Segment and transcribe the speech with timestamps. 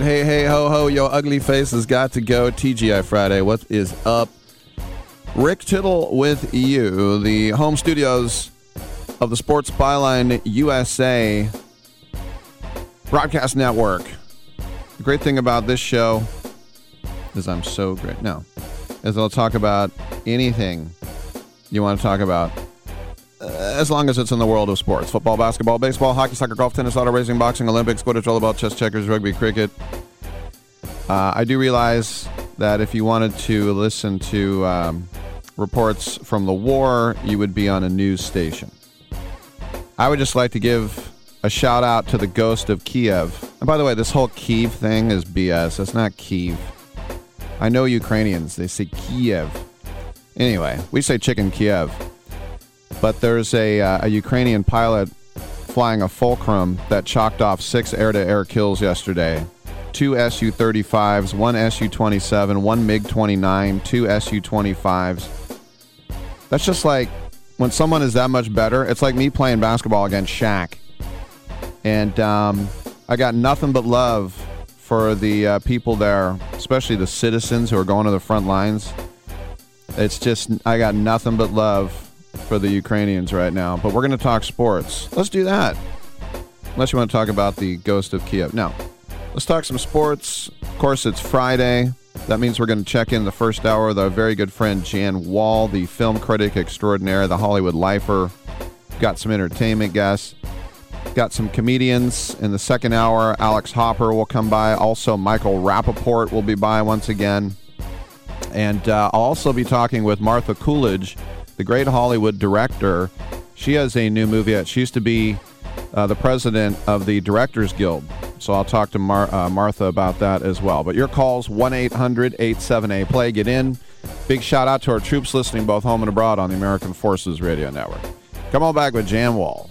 [0.00, 2.50] Right, hey, hey, ho, ho, yo, ugly face has got to go.
[2.50, 4.28] TGI Friday, what is up?
[5.34, 8.50] Rick Tittle with you, the home studios
[9.20, 11.48] of the Sports Byline USA
[13.08, 14.02] broadcast network.
[14.98, 16.22] The great thing about this show
[17.34, 18.20] is I'm so great.
[18.20, 18.44] No,
[19.02, 19.90] is I'll talk about
[20.26, 20.90] anything
[21.70, 22.52] you want to talk about
[23.40, 26.72] as long as it's in the world of sports football, basketball, baseball, hockey, soccer, golf,
[26.72, 29.70] tennis, auto racing, boxing, Olympics, quidditch, about chess, checkers, rugby, cricket.
[31.08, 35.08] Uh, I do realize that if you wanted to listen to um,
[35.56, 38.70] reports from the war, you would be on a news station.
[39.98, 43.42] I would just like to give a shout out to the ghost of Kiev.
[43.60, 45.78] And by the way, this whole Kiev thing is BS.
[45.78, 46.58] It's not Kiev.
[47.60, 49.50] I know Ukrainians, they say Kiev.
[50.36, 51.94] Anyway, we say chicken Kiev.
[53.00, 55.08] But there's a, uh, a Ukrainian pilot
[55.76, 59.44] flying a Fulcrum that chalked off six air to air kills yesterday.
[59.92, 65.58] Two Su 35s, one Su 27, one MiG 29, two Su 25s.
[66.48, 67.08] That's just like
[67.56, 70.74] when someone is that much better, it's like me playing basketball against Shaq.
[71.84, 72.68] And um,
[73.08, 74.34] I got nothing but love
[74.78, 78.92] for the uh, people there, especially the citizens who are going to the front lines.
[79.96, 82.05] It's just, I got nothing but love
[82.36, 83.76] for the Ukrainians right now.
[83.76, 85.14] But we're going to talk sports.
[85.16, 85.76] Let's do that.
[86.74, 88.54] Unless you want to talk about the ghost of Kiev.
[88.54, 88.74] No.
[89.32, 90.48] Let's talk some sports.
[90.62, 91.92] Of course, it's Friday.
[92.28, 94.84] That means we're going to check in the first hour with our very good friend
[94.84, 98.30] Jan Wall, the film critic extraordinaire, the Hollywood lifer.
[98.98, 100.34] Got some entertainment guests.
[101.14, 103.36] Got some comedians in the second hour.
[103.38, 104.74] Alex Hopper will come by.
[104.74, 107.54] Also, Michael Rapaport will be by once again.
[108.52, 111.16] And uh, I'll also be talking with Martha Coolidge,
[111.56, 113.10] the great Hollywood director.
[113.54, 114.66] She has a new movie out.
[114.66, 115.36] She used to be
[115.94, 118.04] uh, the president of the Directors Guild.
[118.38, 120.84] So I'll talk to Mar- uh, Martha about that as well.
[120.84, 123.32] But your calls 1 800 87A play.
[123.32, 123.78] Get in.
[124.28, 127.40] Big shout out to our troops listening both home and abroad on the American Forces
[127.40, 128.00] Radio Network.
[128.52, 129.70] Come on back with Jan Wall.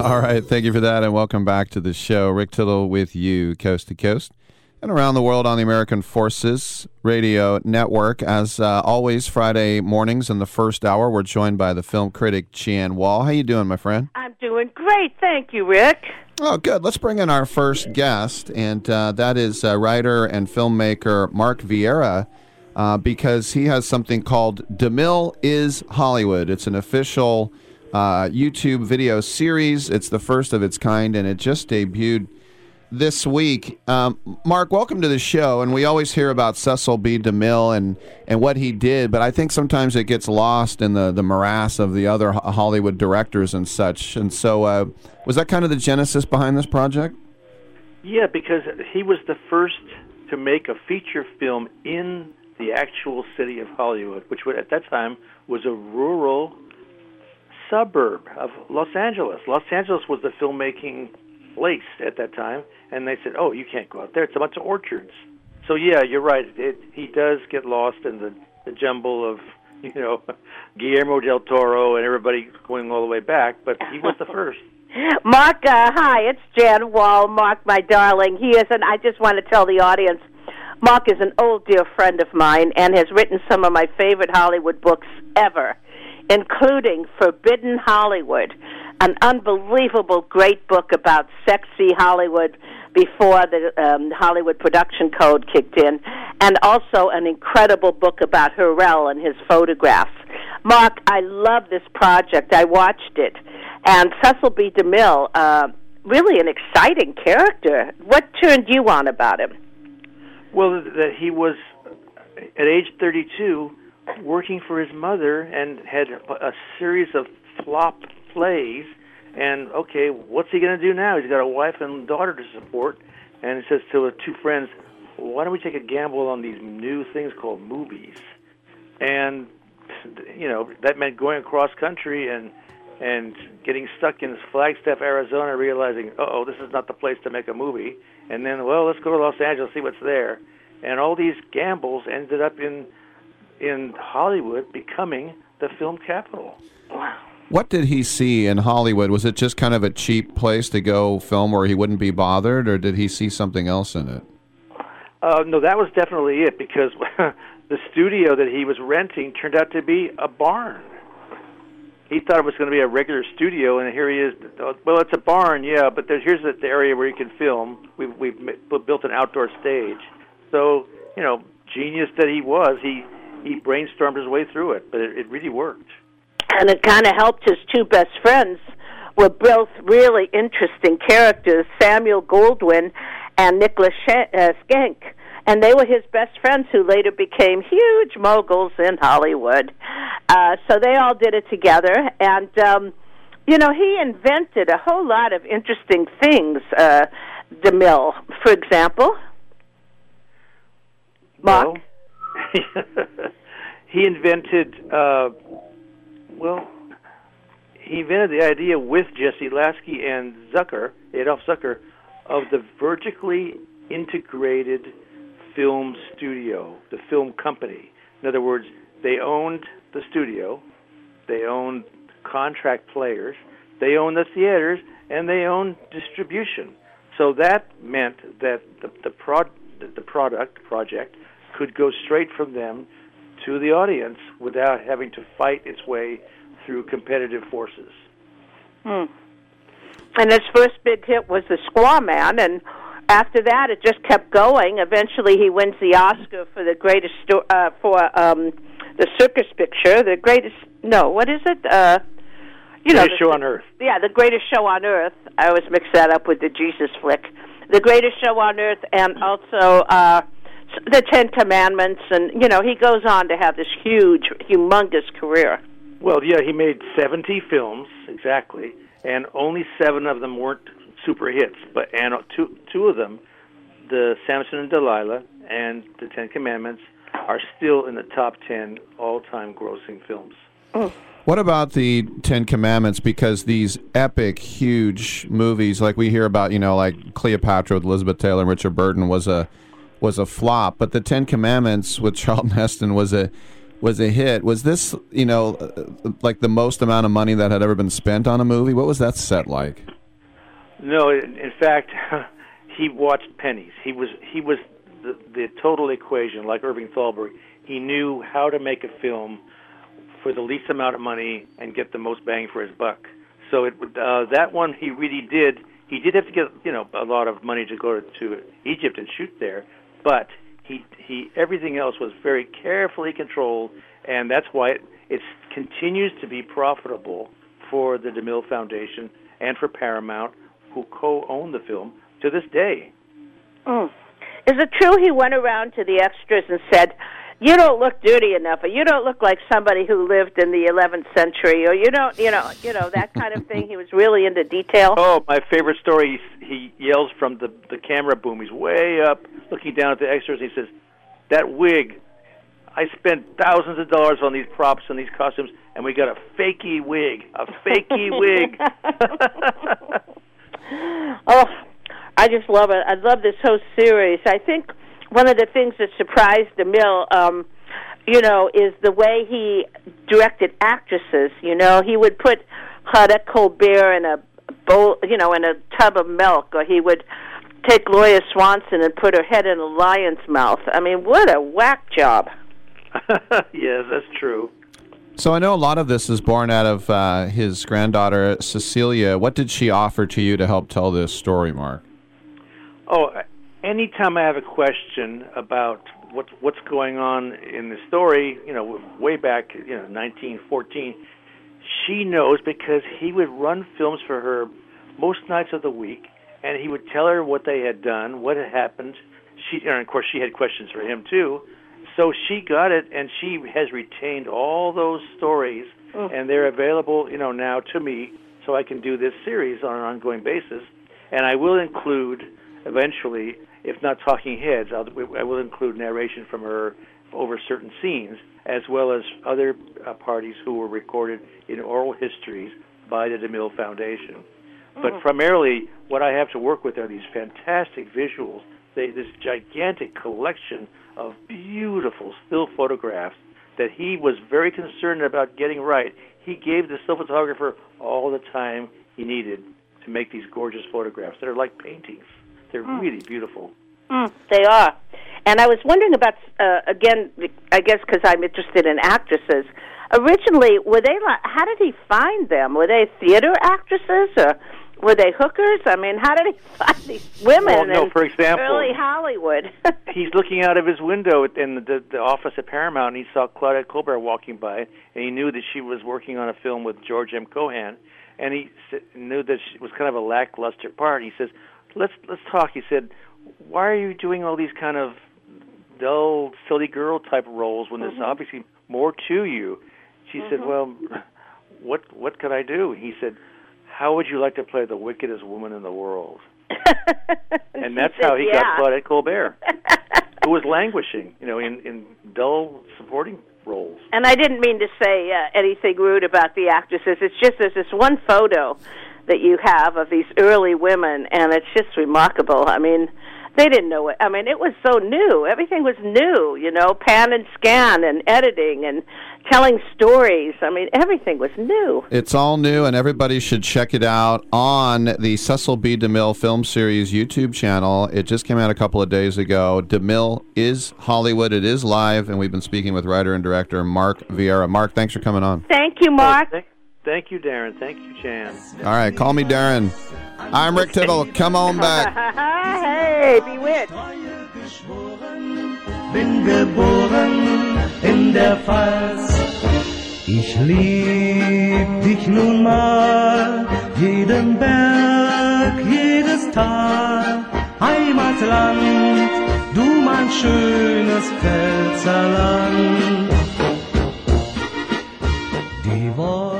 [0.00, 0.42] All right.
[0.42, 2.30] Thank you for that, and welcome back to the show.
[2.30, 4.32] Rick Tittle with you, coast to coast
[4.80, 8.22] and around the world on the American Forces Radio Network.
[8.22, 12.50] As uh, always, Friday mornings in the first hour, we're joined by the film critic
[12.50, 13.24] Jan Wall.
[13.24, 14.08] How you doing, my friend?
[14.14, 16.02] I'm doing great, thank you, Rick.
[16.40, 16.82] Oh, good.
[16.82, 21.60] Let's bring in our first guest, and uh, that is uh, writer and filmmaker Mark
[21.60, 22.26] Vieira.
[22.74, 26.48] Uh, because he has something called DeMille is Hollywood.
[26.48, 27.52] It's an official
[27.92, 29.90] uh, YouTube video series.
[29.90, 32.28] It's the first of its kind, and it just debuted
[32.92, 33.80] this week.
[33.86, 35.60] Um, Mark, welcome to the show.
[35.62, 37.18] And we always hear about Cecil B.
[37.18, 37.96] DeMille and,
[38.26, 41.78] and what he did, but I think sometimes it gets lost in the, the morass
[41.78, 44.16] of the other Hollywood directors and such.
[44.16, 44.86] And so, uh,
[45.26, 47.16] was that kind of the genesis behind this project?
[48.02, 49.74] Yeah, because he was the first
[50.30, 55.16] to make a feature film in the actual city of Hollywood, which at that time
[55.46, 56.54] was a rural
[57.70, 59.40] suburb of Los Angeles.
[59.46, 61.10] Los Angeles was the filmmaking
[61.54, 64.38] place at that time, and they said, "Oh, you can't go out there; it's a
[64.38, 65.12] bunch of orchards."
[65.66, 66.46] So yeah, you're right.
[66.56, 68.34] It, he does get lost in the,
[68.64, 69.38] the jumble of
[69.82, 70.22] you know
[70.78, 74.58] Guillermo del Toro and everybody going all the way back, but he was the first.
[75.24, 77.28] Mark, uh, hi, it's Jan Wall.
[77.28, 80.20] Mark, my darling, he is, and I just want to tell the audience,
[80.82, 84.30] Mark is an old dear friend of mine and has written some of my favorite
[84.32, 85.76] Hollywood books ever
[86.30, 88.54] including Forbidden Hollywood,
[89.00, 92.56] an unbelievable great book about sexy Hollywood
[92.94, 96.00] before the um, Hollywood Production Code kicked in,
[96.40, 100.10] and also an incredible book about Hurrell and his photographs.
[100.64, 102.52] Mark, I love this project.
[102.52, 103.36] I watched it,
[103.84, 104.70] and Cecil B.
[104.70, 105.68] DeMille, uh,
[106.04, 107.92] really an exciting character.
[108.04, 109.52] What turned you on about him?
[110.52, 111.56] Well, that he was
[112.36, 113.70] at age 32
[114.22, 117.26] working for his mother and had a series of
[117.64, 118.00] flop
[118.32, 118.84] plays.
[119.36, 121.18] And okay, what's he going to do now?
[121.18, 122.98] He's got a wife and daughter to support,
[123.42, 124.68] and he says to his two friends,
[125.16, 128.16] "Why don't we take a gamble on these new things called movies?"
[129.00, 129.46] And
[130.36, 132.50] you know that meant going across country and
[133.00, 137.48] and getting stuck in Flagstaff, Arizona, realizing, oh, this is not the place to make
[137.48, 137.96] a movie.
[138.28, 140.38] And then, well, let's go to Los Angeles, see what's there.
[140.82, 142.84] And all these gambles ended up in
[143.60, 146.56] in Hollywood becoming the film capital.
[146.90, 147.16] Wow.
[147.50, 149.10] What did he see in Hollywood?
[149.10, 152.12] Was it just kind of a cheap place to go film where he wouldn't be
[152.12, 154.22] bothered, or did he see something else in it?
[155.20, 159.72] Uh, no, that was definitely it because the studio that he was renting turned out
[159.72, 160.80] to be a barn.
[162.08, 164.34] He thought it was going to be a regular studio, and here he is.
[164.84, 167.88] Well, it's a barn, yeah, but there's, here's the area where you can film.
[167.96, 168.38] We've we've
[168.86, 170.00] built an outdoor stage.
[170.52, 170.86] So
[171.16, 171.42] you know,
[171.74, 173.04] genius that he was, he
[173.42, 175.88] he brainstormed his way through it, but it, it really worked.
[176.58, 178.58] And it kind of helped his two best friends
[179.16, 182.92] were both really interesting characters, Samuel Goldwyn
[183.36, 185.02] and Nicholas uh, Schenck
[185.46, 189.72] and they were his best friends who later became huge moguls in Hollywood.
[190.28, 192.92] Uh, so they all did it together, and um,
[193.46, 196.60] you know he invented a whole lot of interesting things.
[196.76, 197.06] Uh,
[197.62, 199.16] DeMille, for example.
[201.42, 201.66] Mark.
[201.66, 201.76] Well,
[203.86, 204.74] he invented.
[204.92, 205.30] Uh,
[206.36, 206.68] well,
[207.82, 211.78] he invented the idea with Jesse Lasky and Zukor, Adolph Zukor,
[212.26, 213.54] of the vertically
[213.90, 214.86] integrated
[215.56, 217.90] film studio, the film company.
[218.22, 218.64] In other words,
[219.02, 220.62] they owned the studio,
[221.26, 221.84] they owned
[222.22, 223.34] contract players,
[223.80, 224.78] they owned the theaters,
[225.08, 226.74] and they owned distribution.
[227.18, 231.16] So that meant that the the, prod, the product project
[231.56, 232.86] could go straight from them
[233.46, 236.20] to the audience without having to fight its way
[236.66, 237.90] through competitive forces.
[238.84, 239.04] Hmm.
[240.16, 242.60] And his first big hit was The Squaw Man, and
[243.08, 244.78] after that, it just kept going.
[244.78, 248.52] Eventually, he wins the Oscar for the greatest sto- uh, for um,
[248.98, 250.02] the circus picture.
[250.02, 251.58] The greatest no, what is it?
[251.70, 251.98] Uh,
[252.84, 253.64] you know, the show on earth.
[253.80, 255.12] Yeah, the greatest show on earth.
[255.36, 257.24] I always mix that up with the Jesus flick.
[257.70, 260.22] The greatest show on earth, and also uh,
[260.90, 265.60] the Ten Commandments, and you know, he goes on to have this huge, humongous career.
[266.00, 268.72] Well, yeah, he made seventy films exactly,
[269.04, 270.62] and only seven of them weren't
[271.04, 273.18] super hits, but and two two of them,
[273.88, 276.82] the Samson and Delilah and the Ten Commandments,
[277.14, 280.34] are still in the top ten all-time grossing films.
[280.74, 280.92] Oh.
[281.26, 282.98] What about the Ten Commandments?
[282.98, 288.16] Because these epic, huge movies, like we hear about, you know, like Cleopatra with Elizabeth
[288.16, 289.46] Taylor and Richard Burton, was a
[290.00, 290.78] was a flop.
[290.78, 293.30] But the Ten Commandments with Charlton Heston was a
[293.80, 294.44] was a hit.
[294.44, 295.56] Was this, you know,
[296.22, 298.74] like the most amount of money that had ever been spent on a movie?
[298.74, 299.84] What was that set like?
[300.82, 301.90] No, in, in fact,
[302.76, 303.72] he watched pennies.
[303.84, 304.58] He was he was
[305.02, 307.32] the, the total equation, like Irving Thalberg.
[307.64, 309.40] He knew how to make a film
[310.22, 313.06] for the least amount of money and get the most bang for his buck.
[313.50, 315.60] So it uh, that one he really did.
[315.88, 318.42] He did have to get you know a lot of money to go to, to
[318.64, 319.64] Egypt and shoot there,
[320.04, 320.28] but
[320.64, 323.70] he he everything else was very carefully controlled,
[324.06, 325.20] and that's why it it
[325.54, 327.28] continues to be profitable
[327.70, 330.32] for the DeMille Foundation and for Paramount
[330.72, 331.92] who co-owned the film
[332.22, 332.92] to this day.
[333.66, 333.90] Mm.
[334.46, 336.92] Is it true he went around to the extras and said,
[337.40, 340.66] "You don't look dirty enough, or you don't look like somebody who lived in the
[340.70, 343.92] 11th century, or you don't, you know, you know that kind of thing." He was
[343.92, 344.94] really into detail.
[344.96, 346.20] Oh, my favorite story.
[346.40, 348.40] He, he yells from the the camera boom.
[348.40, 350.40] He's way up, looking down at the extras.
[350.40, 350.68] And he says,
[351.30, 352.00] "That wig."
[352.76, 356.14] I spent thousands of dollars on these props and these costumes, and we got a
[356.38, 358.56] fakey wig, a fakey wig.
[361.26, 361.44] oh,
[362.16, 362.84] I just love it.
[362.86, 364.20] I love this whole series.
[364.26, 364.72] I think
[365.10, 367.46] one of the things that surprised DeMille, um,
[368.06, 369.66] you know, is the way he
[370.08, 371.30] directed actresses.
[371.42, 372.40] You know, he would put
[372.86, 374.22] Claudette Colbert in a
[374.66, 377.04] bowl, you know, in a tub of milk, or he would
[377.68, 380.60] take Gloria Swanson and put her head in a lion's mouth.
[380.72, 382.28] I mean, what a whack job.
[383.52, 384.50] yes, that's true.
[385.16, 389.18] So I know a lot of this is born out of uh, his granddaughter Cecilia.
[389.18, 391.84] What did she offer to you to help tell this story, Mark?
[392.88, 393.10] Oh,
[393.64, 398.80] anytime I have a question about what what's going on in the story, you know,
[398.98, 400.94] way back, you know, 1914,
[401.86, 404.46] she knows because he would run films for her
[404.98, 406.06] most nights of the week,
[406.42, 408.94] and he would tell her what they had done, what had happened.
[409.50, 411.42] She, and of course, she had questions for him too
[411.96, 416.08] so she got it, and she has retained all those stories, oh.
[416.08, 418.12] and they're available, you know, now to me,
[418.46, 420.62] so I can do this series on an ongoing basis.
[421.12, 422.22] And I will include
[422.64, 424.86] eventually, if not talking heads, I'll,
[425.18, 426.74] I will include narration from her
[427.12, 429.54] over certain scenes, as well as other
[429.86, 432.52] uh, parties who were recorded in oral histories
[432.88, 434.24] by the DeMille Foundation.
[434.76, 434.82] Mm.
[434.82, 438.40] But primarily, what I have to work with are these fantastic visuals,
[438.74, 443.16] they, this gigantic collection of beautiful still photographs
[443.58, 445.94] that he was very concerned about getting right.
[446.24, 449.42] he gave the still photographer all the time he needed
[449.84, 451.16] to make these gorgeous photographs.
[451.20, 452.04] that are like paintings.
[452.52, 452.80] They're Mm.
[452.80, 453.52] really beautiful.
[453.90, 454.74] Mm, they are.
[455.26, 457.10] And I was wondering about uh, again.
[457.52, 459.44] I guess because I'm interested in actresses.
[459.92, 460.94] Originally, were they?
[460.94, 462.54] li- How did he find them?
[462.54, 464.36] Were they theater actresses or
[464.82, 465.60] were they hookers?
[465.66, 469.50] I mean, how did he find these women Well, no, in for example- early Hollywood?
[469.92, 473.26] He's looking out of his window in the, the office at Paramount, and he saw
[473.26, 474.60] Claudette Colbert walking by,
[474.94, 477.26] and he knew that she was working on a film with George M.
[477.26, 477.76] Cohan,
[478.18, 481.02] and he s- knew that she was kind of a lackluster part.
[481.02, 481.28] He says,
[481.74, 482.90] "Let's let's talk." He said,
[483.48, 484.94] "Why are you doing all these kind of
[485.78, 488.02] dull, silly girl type roles when there's Mhm.
[488.06, 489.58] obviously more to you?"
[490.12, 490.46] She said, Mhm.
[490.46, 490.76] "Well,
[491.62, 493.16] what what could I do?" He said,
[493.68, 496.20] "How would you like to play the wickedest woman in the world?"
[497.54, 499.36] and that's she how he "Yeah." got at Colbert,
[500.24, 503.78] who was languishing, you know, in in dull supporting roles.
[503.92, 506.98] And I didn't mean to say uh, anything rude about the actresses.
[507.00, 508.56] It's just there's this one photo
[509.10, 512.44] that you have of these early women, and it's just remarkable.
[512.46, 512.88] I mean,
[513.36, 513.96] they didn't know it.
[514.00, 515.26] I mean, it was so new.
[515.26, 518.82] Everything was new, you know, pan and scan and editing and
[519.30, 520.34] telling stories.
[520.40, 521.84] I mean, everything was new.
[521.90, 525.76] It's all new, and everybody should check it out on the Cecil B.
[525.76, 527.86] DeMille Film Series YouTube channel.
[527.86, 529.62] It just came out a couple of days ago.
[529.64, 531.32] DeMille is Hollywood.
[531.32, 534.48] It is live, and we've been speaking with writer and director Mark Vieira.
[534.48, 535.44] Mark, thanks for coming on.
[535.48, 536.30] Thank you, Mark.
[536.30, 536.46] Thank,
[536.84, 537.58] thank you, Darren.
[537.58, 538.34] Thank you, Jan.
[538.58, 539.70] All right, call me Darren.
[540.18, 541.06] I'm Rick Tittle.
[541.06, 541.94] Come on back.
[542.14, 543.72] hey, bewitched.
[545.92, 547.12] bin geboren
[547.82, 549.18] in der Pfalz.
[550.06, 557.24] Ich lieb dich nun mal, jeden Berg, jedes Tal,
[557.60, 559.10] Heimatland,
[559.54, 563.10] du mein schönes Pfälzerland.
[565.64, 566.39] Die Wolken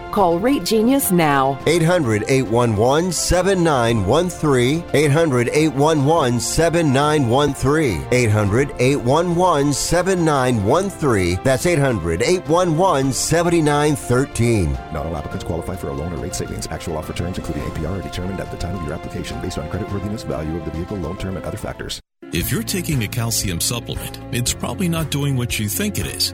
[0.11, 1.59] Call Rate Genius now.
[1.65, 4.83] 800 811 7913.
[4.93, 8.07] 800 811 7913.
[8.11, 11.39] 800 811 7913.
[11.43, 14.73] That's 800 811 7913.
[14.93, 16.67] Not all applicants qualify for a loan or rate savings.
[16.67, 19.69] Actual offer terms, including APR, are determined at the time of your application based on
[19.69, 21.99] creditworthiness, value of the vehicle, loan term, and other factors.
[22.33, 26.33] If you're taking a calcium supplement, it's probably not doing what you think it is.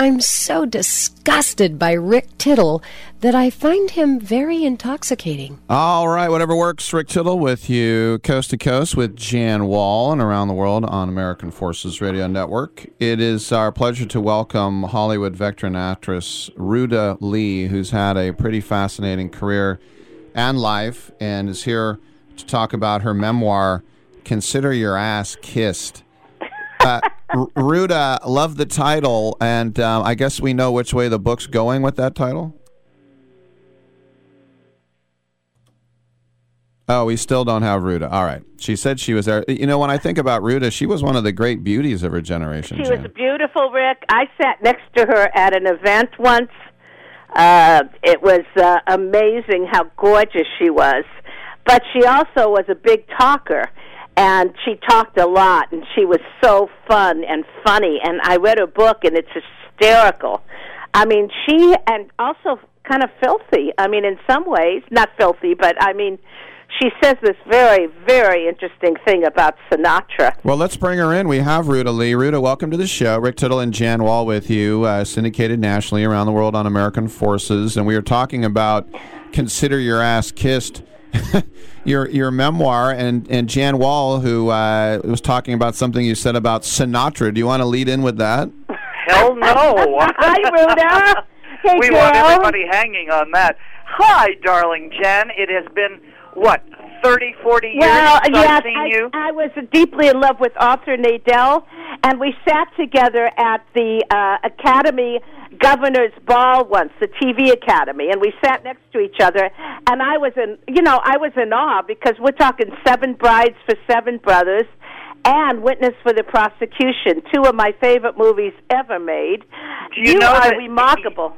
[0.00, 2.84] I'm so disgusted by Rick Tittle
[3.18, 5.58] that I find him very intoxicating.
[5.68, 6.92] All right, whatever works.
[6.92, 11.08] Rick Tittle with you, coast to coast with Jan Wall and around the world on
[11.08, 12.86] American Forces Radio Network.
[13.00, 18.60] It is our pleasure to welcome Hollywood veteran actress Ruta Lee, who's had a pretty
[18.60, 19.80] fascinating career
[20.32, 21.98] and life, and is here
[22.36, 23.82] to talk about her memoir,
[24.24, 26.04] "Consider Your Ass Kissed."
[26.78, 31.18] Uh, R- Ruta, love the title, and uh, I guess we know which way the
[31.18, 32.54] book's going with that title.
[36.90, 38.10] Oh, we still don't have Ruta.
[38.10, 38.42] All right.
[38.58, 39.44] She said she was there.
[39.46, 42.12] You know, when I think about Ruta, she was one of the great beauties of
[42.12, 42.78] her generation.
[42.78, 43.02] She Jan.
[43.02, 44.04] was beautiful, Rick.
[44.08, 46.50] I sat next to her at an event once.
[47.34, 51.04] Uh, it was uh, amazing how gorgeous she was.
[51.66, 53.70] But she also was a big talker,
[54.18, 58.00] and she talked a lot, and she was so fun and funny.
[58.02, 60.42] And I read her book, and it's hysterical.
[60.92, 63.70] I mean, she, and also kind of filthy.
[63.78, 66.18] I mean, in some ways, not filthy, but I mean,
[66.80, 70.34] she says this very, very interesting thing about Sinatra.
[70.42, 71.28] Well, let's bring her in.
[71.28, 72.14] We have Ruta Lee.
[72.14, 73.18] Ruta, welcome to the show.
[73.18, 77.06] Rick Tittle and Jan Wall with you, uh, syndicated nationally around the world on American
[77.06, 77.76] Forces.
[77.76, 78.88] And we are talking about
[79.30, 80.82] Consider Your Ass Kissed,
[81.84, 82.92] your your memoir.
[82.92, 87.32] And, and Jan Wall, who uh, was talking about something you said about Sinatra.
[87.32, 88.50] Do you want to lead in with that?
[89.06, 89.44] Hell no.
[90.00, 91.24] Hi, Ruta.
[91.60, 91.98] Hey, we girl.
[91.98, 93.58] want everybody hanging on that.
[93.84, 95.30] Hi, darling Jen.
[95.36, 96.00] It has been,
[96.38, 96.62] what,
[97.02, 99.10] 30, 40 years Well, since yes, I've seen I, you?
[99.12, 101.64] I was deeply in love with Arthur Nadell,
[102.02, 105.20] and we sat together at the uh, Academy
[105.58, 109.50] Governor's Ball once, the TV Academy, and we sat next to each other.
[109.88, 113.56] And I was in, you know, I was in awe because we're talking Seven Brides
[113.66, 114.66] for Seven Brothers
[115.24, 119.44] and Witness for the Prosecution, two of my favorite movies ever made.
[119.94, 121.34] Do you know are that- remarkable.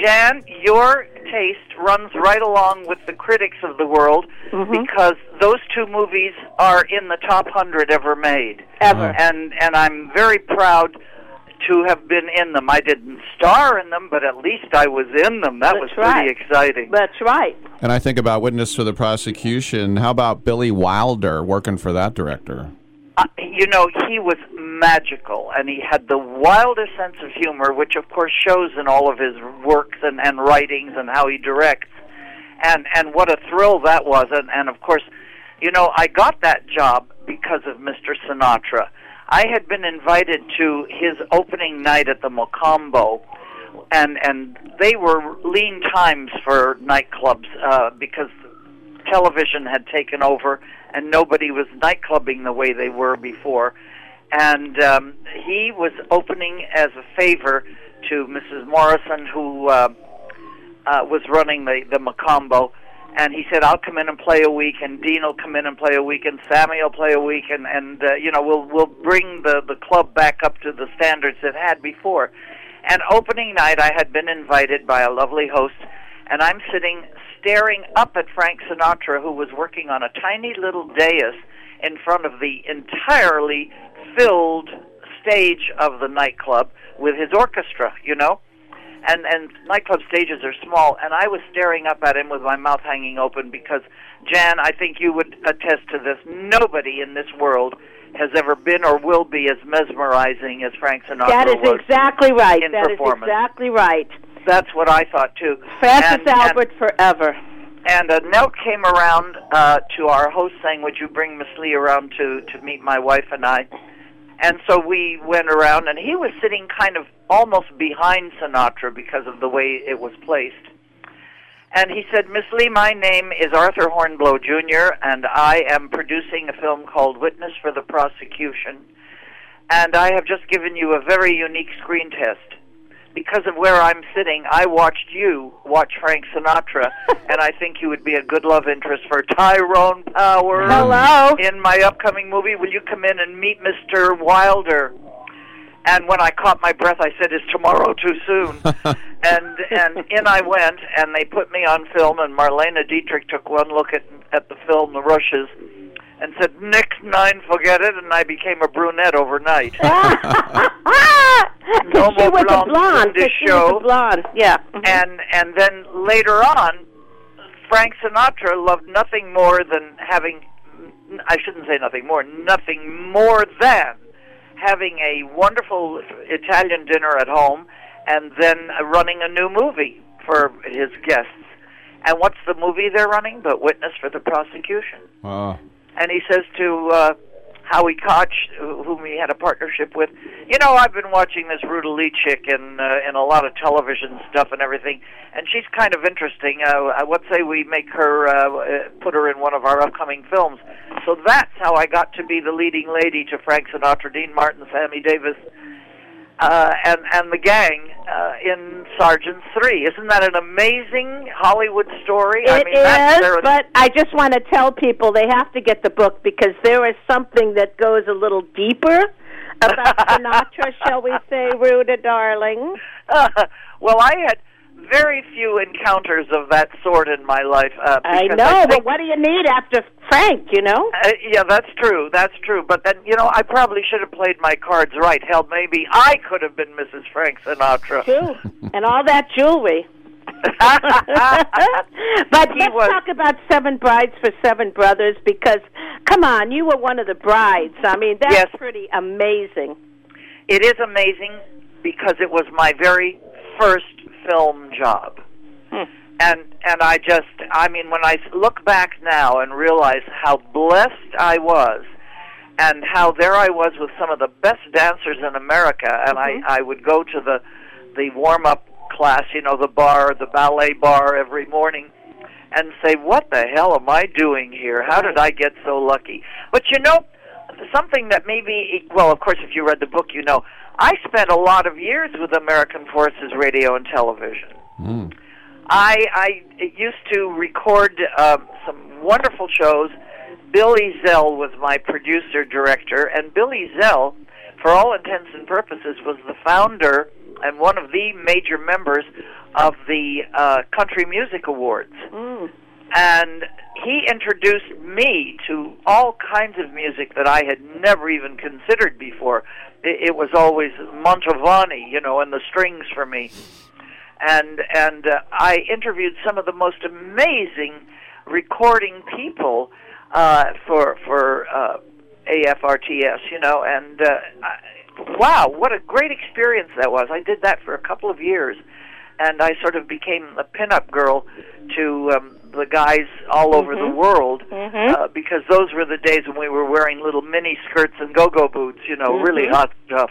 [0.00, 4.82] Jan, your taste runs right along with the critics of the world Mm-hmm.
[4.82, 8.62] because those two movies are in the top hundred ever made.
[8.82, 9.14] Ever.
[9.18, 10.94] And and I'm very proud
[11.70, 12.68] to have been in them.
[12.68, 15.60] I didn't star in them, but at least I was in them.
[15.60, 16.28] That was pretty right.
[16.30, 16.90] exciting.
[16.90, 17.56] That's right.
[17.80, 19.96] And I think about Witness for the Prosecution.
[19.96, 22.72] How about Billy Wilder working for that director?
[23.38, 28.08] You know, he was magical, and he had the wildest sense of humor, which of
[28.08, 31.90] course shows in all of his works and, and writings and how he directs.
[32.64, 34.26] And and what a thrill that was!
[34.30, 35.02] And and of course,
[35.60, 38.14] you know, I got that job because of Mr.
[38.26, 38.88] Sinatra.
[39.28, 43.20] I had been invited to his opening night at the Mocambo,
[43.90, 48.30] and and they were lean times for nightclubs uh, because
[49.10, 50.60] television had taken over
[50.94, 53.74] and nobody was nightclubbing the way they were before.
[54.32, 57.64] And um, he was opening as a favor
[58.08, 58.66] to Mrs.
[58.66, 59.88] Morrison, who uh,
[60.86, 62.72] uh, was running the the Mocambo.
[63.14, 65.66] And he said, "I'll come in and play a week, and Dean will come in
[65.66, 68.42] and play a week, and Sammy will play a week, and and uh, you know
[68.42, 72.30] we'll we'll bring the the club back up to the standards it had before."
[72.84, 75.74] And opening night, I had been invited by a lovely host,
[76.30, 77.04] and I'm sitting
[77.40, 81.34] staring up at Frank Sinatra, who was working on a tiny little dais
[81.82, 83.70] in front of the entirely
[84.16, 84.70] filled
[85.20, 88.40] stage of the nightclub with his orchestra, you know?
[89.06, 92.54] And and nightclub stages are small and I was staring up at him with my
[92.54, 93.82] mouth hanging open because
[94.32, 96.18] Jan, I think you would attest to this.
[96.24, 97.74] Nobody in this world
[98.14, 102.62] has ever been or will be as mesmerizing as Frank Sinatra That is exactly right.
[102.62, 104.08] in That is exactly right.
[104.46, 105.56] That's what I thought too.
[105.80, 107.36] Francis And- Albert forever.
[107.84, 111.74] And a note came around uh, to our host saying, "Would you bring Miss Lee
[111.74, 113.66] around to to meet my wife and I?"
[114.38, 119.26] And so we went around, and he was sitting kind of almost behind Sinatra because
[119.26, 120.66] of the way it was placed.
[121.74, 126.48] And he said, Miss Lee, my name is Arthur Hornblow Jr., and I am producing
[126.48, 128.78] a film called Witness for the Prosecution.
[129.70, 132.61] And I have just given you a very unique screen test.
[133.14, 136.90] Because of where I'm sitting, I watched you watch Frank Sinatra,
[137.28, 140.62] and I think you would be a good love interest for Tyrone Power.
[140.62, 140.70] Mm.
[140.70, 141.36] Hello.
[141.38, 144.18] In my upcoming movie, will you come in and meet Mr.
[144.18, 144.94] Wilder?
[145.84, 148.56] And when I caught my breath, I said, "Is tomorrow too soon?"
[149.24, 152.20] and and in I went, and they put me on film.
[152.20, 155.48] And Marlene Dietrich took one look at at the film, The Rushes,
[156.22, 159.74] and said, "Next nine, forget it." And I became a brunette overnight.
[159.82, 159.90] no
[162.10, 163.10] she more was a blonde.
[163.10, 163.72] in this 'cause she show.
[163.74, 164.26] was a blonde.
[164.34, 164.56] Yeah.
[164.58, 164.86] Mm-hmm.
[164.86, 166.86] And and then later on,
[167.68, 170.40] Frank Sinatra loved nothing more than having.
[171.28, 172.22] I shouldn't say nothing more.
[172.22, 173.94] Nothing more than
[174.56, 177.66] having a wonderful Italian dinner at home,
[178.06, 181.28] and then running a new movie for his guests.
[182.04, 183.40] And what's the movie they're running?
[183.42, 185.00] But Witness for the Prosecution.
[185.22, 185.58] Oh.
[185.98, 187.14] And he says to uh,
[187.64, 190.10] Howie Koch, whom he had a partnership with,
[190.48, 193.54] you know, I've been watching this Ruta Lee chick in uh, in a lot of
[193.56, 195.00] television stuff and everything,
[195.34, 196.60] and she's kind of interesting.
[196.66, 199.80] Uh, uh, what say we make her uh, uh, put her in one of our
[199.80, 200.58] upcoming films?
[201.06, 204.66] So that's how I got to be the leading lady to Frank Sinatra, Dean Martin,
[204.70, 205.36] Sammy Davis,
[206.38, 209.86] uh, and and the gang uh, in Sergeant Three.
[209.86, 212.44] Isn't that an amazing Hollywood story?
[212.48, 215.90] I mean, is, but I just want to tell people they have to get the
[215.90, 219.12] book because there is something that goes a little deeper
[219.62, 222.76] about Sinatra, shall we say, Ruta, darling.
[223.80, 224.38] well, I had
[224.90, 227.72] very few encounters of that sort in my life.
[227.84, 230.90] Uh, I know, think- but what do you need after Frank, you know?
[231.04, 232.10] Uh, yeah, that's true.
[232.12, 232.62] That's true.
[232.66, 235.22] But then, you know, I probably should have played my cards right.
[235.26, 237.04] Hell, maybe I could have been Mrs.
[237.12, 238.04] Frank Sinatra.
[238.04, 238.34] True.
[238.74, 239.86] and all that jewelry.
[242.30, 245.58] but let's talk about Seven Brides for Seven Brothers because,
[246.04, 247.74] come on, you were one of the brides.
[247.84, 248.48] I mean, that's Yes.
[248.56, 249.76] pretty amazing.
[250.48, 251.38] It is amazing
[251.82, 253.18] because it was my very
[253.60, 253.84] first
[254.28, 255.20] film job.
[255.70, 255.90] Hmm.
[256.20, 261.14] And and I just I mean when I look back now and realize how blessed
[261.18, 261.84] I was
[262.58, 266.32] and how there I was with some of the best dancers in America and I
[266.32, 266.44] mm-hmm.
[266.48, 267.38] I would go to the
[267.96, 271.90] the warm up class, you know, the bar, the ballet bar every morning
[272.54, 274.84] and say, "What the hell am I doing here?
[274.86, 277.04] How did I get so lucky?" But you know,
[277.74, 280.44] something that maybe well, of course if you read the book, you know,
[280.82, 284.48] I spent a lot of years with American Forces Radio and Television.
[284.80, 285.12] Mm.
[285.70, 286.28] I I
[286.76, 289.90] used to record um, some wonderful shows.
[290.52, 294.16] Billy Zell was my producer director, and Billy Zell,
[294.60, 297.08] for all intents and purposes, was the founder
[297.44, 299.04] and one of the major members
[299.54, 301.94] of the uh, Country Music Awards.
[302.94, 303.44] And
[303.84, 309.44] he introduced me to all kinds of music that I had never even considered before.
[309.82, 313.30] It, it was always Mantovani, you know, and the strings for me
[314.22, 317.74] and and uh, I interviewed some of the most amazing
[318.26, 319.70] recording people
[320.12, 321.78] uh, for for uh,
[322.30, 327.08] AFRTS, you know, and uh, I, wow, what a great experience that was!
[327.10, 328.56] I did that for a couple of years,
[329.18, 331.26] and I sort of became a pinup girl
[331.76, 336.38] to um, the guys all over the world uh, because those were the days when
[336.38, 339.52] we were wearing little mini skirts and go-go boots, you know, really Mhm.
[339.52, 340.10] hot stuff.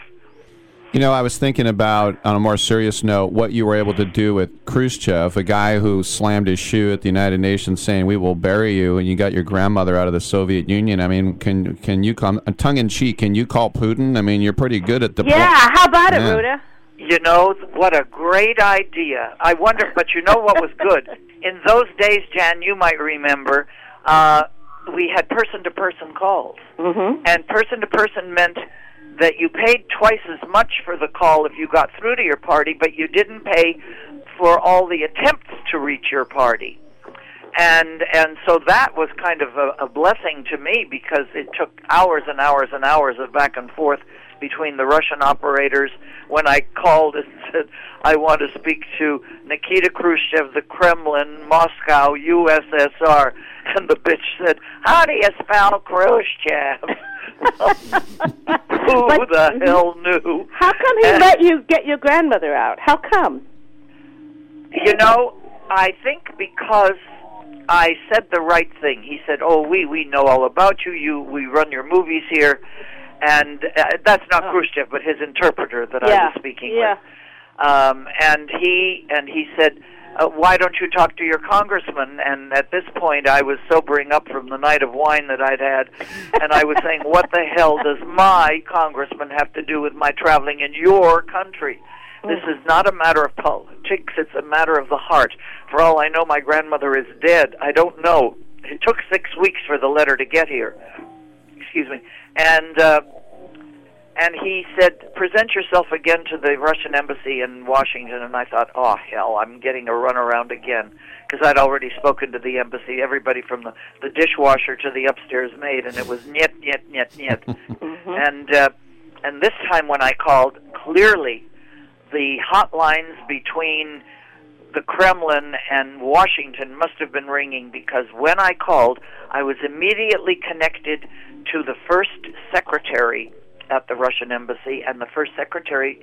[0.92, 3.94] You know, I was thinking about, on a more serious note, what you were able
[3.94, 8.04] to do with Khrushchev, a guy who slammed his shoe at the United Nations saying,
[8.04, 11.00] "We will bury you," and you got your grandmother out of the Soviet Union.
[11.00, 13.16] I mean, can can you come tongue in cheek?
[13.18, 14.18] Can you call Putin?
[14.18, 15.24] I mean, you're pretty good at the.
[15.24, 16.34] Yeah, how about it, Yeah.
[16.34, 16.60] Ruta?
[17.10, 19.34] You know what a great idea.
[19.40, 21.08] I wonder, but you know what was good
[21.42, 22.62] in those days, Jan.
[22.62, 23.66] You might remember
[24.04, 24.44] uh,
[24.94, 27.22] we had person-to-person calls, mm-hmm.
[27.26, 28.56] and person-to-person meant
[29.20, 32.36] that you paid twice as much for the call if you got through to your
[32.36, 33.76] party, but you didn't pay
[34.38, 36.78] for all the attempts to reach your party.
[37.58, 41.70] And and so that was kind of a, a blessing to me because it took
[41.90, 44.00] hours and hours and hours of back and forth
[44.42, 45.90] between the Russian operators
[46.28, 47.68] when I called and said
[48.02, 53.32] I want to speak to Nikita Khrushchev, the Kremlin, Moscow, USSR,
[53.76, 56.80] and the bitch said, "How do you spell Khrushchev?"
[58.82, 60.48] Who the hell knew?
[60.52, 62.78] How come he And- let you get your grandmother out?
[62.80, 63.42] How come?
[64.72, 65.34] You know,
[65.70, 66.98] I think because
[67.68, 69.02] I said the right thing.
[69.02, 70.92] He said, "Oh, we we know all about you.
[70.92, 72.60] You we run your movies here."
[73.22, 76.94] And uh, that's not Khrushchev, but his interpreter that I was speaking yeah.
[76.94, 77.64] with.
[77.64, 79.78] Um, and he and he said,
[80.18, 84.10] uh, "Why don't you talk to your congressman?" And at this point, I was sobering
[84.10, 85.88] up from the night of wine that I'd had,
[86.42, 90.10] and I was saying, "What the hell does my congressman have to do with my
[90.10, 91.80] traveling in your country?"
[92.24, 95.34] This is not a matter of politics, it's a matter of the heart.
[95.70, 97.56] For all I know, my grandmother is dead.
[97.60, 98.36] I don't know.
[98.64, 100.76] It took six weeks for the letter to get here.
[101.72, 102.02] Excuse me.
[102.36, 103.00] And, uh,
[104.16, 108.20] and he said, present yourself again to the Russian embassy in Washington.
[108.20, 110.92] And I thought, oh, hell, I'm getting a runaround again.
[111.26, 115.50] Because I'd already spoken to the embassy, everybody from the, the dishwasher to the upstairs
[115.58, 117.56] maid, and it was niet, niet, niet, niet.
[118.06, 118.68] And, uh,
[119.24, 121.44] and this time when I called, clearly
[122.12, 124.02] the hotlines between
[124.74, 128.98] the Kremlin and Washington must have been ringing because when I called,
[129.30, 131.08] I was immediately connected
[131.52, 132.10] to the first
[132.52, 133.32] secretary
[133.70, 135.98] at the Russian embassy, and the first secretary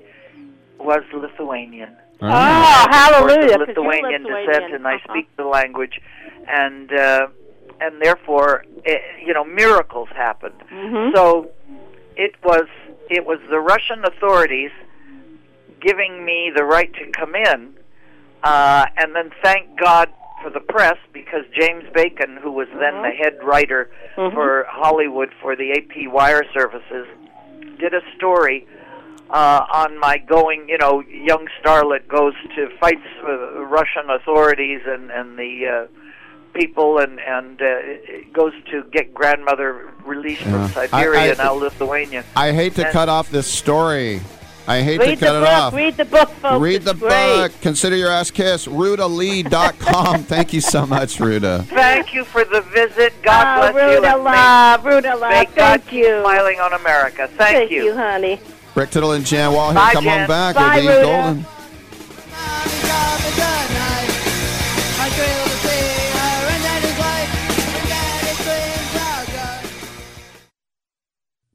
[0.80, 1.96] was Lithuanian.
[2.22, 4.48] Oh, I'm, of course, hallelujah, of 'cause you're Lithuanian Lithuanian.
[4.52, 5.14] descent, and I Uh-huh.
[5.14, 6.02] speak the language,
[6.48, 7.28] and uh,
[7.82, 10.62] and therefore, eh, you know, miracles happened.
[10.72, 11.16] Mhm.
[11.16, 11.50] So
[12.18, 12.68] it was
[13.10, 14.72] it was the Russian authorities
[15.80, 17.74] giving me the right to come in,
[18.44, 20.10] uh, and then thank God
[20.42, 23.04] for the press because James Bacon, who was then Mhm.
[23.04, 24.34] the head writer Mhm.
[24.34, 27.08] for Hollywood for the AP Wire Services,
[27.80, 28.66] did a story
[29.32, 35.12] uh, on my going, you know, young starlet goes to fights uh, Russian authorities and
[35.12, 35.88] and the uh,
[36.56, 40.54] people, and and uh, it goes to get grandmother released Yeah.
[40.54, 42.24] from Siberia, I- I- now Lithuania.
[42.36, 44.22] I hate to And- cut off this story.
[44.70, 45.50] I hate Read to cut it book.
[45.50, 45.74] off.
[45.74, 46.62] Read the book, folks.
[46.62, 47.10] Read It's the great.
[47.10, 47.52] book.
[47.62, 48.68] Consider your ass kiss.
[48.68, 50.24] RutaLee.com.
[50.26, 51.66] Thank you so much, Ruta.
[51.70, 53.14] Thank you for the visit.
[53.24, 53.96] God Oh, bless you.
[53.98, 55.22] Ruta and love, Ruta love.
[55.32, 56.22] May, may God Thank you.
[56.22, 57.28] smiling on America.
[57.28, 58.40] Thank, Thank you, honey.
[58.76, 59.80] Rick Tittle and Jan Wall here.
[59.80, 60.22] Bye, Come Jan.
[60.22, 60.56] on back.
[60.56, 61.02] Bye, We'll be Ruta.
[61.04, 61.46] golden.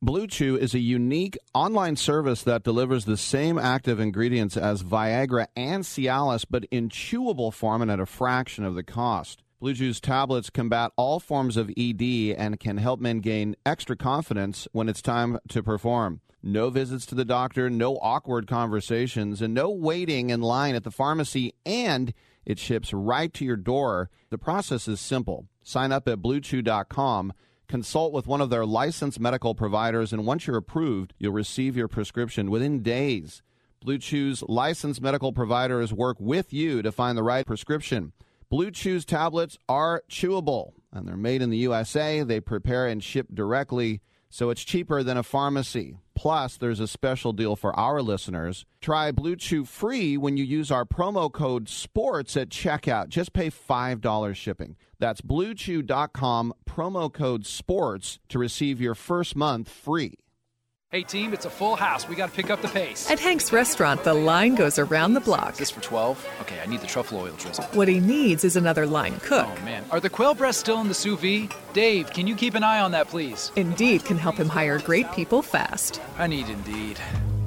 [0.04, 5.46] Blue Chew is a unique online service that delivers the same active ingredients as Viagra
[5.56, 9.42] and Cialis, but in chewable form and at a fraction of the cost.
[9.60, 14.68] Blue Chew's tablets combat all forms of ED and can help men gain extra confidence
[14.72, 16.20] when it's time to perform.
[16.42, 20.90] No visits to the doctor, no awkward conversations, and no waiting in line at the
[20.90, 22.12] pharmacy, and
[22.44, 24.10] it ships right to your door.
[24.28, 25.46] The process is simple.
[25.62, 27.32] Sign up at bluechew.com
[27.68, 31.88] consult with one of their licensed medical providers, and once you're approved, you'll receive your
[31.88, 33.42] prescription within days.
[33.80, 38.12] Blue Chew's licensed medical providers work with you to find the right prescription.
[38.48, 42.22] Blue Chew's tablets are chewable, and they're made in the USA.
[42.22, 44.00] They prepare and ship directly,
[44.34, 45.96] so it's cheaper than a pharmacy.
[46.16, 48.66] Plus, there's a special deal for our listeners.
[48.80, 53.10] Try Blue Chew free when you use our promo code SPORTS at checkout.
[53.10, 54.74] Just pay $5 shipping.
[54.98, 60.23] That's bluechew.com, promo code SPORTS to receive your first month free.
[60.94, 62.06] Hey team, it's a full house.
[62.06, 63.10] We got to pick up the pace.
[63.10, 65.56] At Hank's restaurant, the line goes around the block.
[65.56, 66.24] This for 12?
[66.42, 67.64] Okay, I need the truffle oil drizzle.
[67.72, 69.48] What he needs is another line cook.
[69.50, 71.52] Oh man, are the quail breasts still in the sous vide?
[71.72, 73.50] Dave, can you keep an eye on that, please?
[73.56, 76.00] Indeed can help him hire great people fast.
[76.16, 77.00] I need Indeed.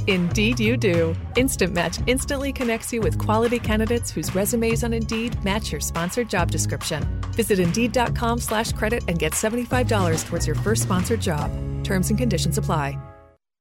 [0.07, 1.15] Indeed, you do.
[1.37, 6.29] Instant Match instantly connects you with quality candidates whose resumes on Indeed match your sponsored
[6.29, 7.05] job description.
[7.31, 11.49] Visit Indeed.com slash credit and get $75 towards your first sponsored job.
[11.85, 12.97] Terms and conditions apply.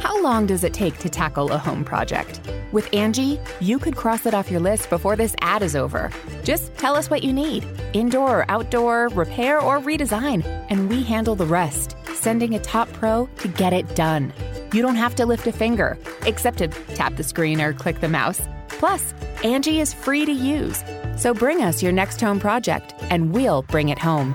[0.00, 2.40] How long does it take to tackle a home project?
[2.72, 6.10] With Angie, you could cross it off your list before this ad is over.
[6.42, 11.34] Just tell us what you need indoor or outdoor, repair or redesign, and we handle
[11.34, 14.32] the rest, sending a top pro to get it done.
[14.72, 18.08] You don't have to lift a finger, except to tap the screen or click the
[18.08, 18.40] mouse.
[18.68, 19.12] Plus,
[19.44, 20.82] Angie is free to use.
[21.16, 24.34] So bring us your next home project, and we'll bring it home.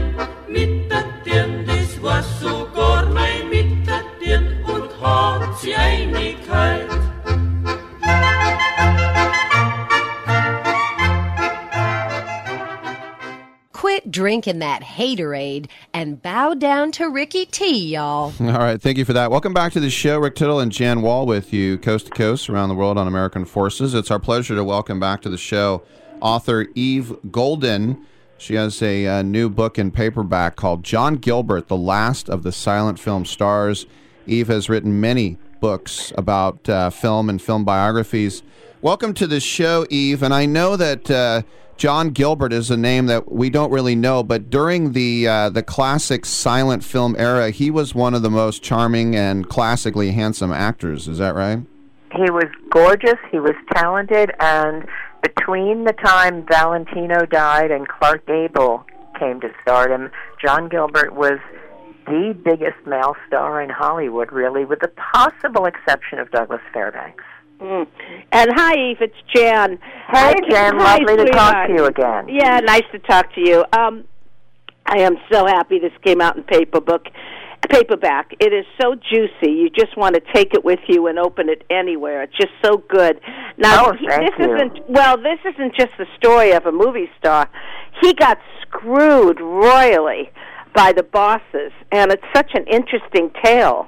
[5.51, 7.01] hat Einigkeit.
[13.73, 18.31] Quit drinking that haterade and bow down to Ricky T, y'all.
[18.39, 19.31] All right, thank you for that.
[19.31, 20.19] Welcome back to the show.
[20.19, 23.43] Rick Tittle and Jan Wall with you, coast to coast, around the world on American
[23.43, 23.93] Forces.
[23.93, 25.83] It's our pleasure to welcome back to the show
[26.21, 28.05] author Eve Golden.
[28.37, 32.51] She has a uh, new book in paperback called John Gilbert, The Last of the
[32.51, 33.85] Silent Film Stars.
[34.27, 38.43] Eve has written many books about uh, film and film biographies.
[38.81, 40.23] Welcome to the show, Eve.
[40.23, 41.43] And I know that uh,
[41.77, 45.63] John Gilbert is a name that we don't really know, but during the uh, the
[45.63, 51.07] classic silent film era, he was one of the most charming and classically handsome actors.
[51.07, 51.59] Is that right?
[52.13, 54.85] He was gorgeous, he was talented, and
[55.21, 58.85] between the time Valentino died and Clark Gable
[59.17, 60.11] came to stardom,
[60.43, 61.39] John Gilbert was
[62.05, 67.23] the biggest male star in Hollywood, really, with the possible exception of Douglas Fairbanks.
[67.59, 67.87] Mm.
[68.31, 68.97] And hi, Eve.
[69.01, 69.77] It's Jan.
[70.09, 70.73] Hey, Jan.
[70.77, 72.27] hi, Lovely to talk to you again.
[72.27, 73.63] Yeah, nice to talk to you.
[73.77, 74.05] Um,
[74.85, 77.05] I am so happy this came out in paper book,
[77.69, 78.33] paperback.
[78.39, 79.51] It is so juicy.
[79.51, 82.23] You just want to take it with you and open it anywhere.
[82.23, 83.21] It's just so good.
[83.57, 84.55] Now, Oh, thank this you.
[84.55, 85.17] isn't well.
[85.17, 87.47] This isn't just the story of a movie star.
[88.01, 90.31] He got screwed royally
[90.73, 93.87] by the bosses, and it's such an interesting tale.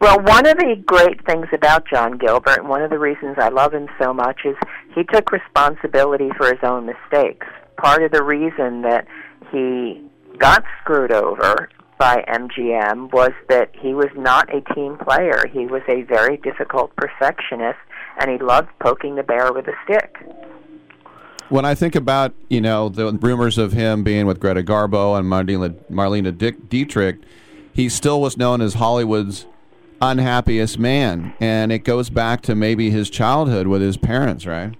[0.00, 3.50] Well, one of the great things about John Gilbert, and one of the reasons I
[3.50, 4.56] love him so much, is
[4.94, 7.46] he took responsibility for his own mistakes.
[7.76, 9.06] Part of the reason that
[9.50, 10.02] he
[10.38, 11.68] got screwed over
[11.98, 15.44] by MGM was that he was not a team player.
[15.52, 17.78] He was a very difficult perfectionist,
[18.18, 20.16] and he loved poking the bear with a stick.
[21.52, 25.28] When I think about you know the rumors of him being with Greta Garbo and
[25.30, 27.18] Marlena, Marlena Dick, Dietrich,
[27.74, 29.44] he still was known as Hollywood's
[30.00, 34.74] unhappiest man, and it goes back to maybe his childhood with his parents, right?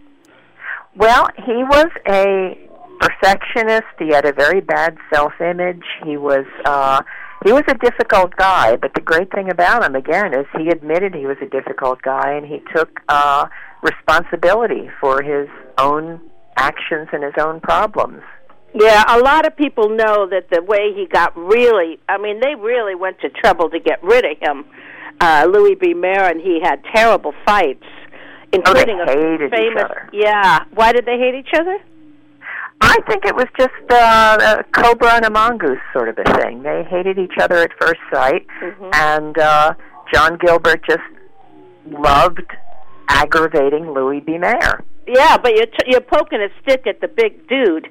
[0.97, 2.59] Well, he was a
[3.01, 3.93] perfectionist.
[3.99, 5.85] He had a very bad self-image.
[6.07, 7.03] He was uh
[7.45, 11.15] he was a difficult guy, but the great thing about him again is he admitted
[11.15, 13.45] he was a difficult guy and he took uh
[13.83, 16.19] responsibility for his own
[16.57, 18.23] actions and his own problems.
[18.75, 22.55] Yeah, a lot of people know that the way he got really, I mean, they
[22.55, 24.65] really went to trouble to get rid of him.
[25.21, 25.93] Uh, Louis B.
[25.95, 27.85] Mayer and he had terrible fights,
[28.53, 29.85] including Oh, they hated a each famous.
[29.85, 30.09] other.
[30.13, 31.79] Yeah, why did they hate each other?
[32.81, 36.63] I think it was just uh, a cobra and a mongoose sort of a thing.
[36.63, 38.45] They hated each other at first sight,
[38.95, 39.75] and uh,
[40.13, 41.03] John Gilbert just
[41.87, 42.41] loved
[43.09, 44.39] aggravating Louis B.
[44.39, 44.83] Mayer.
[45.07, 47.89] Yeah, but you're t- you're poking a stick at the big dude.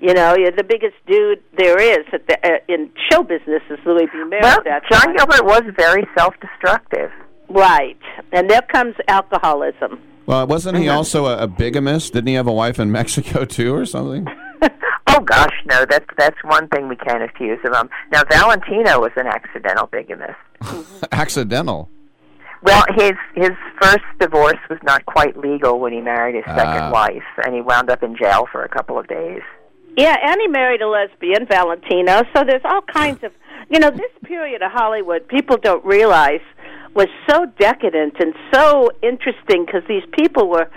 [0.00, 3.78] You know, you're the biggest dude there is at the, uh, in show business is
[3.86, 4.24] Louis B.
[4.28, 4.40] Mayer.
[4.42, 4.60] Well,
[4.90, 5.16] John time.
[5.16, 7.10] Gilbert was very self-destructive.
[7.48, 7.98] Right,
[8.32, 10.00] and there comes alcoholism.
[10.26, 12.14] Well, wasn't he also a, a bigamist?
[12.14, 14.26] Didn't he have a wife in Mexico too, or something?
[15.16, 17.88] Oh gosh, no, that's that's one thing we can't accuse of him.
[18.10, 20.34] Now Valentino was an accidental bigamist.
[21.12, 21.88] Accidental.
[22.64, 23.50] Well, his his
[23.80, 26.90] first divorce was not quite legal when he married his second Ah.
[26.90, 29.42] wife, and he wound up in jail for a couple of days.
[29.96, 32.22] Yeah, and he married a lesbian, Valentino.
[32.34, 33.32] So there's all kinds of,
[33.68, 36.40] you know, this period of Hollywood, people don't realize
[36.94, 40.68] was so decadent and so interesting because these people were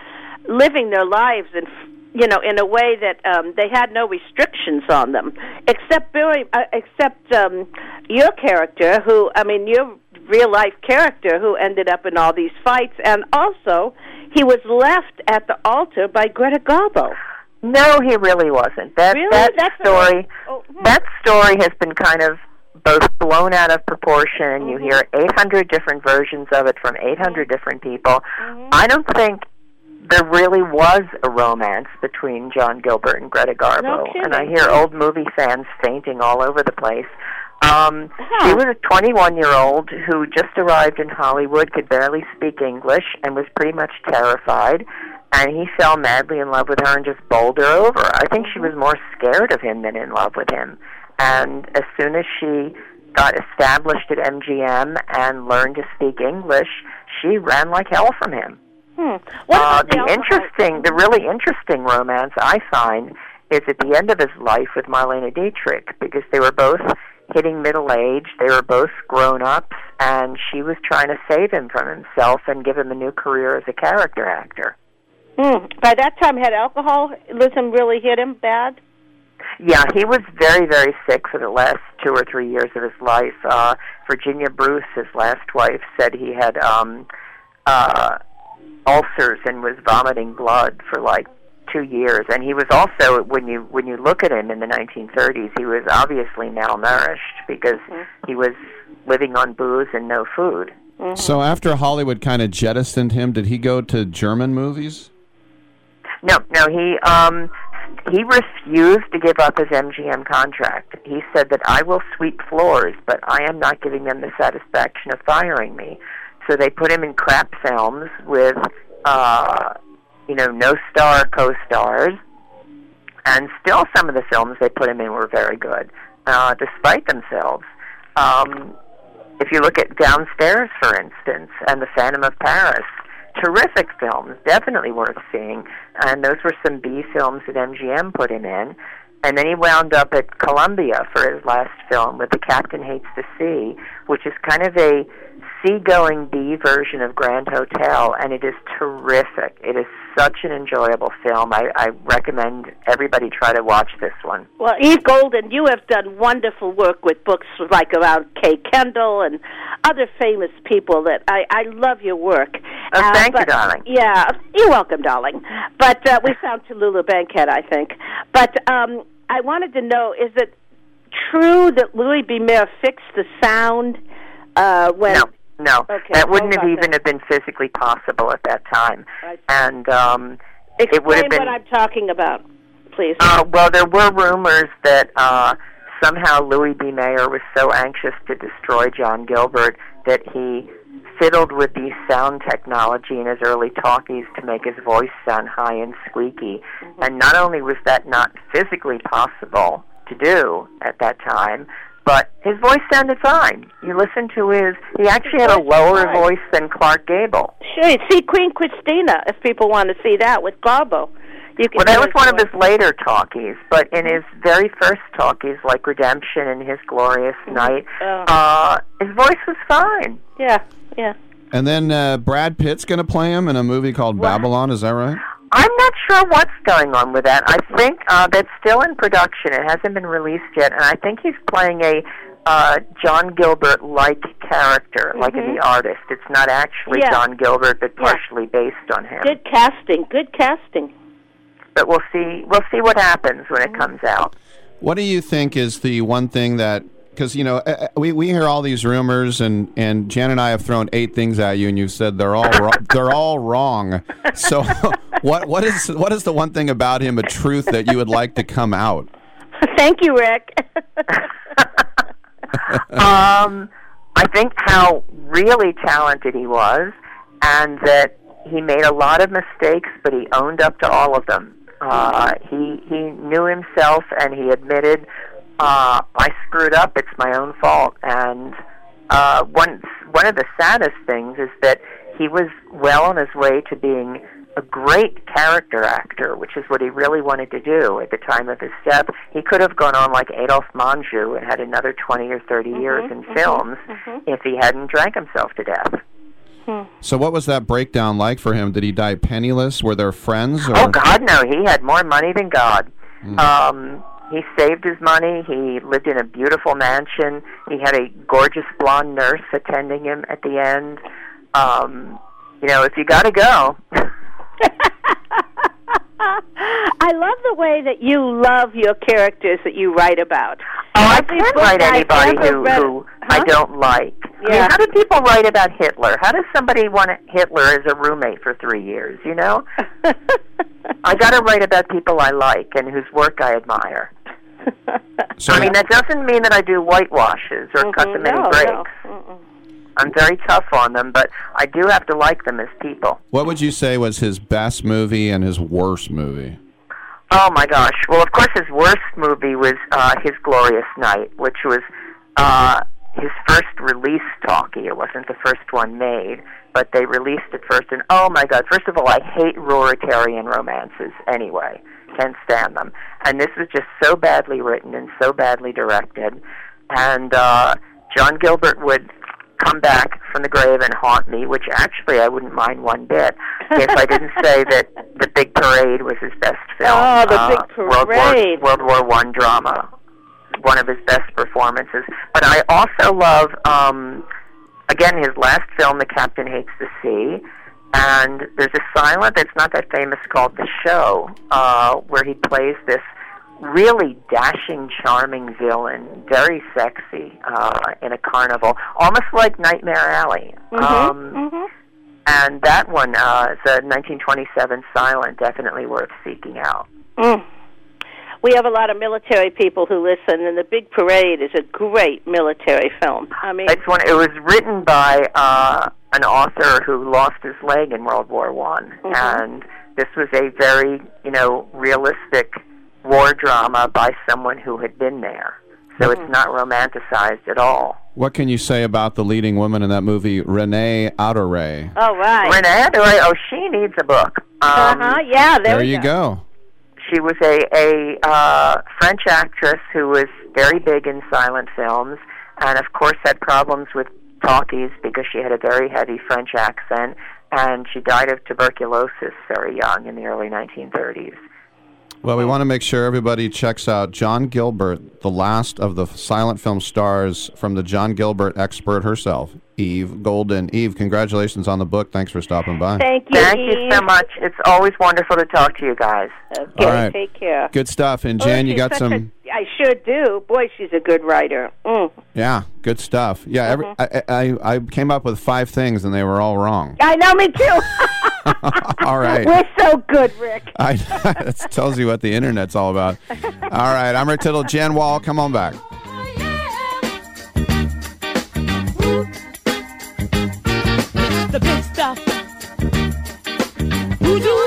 [0.50, 1.66] living their lives in,
[2.14, 5.34] you know, in a way that um, they had no restrictions on them,
[5.68, 7.68] except very, uh, except um,
[8.10, 9.96] your character, who, I mean, your
[10.30, 13.94] real life character, who ended up in all these fights, and also
[14.34, 17.14] he was left at the altar by Greta Garbo.
[17.64, 18.96] No, he really wasn't.
[18.98, 19.30] That Really?
[19.32, 22.38] that That's story Oh, that story has been kind of
[22.84, 24.84] both blown out of proportion and Mm-hmm.
[24.84, 28.22] you hear 800 different versions of it from 800 different people.
[28.42, 28.70] Mm-hmm.
[28.72, 29.42] I don't think
[30.10, 34.70] there really was a romance between John Gilbert and Greta Garbo, No and I hear
[34.70, 37.08] old movie fans fainting all over the place.
[37.62, 38.10] Um,
[38.44, 43.06] She was a 21 year old who just arrived in Hollywood, could barely speak English,
[43.24, 44.86] and was pretty much terrified.
[45.34, 48.00] And he fell madly in love with her and just bowled her over.
[48.00, 50.78] I think she was more scared of him than in love with him.
[51.20, 52.74] And as soon as she
[53.14, 56.70] got established at MGM and learned to speak English,
[57.22, 58.60] she ran like hell from him.
[58.96, 59.18] Hmm.
[59.48, 63.14] What Uh, the the interesting, the really interesting romance I find
[63.52, 66.82] is at the end of his life with Marlene Dietrich because they were both
[67.34, 71.70] hitting middle age, they were both grown ups, and she was trying to save him
[71.70, 74.78] from himself and give him a new career as a character actor.
[75.38, 75.66] Hmm.
[75.82, 78.82] By that time, had alcoholism really hit him bad?
[79.60, 83.02] Yeah, he was very, very sick for the last two or three years of his
[83.02, 83.34] life.
[83.44, 83.76] Uh,
[84.10, 87.06] Virginia Bruce, his last wife, said he had um,
[87.66, 88.18] uh,
[88.88, 91.28] ulcers and was vomiting blood for like
[91.72, 92.26] two years.
[92.30, 95.66] And he was also, when you when you look at him in the 1930s, he
[95.66, 97.80] was obviously malnourished because
[98.28, 98.54] he was
[99.06, 100.72] living on booze and no food.
[101.16, 105.12] So after Hollywood kind of jettisoned him, did he go to German movies?
[106.24, 107.50] No, no, he um
[108.12, 110.96] he refused to give up his MGM contract.
[111.06, 115.12] He said that I will sweep floors, but I am not giving them the satisfaction
[115.14, 116.00] of firing me.
[116.50, 118.58] So they put him in crap films with
[119.06, 119.74] uh
[120.28, 122.14] you know, no star co-stars.
[123.26, 125.90] And still some of the films they put him in were very good,
[126.26, 127.66] uh despite themselves.
[128.16, 128.76] Um
[129.40, 132.86] if you look at Downstairs, for instance, and The Phantom of Paris,
[133.44, 135.64] terrific films, definitely worth seeing.
[136.06, 138.76] And those were some B films that MGM put him in.
[139.24, 143.06] And then he wound up at Columbia for his last film with The Captain Hates
[143.16, 145.06] the Sea, which is kind of a
[145.66, 149.58] seagoing B version of Grand Hotel, and it is terrific.
[149.64, 149.86] It is
[150.18, 151.54] such an enjoyable film.
[151.54, 154.48] I, I recommend everybody try to watch this one.
[154.60, 159.40] Well, Eve Golden, you have done wonderful work with books like around Kay Kendall and
[159.84, 162.58] other famous people that I, I love your work.
[162.94, 163.84] Oh, Uh, thank you, darling.
[163.86, 165.42] Yeah, you're welcome, darling.
[165.78, 167.92] But uh, we found Tallulah Bankhead, I think.
[168.34, 170.58] But um, I wanted to know: is it
[171.32, 172.40] true that Louis B.
[172.40, 173.98] Mayer fixed the sound
[174.56, 175.14] uh, when?
[175.14, 175.26] No,
[175.60, 179.06] no, Okay, that wouldn't have even have been physically possible at that time.
[179.50, 180.38] And um,
[180.80, 182.46] it would Explain have been what I'm talking about,
[182.92, 183.16] please.
[183.20, 185.56] Uh, well, there were rumors that uh,
[186.04, 186.92] somehow Louis B.
[186.92, 190.70] Mayer was so anxious to destroy John Gilbert that he
[191.20, 195.74] fiddled with the sound technology in his early talkies to make his voice sound high
[195.74, 196.62] and squeaky.
[197.02, 201.68] And not only was that not physically possible to do at that time,
[202.08, 203.70] but his voice sounded fine.
[203.84, 206.16] You listen to his, he actually had a lower fine.
[206.16, 207.56] voice than Clark Gable.
[207.76, 211.10] Sure, see Queen Christina if people want to see that with Garbo.
[211.60, 214.70] You can Well, that was his one of his later talkies, but in his very
[214.82, 218.24] first talkies, like Redemption and His Glorious Night, Oh.
[218.28, 220.20] uh, his voice was fine.
[220.40, 220.60] Yeah,
[220.98, 221.14] yeah.
[221.52, 224.70] And then uh, Brad Pitt's going to play him in a movie called Babylon.
[224.70, 225.18] Is that right?
[225.52, 227.44] I'm not sure what's going on with that.
[227.48, 229.54] I think uh, that's still in production.
[229.54, 232.02] It hasn't been released yet, and I think he's playing a
[232.46, 235.56] uh, John Gilbert-like character, like in.
[235.56, 236.00] The Artist.
[236.10, 237.12] It's not actually Yeah.
[237.12, 239.22] John Gilbert, but partially based on him.
[239.22, 240.06] Good casting.
[240.10, 240.94] Good casting.
[241.74, 242.44] But we'll see.
[242.48, 244.36] We'll see what happens when it comes out.
[244.80, 246.84] What do you think is the one thing that
[247.18, 250.40] because you know uh, uh, we, we hear all these rumors and and Jan and
[250.40, 253.40] I have thrown eight things at you and you've said they're all wrong, they're all
[253.40, 254.04] wrong.
[254.36, 254.64] So
[255.22, 258.08] what what is what is the one thing about him a truth that you would
[258.08, 259.10] like to come out?
[259.76, 260.54] Thank you, Rick.
[262.92, 263.68] um,
[264.16, 266.94] I think how really talented he was,
[267.42, 271.26] and that he made a lot of mistakes, but he owned up to all of
[271.26, 271.56] them.
[271.82, 275.08] Uh, he he knew himself, and he admitted,
[275.60, 276.98] uh, "I screwed up.
[276.98, 278.54] It's my own fault." And
[279.10, 279.82] uh, one
[280.12, 281.82] one of the saddest things is that
[282.18, 284.26] he was well on his way to being
[284.58, 288.50] a great character actor, which is what he really wanted to do at the time
[288.50, 289.06] of his death.
[289.32, 293.12] He could have gone on like Adolphe Menjou and had another 20 or 30 years
[293.12, 293.78] in films
[294.26, 295.94] if he hadn't drank himself to death.
[297.00, 298.72] So what was that breakdown like for him?
[298.74, 299.84] Did he die penniless?
[299.84, 300.68] Were there friends?
[300.68, 300.76] Or?
[300.76, 301.44] Oh God, no!
[301.48, 302.92] He had more money than God.
[303.38, 305.44] Um, he saved his money.
[305.48, 307.42] He lived in a beautiful mansion.
[307.70, 311.00] He had a gorgeous blonde nurse attending him at the end.
[311.54, 312.20] Um,
[312.62, 313.78] you know, if you got to go,
[316.20, 320.60] I love the way that you love your characters that you write about.
[320.96, 324.16] Oh, I can't write anybody who, read- who I don't like.
[324.46, 326.18] I mean, how do people write about Hitler?
[326.22, 329.20] How does somebody want Hitler as a roommate for three years?
[329.26, 329.64] You know,
[331.04, 334.12] I got to write about people I like and whose work I admire.
[335.50, 338.90] I mean, that doesn't mean that I do whitewashes or cut them any breaks.
[339.06, 339.40] no.
[339.98, 343.20] I'm very tough on them, but I do have to like them as people.
[343.32, 346.60] What would you say was his best movie and his worst movie?
[347.32, 347.96] Oh my gosh!
[348.08, 351.82] Well, of course, his worst movie was uh, His Glorious Night, which was
[352.38, 352.82] uh,
[353.16, 354.86] his first release talkie.
[354.88, 356.42] It wasn't the first one made,
[356.74, 357.88] but they released it first.
[357.92, 358.64] And oh my God!
[358.72, 361.12] First of all, I hate Ruritanian romances.
[361.28, 361.82] Anyway,
[362.18, 362.92] can't stand them.
[363.26, 366.42] And this was just so badly written and so badly directed.
[366.90, 367.76] And uh,
[368.16, 369.10] John Gilbert would
[369.64, 373.36] come back from the grave and haunt me, which actually I wouldn't mind one bit
[373.72, 374.88] if I didn't say that
[375.20, 376.92] The Big Parade was his best film.
[376.94, 378.62] Oh, The uh, Big World War, Parade.
[378.62, 379.90] World War One drama,
[380.62, 382.04] one of his best performances.
[382.34, 384.24] But I also love, um,
[384.90, 387.44] again, his last film, The Captain Hates the Sea.
[388.00, 392.76] And there's a silent that's not that famous called The Show, uh, where he plays
[392.86, 393.02] this
[393.60, 400.54] really dashing, charming villain, very sexy uh, in a carnival, almost like Nightmare Alley.
[400.72, 401.68] Mhm, Um,
[402.30, 406.86] And that one, uh, it's a 1927 silent, definitely worth seeking out.
[407.18, 407.42] Mm.
[408.44, 411.64] We have a lot of military people who listen, and The Big Parade is a
[411.64, 413.28] great military film.
[413.42, 414.02] I mean, It's one.
[414.08, 418.94] It was written by uh, an author who lost his leg in World War One,
[419.04, 419.64] and
[419.96, 422.54] this was a very, you know, realistic
[423.04, 425.56] war drama by someone who had been there.
[426.00, 427.98] So it's not romanticized at all.
[428.14, 431.90] What can you say about the leading woman in that movie, Renee Adoree?
[431.96, 432.54] oh right.
[432.54, 434.38] Renee Adoree, oh, she needs a book.
[434.62, 435.20] Um, uh huh.
[435.26, 435.58] Yeah.
[435.58, 436.04] There, There we you go.
[436.36, 436.42] go.
[437.10, 442.18] She was a a uh, French actress who was very big in silent films,
[442.60, 444.08] and of course had problems with
[444.42, 447.16] talkies because she had a very heavy French accent,
[447.52, 451.36] and she died of tuberculosis very young in the early 1930s.
[452.24, 456.06] Well, we want to make sure everybody checks out John Gilbert, the last of the
[456.06, 460.74] silent film stars from the John Gilbert expert herself, Eve Golden.
[460.74, 462.12] Eve, congratulations on the book.
[462.12, 462.98] Thanks for stopping by.
[462.98, 463.40] Thank you.
[463.40, 464.26] Thank you so much.
[464.42, 466.30] It's always wonderful to talk to you guys.
[466.58, 466.86] Okay.
[466.86, 467.14] All right.
[467.14, 467.70] Take care.
[467.72, 468.26] Good stuff.
[468.26, 469.14] And Oh, you got some.
[469.14, 470.44] a- I sure do.
[470.48, 471.72] Boy, she's a good writer.
[471.86, 472.12] Mm.
[472.34, 473.44] Yeah, good stuff.
[473.48, 476.98] Yeah, every, I, I I came up with five things and they were all wrong.
[477.00, 477.80] I know, me too.
[479.06, 479.46] all right.
[479.46, 480.64] We're so good, Rick.
[480.80, 483.18] I, that tells you what the internet's all about.
[483.30, 484.64] All right, I'm Rick Tittle.
[484.64, 485.76] Jan Wall, come on back.
[491.52, 492.18] The big stuff.
[494.20, 494.67] Who do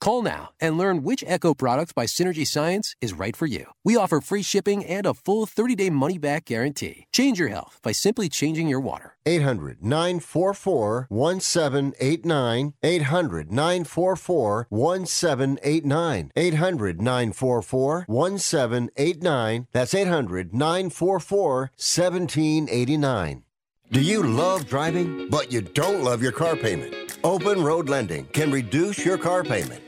[0.00, 3.66] Call now and learn which Echo product by Synergy Science is right for you.
[3.84, 7.06] We offer free shipping and a full 30 day money back guarantee.
[7.12, 9.16] Change your health by simply changing your water.
[9.26, 12.74] 800 944 1789.
[12.82, 16.32] 800 944 1789.
[16.36, 19.66] 800 944 1789.
[19.72, 23.42] That's 800 944 1789.
[23.90, 26.94] Do you love driving, but you don't love your car payment?
[27.24, 29.87] Open Road Lending can reduce your car payment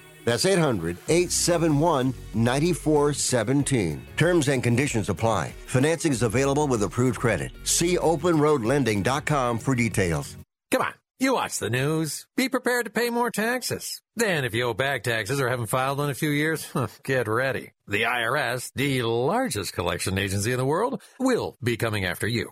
[0.25, 4.01] That's 800 871 9417.
[4.17, 5.53] Terms and conditions apply.
[5.65, 7.51] Financing is available with approved credit.
[7.63, 10.37] See openroadlending.com for details.
[10.71, 12.27] Come on, you watch the news.
[12.37, 14.01] Be prepared to pay more taxes.
[14.15, 16.69] Then, if you owe back taxes or haven't filed in a few years,
[17.03, 17.71] get ready.
[17.87, 22.51] The IRS, the largest collection agency in the world, will be coming after you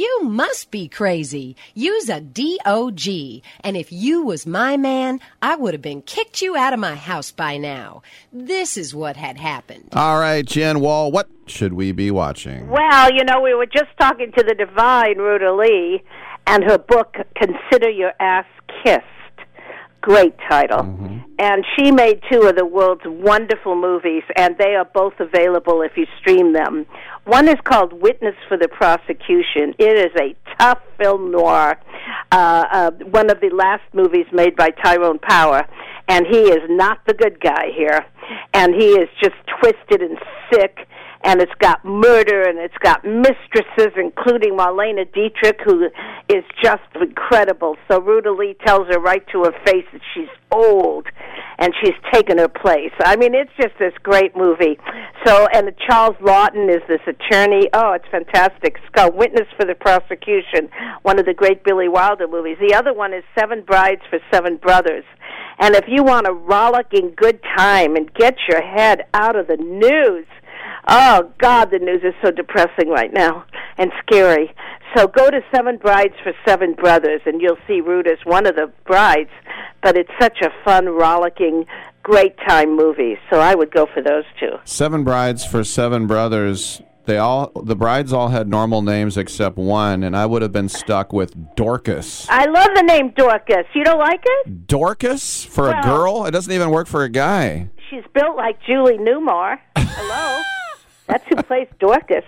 [0.00, 1.56] You must be crazy.
[1.74, 3.06] Use a DOG.
[3.62, 6.94] And if you was my man, I would have been kicked you out of my
[6.94, 8.00] house by now.
[8.32, 9.90] This is what had happened.
[9.92, 12.70] All right, Jan Wall, what should we be watching?
[12.70, 16.02] Well, you know, we were just talking to the divine Ruta Lee
[16.46, 18.46] and her book, Consider Your Ass
[18.82, 19.04] Kissed.
[20.00, 20.80] Great title.
[21.38, 25.92] And she made two of the world's wonderful movies, and they are both available if
[25.96, 26.86] you stream them.
[27.24, 29.74] One is called Witness for the Prosecution.
[29.78, 31.78] It is a tough film noir,
[32.32, 35.66] uh, uh, one of the last movies made by Tyrone Power,
[36.08, 38.04] and he is not the good guy here.
[38.54, 40.18] And he is just twisted and
[40.52, 40.86] sick
[41.22, 45.86] and it's got murder and it's got mistresses, including Marlena Dietrich, who
[46.28, 47.76] is just incredible.
[47.90, 51.06] So Ruta Lee tells her right to her face that she's old
[51.58, 52.92] and she's taken her place.
[53.04, 54.78] I mean, it's just this great movie.
[55.26, 57.68] So, and Charles Laughton is this attorney.
[57.74, 58.78] Oh, it's fantastic.
[58.96, 60.70] Called Witness for the Prosecution,
[61.02, 62.56] one of the great Billy Wilder movies.
[62.66, 65.04] The other one is Seven Brides for Seven Brothers.
[65.58, 69.58] And if you want a rollicking good time and get your head out of the
[69.58, 70.26] news,
[70.92, 73.44] Oh God, the news is so depressing right now
[73.78, 74.52] and scary.
[74.96, 78.56] So go to Seven Brides for Seven Brothers, and you'll see Ruta as one of
[78.56, 79.30] the brides.
[79.82, 81.64] But it's such a fun, rollicking,
[82.02, 83.16] great time movie.
[83.30, 84.56] So I would go for those two.
[84.64, 86.82] Seven brides for seven brothers.
[87.06, 90.68] They all the brides all had normal names except one, and I would have been
[90.68, 92.26] stuck with Dorcas.
[92.28, 93.66] I love the name Dorcas.
[93.74, 94.66] You don't like it?
[94.66, 96.26] Dorcas for a girl?
[96.26, 97.70] It doesn't even work for a guy.
[97.88, 99.58] She's built like Julie Newmar.
[99.76, 100.42] Hello,
[101.10, 102.24] that's who plays Dorcas.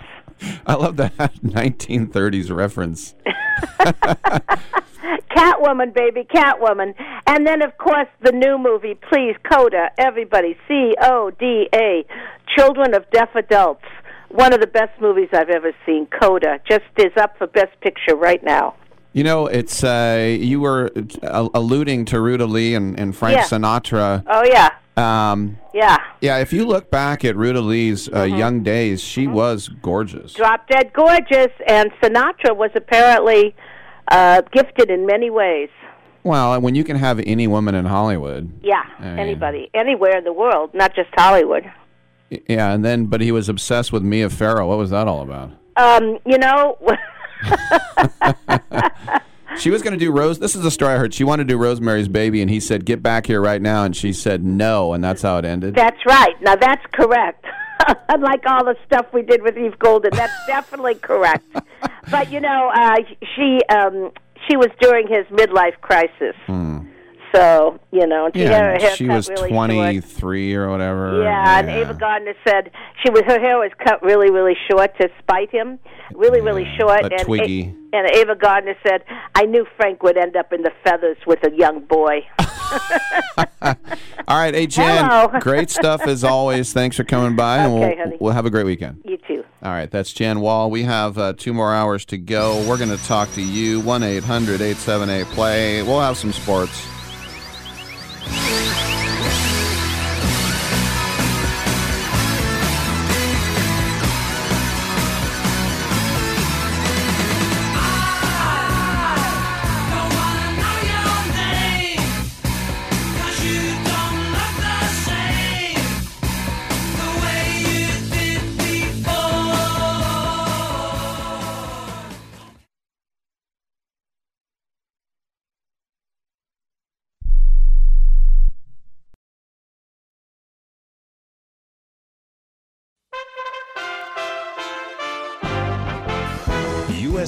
[0.67, 3.15] I love that 1930s reference.
[5.31, 6.95] Catwoman, baby, Catwoman.
[7.27, 12.05] And then, of course, the new movie, please, Coda, everybody, C O D A,
[12.57, 13.85] Children of Deaf Adults.
[14.29, 16.59] One of the best movies I've ever seen, Coda.
[16.69, 18.75] Just is up for Best Picture right now.
[19.13, 20.91] You know, it's uh, you were
[21.23, 23.45] uh, alluding to Ruta Lee and, and Frank Yeah.
[23.45, 24.25] Sinatra.
[24.27, 24.71] Oh, yeah.
[24.97, 25.97] Um, Yeah.
[26.21, 28.37] yeah, if you look back at Ruta Lee's uh, Mm-hmm.
[28.37, 30.35] young days, she was gorgeous.
[30.35, 31.49] Drop Dead Gorgeous.
[31.67, 33.55] And Sinatra was apparently
[34.09, 35.71] uh, gifted in many ways.
[36.25, 40.25] Well, when you can have any woman in Hollywood, Yeah, I mean- anybody, anywhere in
[40.25, 41.65] the world, not just Hollywood.
[42.49, 44.69] yeah, and then but he was obsessed with Mia Farrow.
[44.69, 45.51] What was that all about?
[45.77, 46.77] Um, you know,
[49.59, 50.39] She was going to do Rose.
[50.39, 51.15] This is the story I heard.
[51.15, 53.97] She wanted to do Rosemary's Baby, and he said, "Get back here right now," and
[53.97, 55.75] she said no, and that's how it ended.
[55.75, 56.35] That's right.
[56.41, 57.45] Now that's correct.
[58.09, 61.45] Unlike all the stuff we did with Eve Golden, that's definitely correct.
[62.11, 62.97] But you know, uh,
[63.37, 64.11] she um,
[64.49, 66.35] she was during his midlife crisis,
[67.35, 71.23] so you know, she yeah, she was really twenty-three or whatever.
[71.23, 72.71] Yeah, and Ava Gardner said
[73.03, 75.79] she was her hair was cut really, really short to spite him,
[76.15, 77.01] really, really short.
[77.01, 79.03] a and A- and Ava Gardner said,
[79.35, 82.27] "I knew Frank would end up in the feathers with a young boy."
[83.63, 85.29] All right, hey Hello.
[85.41, 86.73] great stuff as always.
[86.73, 88.17] Thanks for coming by, and Okay, we'll, honey.
[88.21, 89.03] we'll have a great weekend.
[89.05, 89.45] you too.
[89.63, 90.71] All right, that's Jan Wall.
[90.71, 92.67] We have uh, two more hours to go.
[92.69, 93.81] We're going to talk to you.
[93.81, 95.83] 1 800 878 play.
[95.83, 96.85] We'll have some sports.
[98.25, 98.92] Thank you.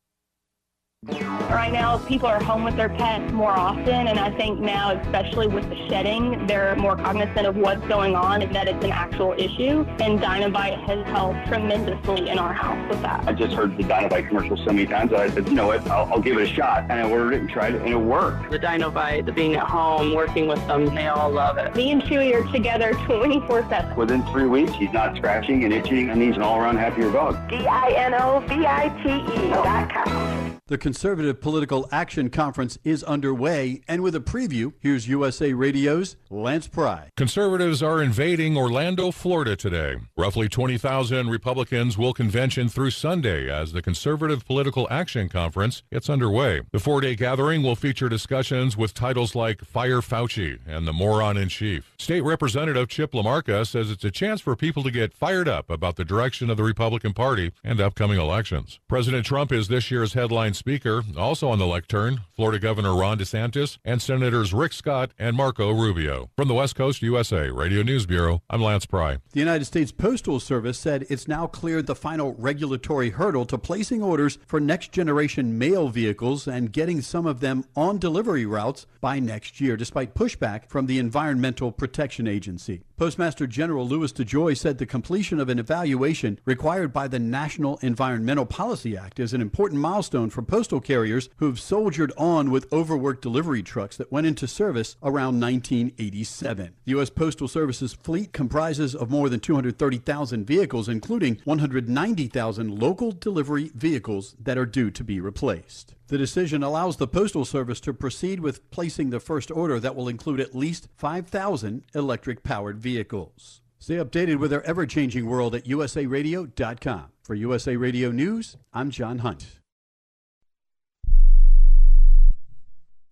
[1.49, 5.46] Right now, people are home with their pets more often, and I think now, especially
[5.46, 9.32] with the shedding, they're more cognizant of what's going on and that it's an actual
[9.32, 9.86] issue.
[10.01, 13.26] And Dinovite has helped tremendously in our house with that.
[13.28, 15.88] I just heard the Dinovite commercial so many times that I said, you know what,
[15.88, 16.82] I'll, I'll give it a shot.
[16.90, 18.51] And I ordered it and tried it, and it worked.
[18.51, 21.76] The Dinovite, the being at home, working with them, they all love it.
[21.76, 23.94] Me and Chewy are together 24-7.
[23.94, 27.49] Within three weeks, he's not scratching and itching, and he's an all-around happier dog.
[27.49, 30.49] D-I-N-O-V-I-T-E dot com.
[30.89, 37.11] Conservative Political Action Conference is underway, and with a preview, here's USA Radio's Lance Pry.
[37.14, 39.97] Conservatives are invading Orlando, Florida today.
[40.16, 46.62] Roughly 20,000 Republicans will convention through Sunday as the Conservative Political Action Conference gets underway.
[46.72, 51.36] The four day gathering will feature discussions with titles like Fire Fauci and the Moron
[51.36, 51.93] in Chief.
[51.99, 55.97] State Representative Chip LaMarca says it's a chance for people to get fired up about
[55.97, 58.80] the direction of the Republican Party and upcoming elections.
[58.89, 60.78] President Trump is this year's headline Speaker.
[61.16, 66.31] Also on the lectern, Florida Governor Ron DeSantis and Senators Rick Scott and Marco Rubio.
[66.37, 69.18] From the West Coast USA Radio News Bureau, I'm Lance Pry.
[69.33, 74.03] The United States Postal Service said it's now cleared the final regulatory hurdle to placing
[74.03, 79.18] orders for next generation mail vehicles and getting some of them on delivery routes by
[79.18, 82.83] next year, despite pushback from the Environmental Protection Agency.
[82.99, 88.44] Postmaster General Louis DeJoy said the completion of an evaluation required by the National Environmental
[88.44, 93.62] Policy Act is an important milestone for postal carriers who've soldiered on with overworked delivery
[93.62, 96.74] trucks that went into service around 1987.
[96.86, 97.09] The U.S.
[97.09, 104.59] Postal Service's fleet comprises of more than 230,000 vehicles, including 190,000 local delivery vehicles that
[104.59, 105.94] are due to be replaced.
[106.09, 110.09] The decision allows the Postal Service to proceed with placing the first order that will
[110.09, 113.61] include at least 5,000 electric powered vehicles.
[113.78, 117.04] Stay updated with our ever changing world at usaradio.com.
[117.22, 119.61] For USA Radio News, I'm John Hunt.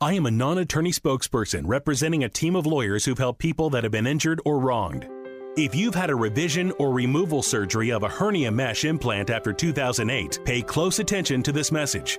[0.00, 3.84] I am a non attorney spokesperson representing a team of lawyers who've helped people that
[3.84, 5.06] have been injured or wronged.
[5.58, 10.40] If you've had a revision or removal surgery of a hernia mesh implant after 2008,
[10.46, 12.18] pay close attention to this message.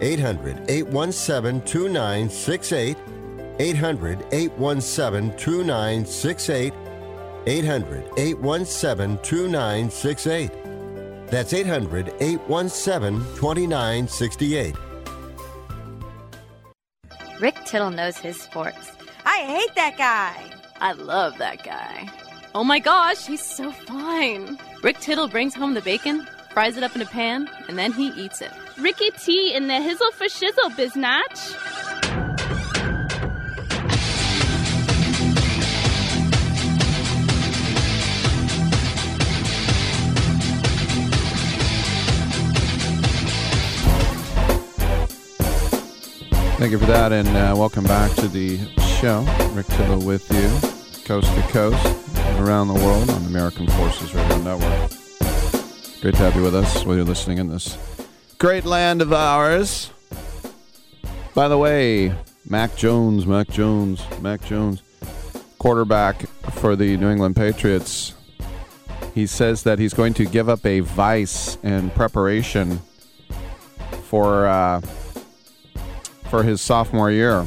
[0.00, 2.96] 800 817 2968.
[3.58, 6.72] 800 817 2968.
[7.46, 10.50] 800 817 2968.
[11.28, 14.74] That's 800 817 2968.
[17.40, 18.92] Rick Tittle knows his sports.
[19.24, 20.42] I hate that guy.
[20.80, 22.08] I love that guy.
[22.54, 24.58] Oh my gosh, he's so fine.
[24.82, 28.08] Rick Tittle brings home the bacon, fries it up in a pan, and then he
[28.08, 28.50] eats it.
[28.80, 31.56] Ricky T in the hizzle for shizzle, biznatch.
[46.58, 48.58] Thank you for that, and uh, welcome back to the
[49.00, 49.24] show.
[49.54, 51.84] Rick Tittle with you, coast to coast,
[52.38, 54.90] around the world on American Forces Radio Network.
[56.00, 57.76] Great to have you with us while you're listening in this
[58.38, 59.90] great land of ours.
[61.34, 62.14] By the way,
[62.48, 64.82] Mac Jones, Mac Jones, Mac Jones,
[65.58, 66.22] quarterback
[66.52, 68.14] for the New England Patriots.
[69.14, 72.80] He says that he's going to give up a vice in preparation
[74.04, 74.80] for uh,
[76.30, 77.46] for his sophomore year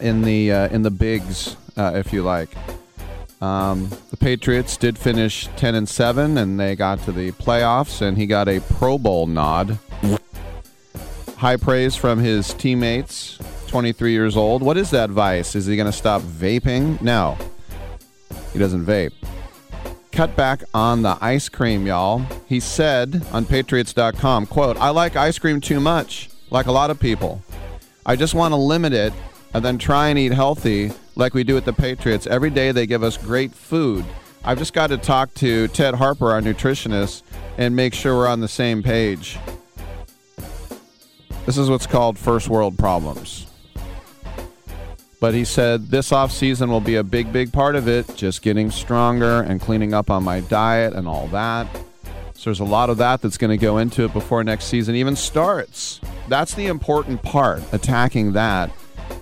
[0.00, 2.50] in the uh, in the bigs, uh, if you like.
[3.40, 8.16] Um, the Patriots did finish ten and seven, and they got to the playoffs, and
[8.16, 9.78] he got a Pro Bowl nod.
[11.36, 13.38] High praise from his teammates.
[13.68, 14.62] Twenty three years old.
[14.62, 15.54] What is that vice?
[15.54, 17.00] Is he going to stop vaping?
[17.02, 17.36] No,
[18.52, 19.12] he doesn't vape.
[20.10, 22.26] Cut back on the ice cream, y'all.
[22.46, 26.98] He said on Patriots.com, "quote I like ice cream too much, like a lot of
[26.98, 27.42] people."
[28.04, 29.12] I just want to limit it
[29.54, 32.26] and then try and eat healthy like we do at the Patriots.
[32.26, 34.04] Every day they give us great food.
[34.44, 37.22] I've just got to talk to Ted Harper, our nutritionist,
[37.56, 39.38] and make sure we're on the same page.
[41.44, 43.46] This is what's called first world problems.
[45.20, 48.42] But he said this off season will be a big, big part of it, just
[48.42, 51.66] getting stronger and cleaning up on my diet and all that.
[52.34, 54.94] So there's a lot of that that's going to go into it before next season
[54.94, 56.00] even starts.
[56.28, 58.70] That's the important part, attacking that.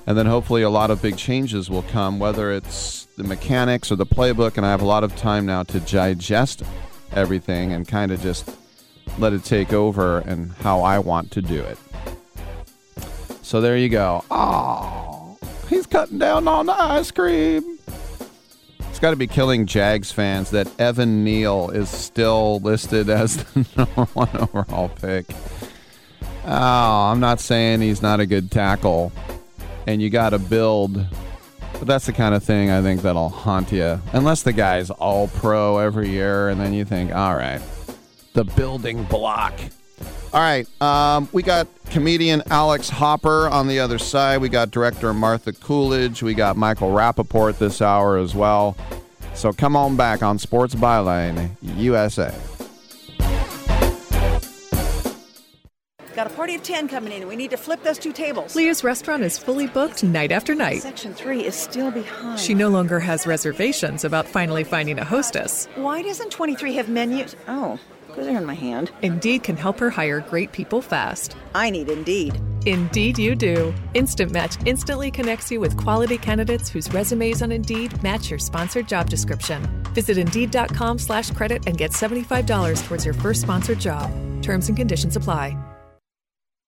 [0.07, 3.97] And then hopefully a lot of big changes will come, whether it's the mechanics or
[3.97, 4.57] the playbook.
[4.57, 6.63] And I have a lot of time now to digest
[7.13, 8.49] everything and kind of just
[9.19, 11.79] let it take over and how I want to do it.
[13.43, 14.25] So there you go.
[14.31, 17.79] Oh, he's cutting down on the ice cream.
[18.97, 23.67] It's got to be killing Jags fans that Evan Neal is still listed as the
[23.77, 25.27] number one overall pick.
[26.47, 29.13] Oh, I'm not saying he's not a good tackle,
[29.87, 30.95] and you got to build,
[31.73, 34.01] but that's the kind of thing I think that'll haunt you.
[34.13, 37.61] Unless the guy's all pro every year, and then you think, all right,
[38.35, 39.55] the building block.
[40.33, 44.41] All right, um, we got comedian Alex Hopper on the other side.
[44.41, 46.23] We got director Martha Coolidge.
[46.23, 48.77] We got Michael Rapaport this hour as well.
[49.35, 52.35] So come on back on Sports Byline USA.
[56.17, 58.57] Got a party of 10 coming in, and we need to flip those two tables.
[58.57, 60.81] Leah's restaurant is fully booked night after night.
[60.81, 62.41] Section 3 is still behind.
[62.41, 65.67] She no longer has reservations about finally finding a hostess.
[65.75, 67.37] Why doesn't 23 have menus?
[67.49, 68.91] Oh, because they're in my hand.
[69.03, 71.37] Indeed can help her hire great people fast.
[71.55, 72.41] I need Indeed.
[72.65, 73.75] Indeed, you do.
[73.93, 78.89] Instant Match instantly connects you with quality candidates whose resumes on Indeed match your sponsored
[78.89, 79.63] job description.
[79.93, 84.11] Visit Indeed.com slash credit and get $75 towards your first sponsored job.
[84.43, 85.55] Terms and conditions apply.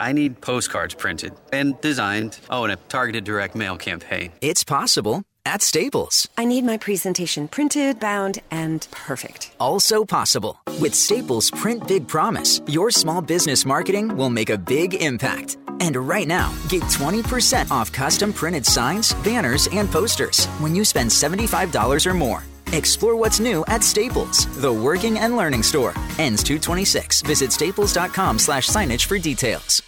[0.00, 2.38] I need postcards printed and designed.
[2.50, 4.32] Oh, and a targeted direct mail campaign.
[4.40, 6.28] It's possible at Staples.
[6.36, 9.52] I need my presentation printed, bound, and perfect.
[9.58, 10.60] Also possible.
[10.80, 15.56] With Staples Print Big Promise, your small business marketing will make a big impact.
[15.80, 21.10] And right now, get 20% off custom printed signs, banners, and posters when you spend
[21.10, 22.42] $75 or more.
[22.72, 25.94] Explore what's new at Staples, the working and learning store.
[26.18, 27.22] Ends 226.
[27.22, 29.87] Visit staples.com slash signage for details.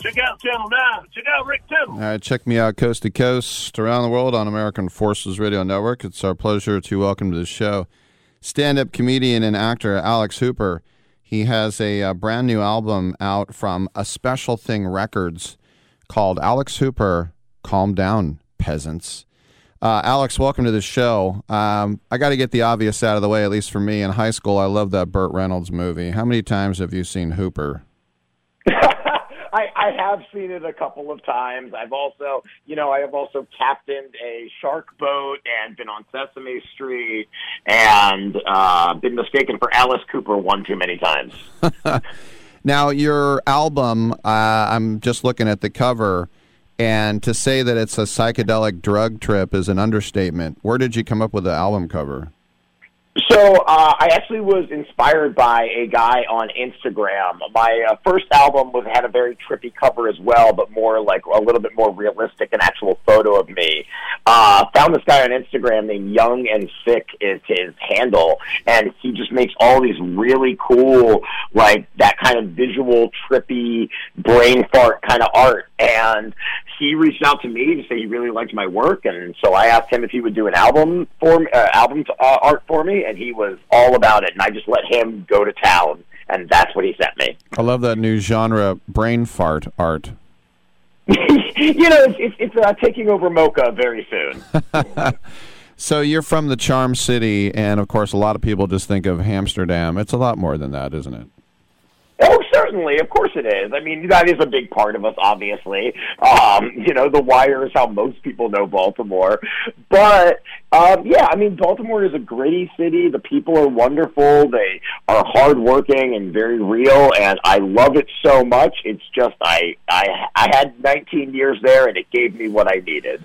[0.00, 1.06] check out Channel 9.
[1.12, 1.94] Check out Rick Tittle.
[1.94, 5.62] All right, check me out coast to coast around the world on American Forces Radio
[5.62, 6.04] Network.
[6.04, 7.86] It's our pleasure to welcome to the show
[8.40, 10.82] stand up comedian and actor Alex Hooper.
[11.20, 15.58] He has a, a, brand new album out from A Special Thing Records
[16.08, 17.32] called Alex Hooper
[17.62, 19.26] Calm Down, Peasants.
[19.82, 21.44] Uh, Alex, welcome to the show.
[21.48, 24.02] Um, I got to get the obvious out of the way, at least for me.
[24.02, 26.10] In high school, I loved that Burt Reynolds movie.
[26.10, 27.82] How many times have you seen Hooper?
[29.52, 31.72] I, I have seen it a couple of times.
[31.74, 36.62] I've also, you know, I have also captained a shark boat and been on Sesame
[36.74, 37.28] Street
[37.66, 41.32] and uh, been mistaken for Alice Cooper one too many times.
[42.64, 46.28] now, your album, uh, I'm just looking at the cover,
[46.78, 50.58] and to say that it's a psychedelic drug trip is an understatement.
[50.62, 52.32] Where did you come up with the album cover?
[53.26, 57.38] So uh, I actually was inspired by a guy on Instagram.
[57.52, 61.26] My uh, first album was had a very trippy cover as well, but more like
[61.26, 63.86] a little bit more realistic, an actual photo of me.
[64.24, 68.36] Uh, found this guy on Instagram named Young and Sick is his handle,
[68.66, 71.22] and he just makes all these really cool,
[71.54, 75.64] like that kind of visual, trippy, brain fart kind of art.
[75.78, 76.34] And
[76.78, 79.66] he reached out to me to say he really liked my work, and so I
[79.66, 82.84] asked him if he would do an album for uh, album to, uh, art for
[82.84, 84.32] me, and he was all about it.
[84.32, 87.36] And I just let him go to town and that's what he sent me.
[87.56, 90.12] I love that new genre, brain fart art.
[91.06, 94.44] you know, it's it's, it's uh, taking over Mocha very soon.
[95.76, 99.06] so you're from the Charm City, and of course, a lot of people just think
[99.06, 99.96] of Amsterdam.
[99.96, 101.28] It's a lot more than that, isn't it?
[102.20, 102.98] Oh, certainly.
[102.98, 103.72] Of course it is.
[103.72, 105.94] I mean, that is a big part of us, obviously.
[106.20, 109.40] Um, you know, The Wire is how most people know Baltimore.
[109.88, 110.42] But,
[110.72, 113.08] um, yeah, I mean, Baltimore is a gritty city.
[113.08, 114.50] The people are wonderful.
[114.50, 118.76] They are hardworking and very real, and I love it so much.
[118.84, 122.80] It's just, I, I, I had 19 years there, and it gave me what I
[122.80, 123.24] needed.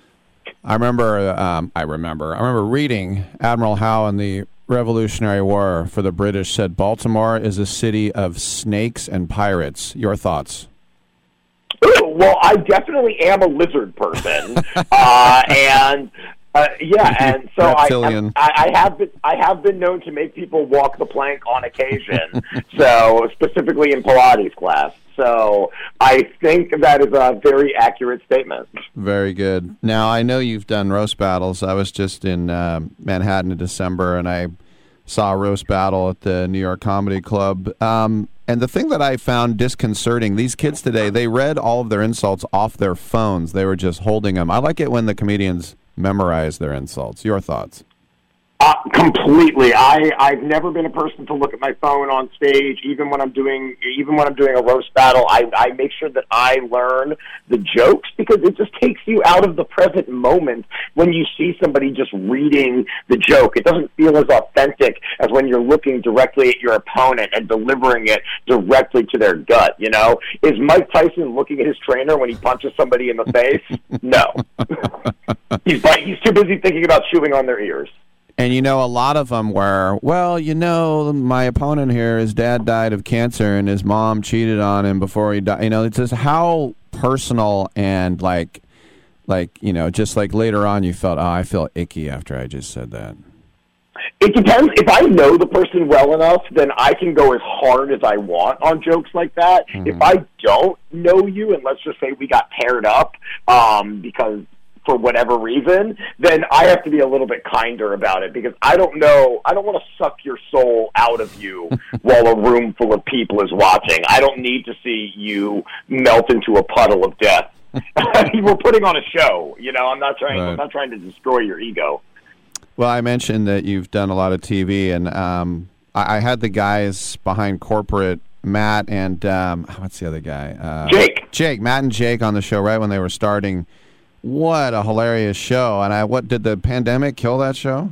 [0.64, 6.02] I remember, um, I remember, I remember reading Admiral Howe in the Revolutionary War for
[6.02, 9.96] the British said Baltimore is a city of snakes and pirates.
[9.96, 10.68] Your thoughts?
[11.82, 14.58] Well, I definitely am a lizard person,
[14.92, 16.12] uh, and
[16.56, 17.88] uh, yeah, and so I,
[18.36, 21.64] I, I have been I have been known to make people walk the plank on
[21.64, 22.42] occasion.
[22.78, 24.94] so specifically in Pilates class.
[25.16, 28.68] So I think that is a very accurate statement.
[28.96, 29.76] Very good.
[29.84, 31.62] Now I know you've done roast battles.
[31.62, 34.48] I was just in uh, Manhattan in December, and I
[35.06, 37.70] saw a roast battle at the New York Comedy Club.
[37.82, 41.90] Um, and the thing that I found disconcerting, these kids today, they read all of
[41.90, 43.54] their insults off their phones.
[43.54, 44.52] They were just holding them.
[44.52, 47.24] I like it when the comedians memorize their insults.
[47.24, 47.84] Your thoughts?
[48.64, 49.74] Uh, completely.
[49.74, 53.20] I I've never been a person to look at my phone on stage, even when
[53.20, 55.26] I'm doing even when I'm doing a roast battle.
[55.28, 57.14] I I make sure that I learn
[57.50, 61.58] the jokes because it just takes you out of the present moment when you see
[61.62, 63.58] somebody just reading the joke.
[63.58, 68.08] It doesn't feel as authentic as when you're looking directly at your opponent and delivering
[68.08, 69.76] it directly to their gut.
[69.78, 73.26] You know, is Mike Tyson looking at his trainer when he punches somebody in the
[73.26, 73.80] face?
[74.02, 74.32] no,
[75.66, 77.90] he's he's too busy thinking about chewing on their ears.
[78.38, 82.34] And you know, a lot of them were, well, you know, my opponent here, his
[82.34, 85.64] dad died of cancer and his mom cheated on him before he died.
[85.64, 88.64] You know, it's just how personal and like,
[89.28, 92.48] like, you know, just like later on you felt, oh, I feel icky after I
[92.48, 93.16] just said that.
[94.20, 94.72] It depends.
[94.78, 98.18] If I know the person well enough, then I can go as hard as I
[98.18, 99.68] want on jokes like that.
[99.70, 99.88] Mm-hmm.
[99.88, 103.16] If I don't know you, and let's just say we got paired up
[103.48, 104.42] um, because
[104.86, 108.54] for whatever reason, then I have to be a little bit kinder about it because
[108.62, 109.42] I don't know.
[109.46, 111.70] I don't want to suck your soul out of you
[112.02, 114.04] while a room full of people is watching.
[114.08, 117.52] I don't need to see you melt into a puddle of death.
[118.34, 119.58] We're putting on a show.
[119.60, 120.40] You know, I'm not trying.
[120.40, 120.50] Right.
[120.50, 122.02] I'm not trying to destroy your ego.
[122.76, 126.40] Well, I mentioned that you've done a lot of TV, and um, I, I had
[126.40, 130.52] the guys behind corporate Matt and um, what's the other guy?
[130.52, 131.32] Uh, Jake.
[131.32, 133.66] Jake, Matt and Jake on the show right when they were starting.
[134.24, 135.82] What a hilarious show!
[135.82, 137.92] And I, what did the pandemic kill that show?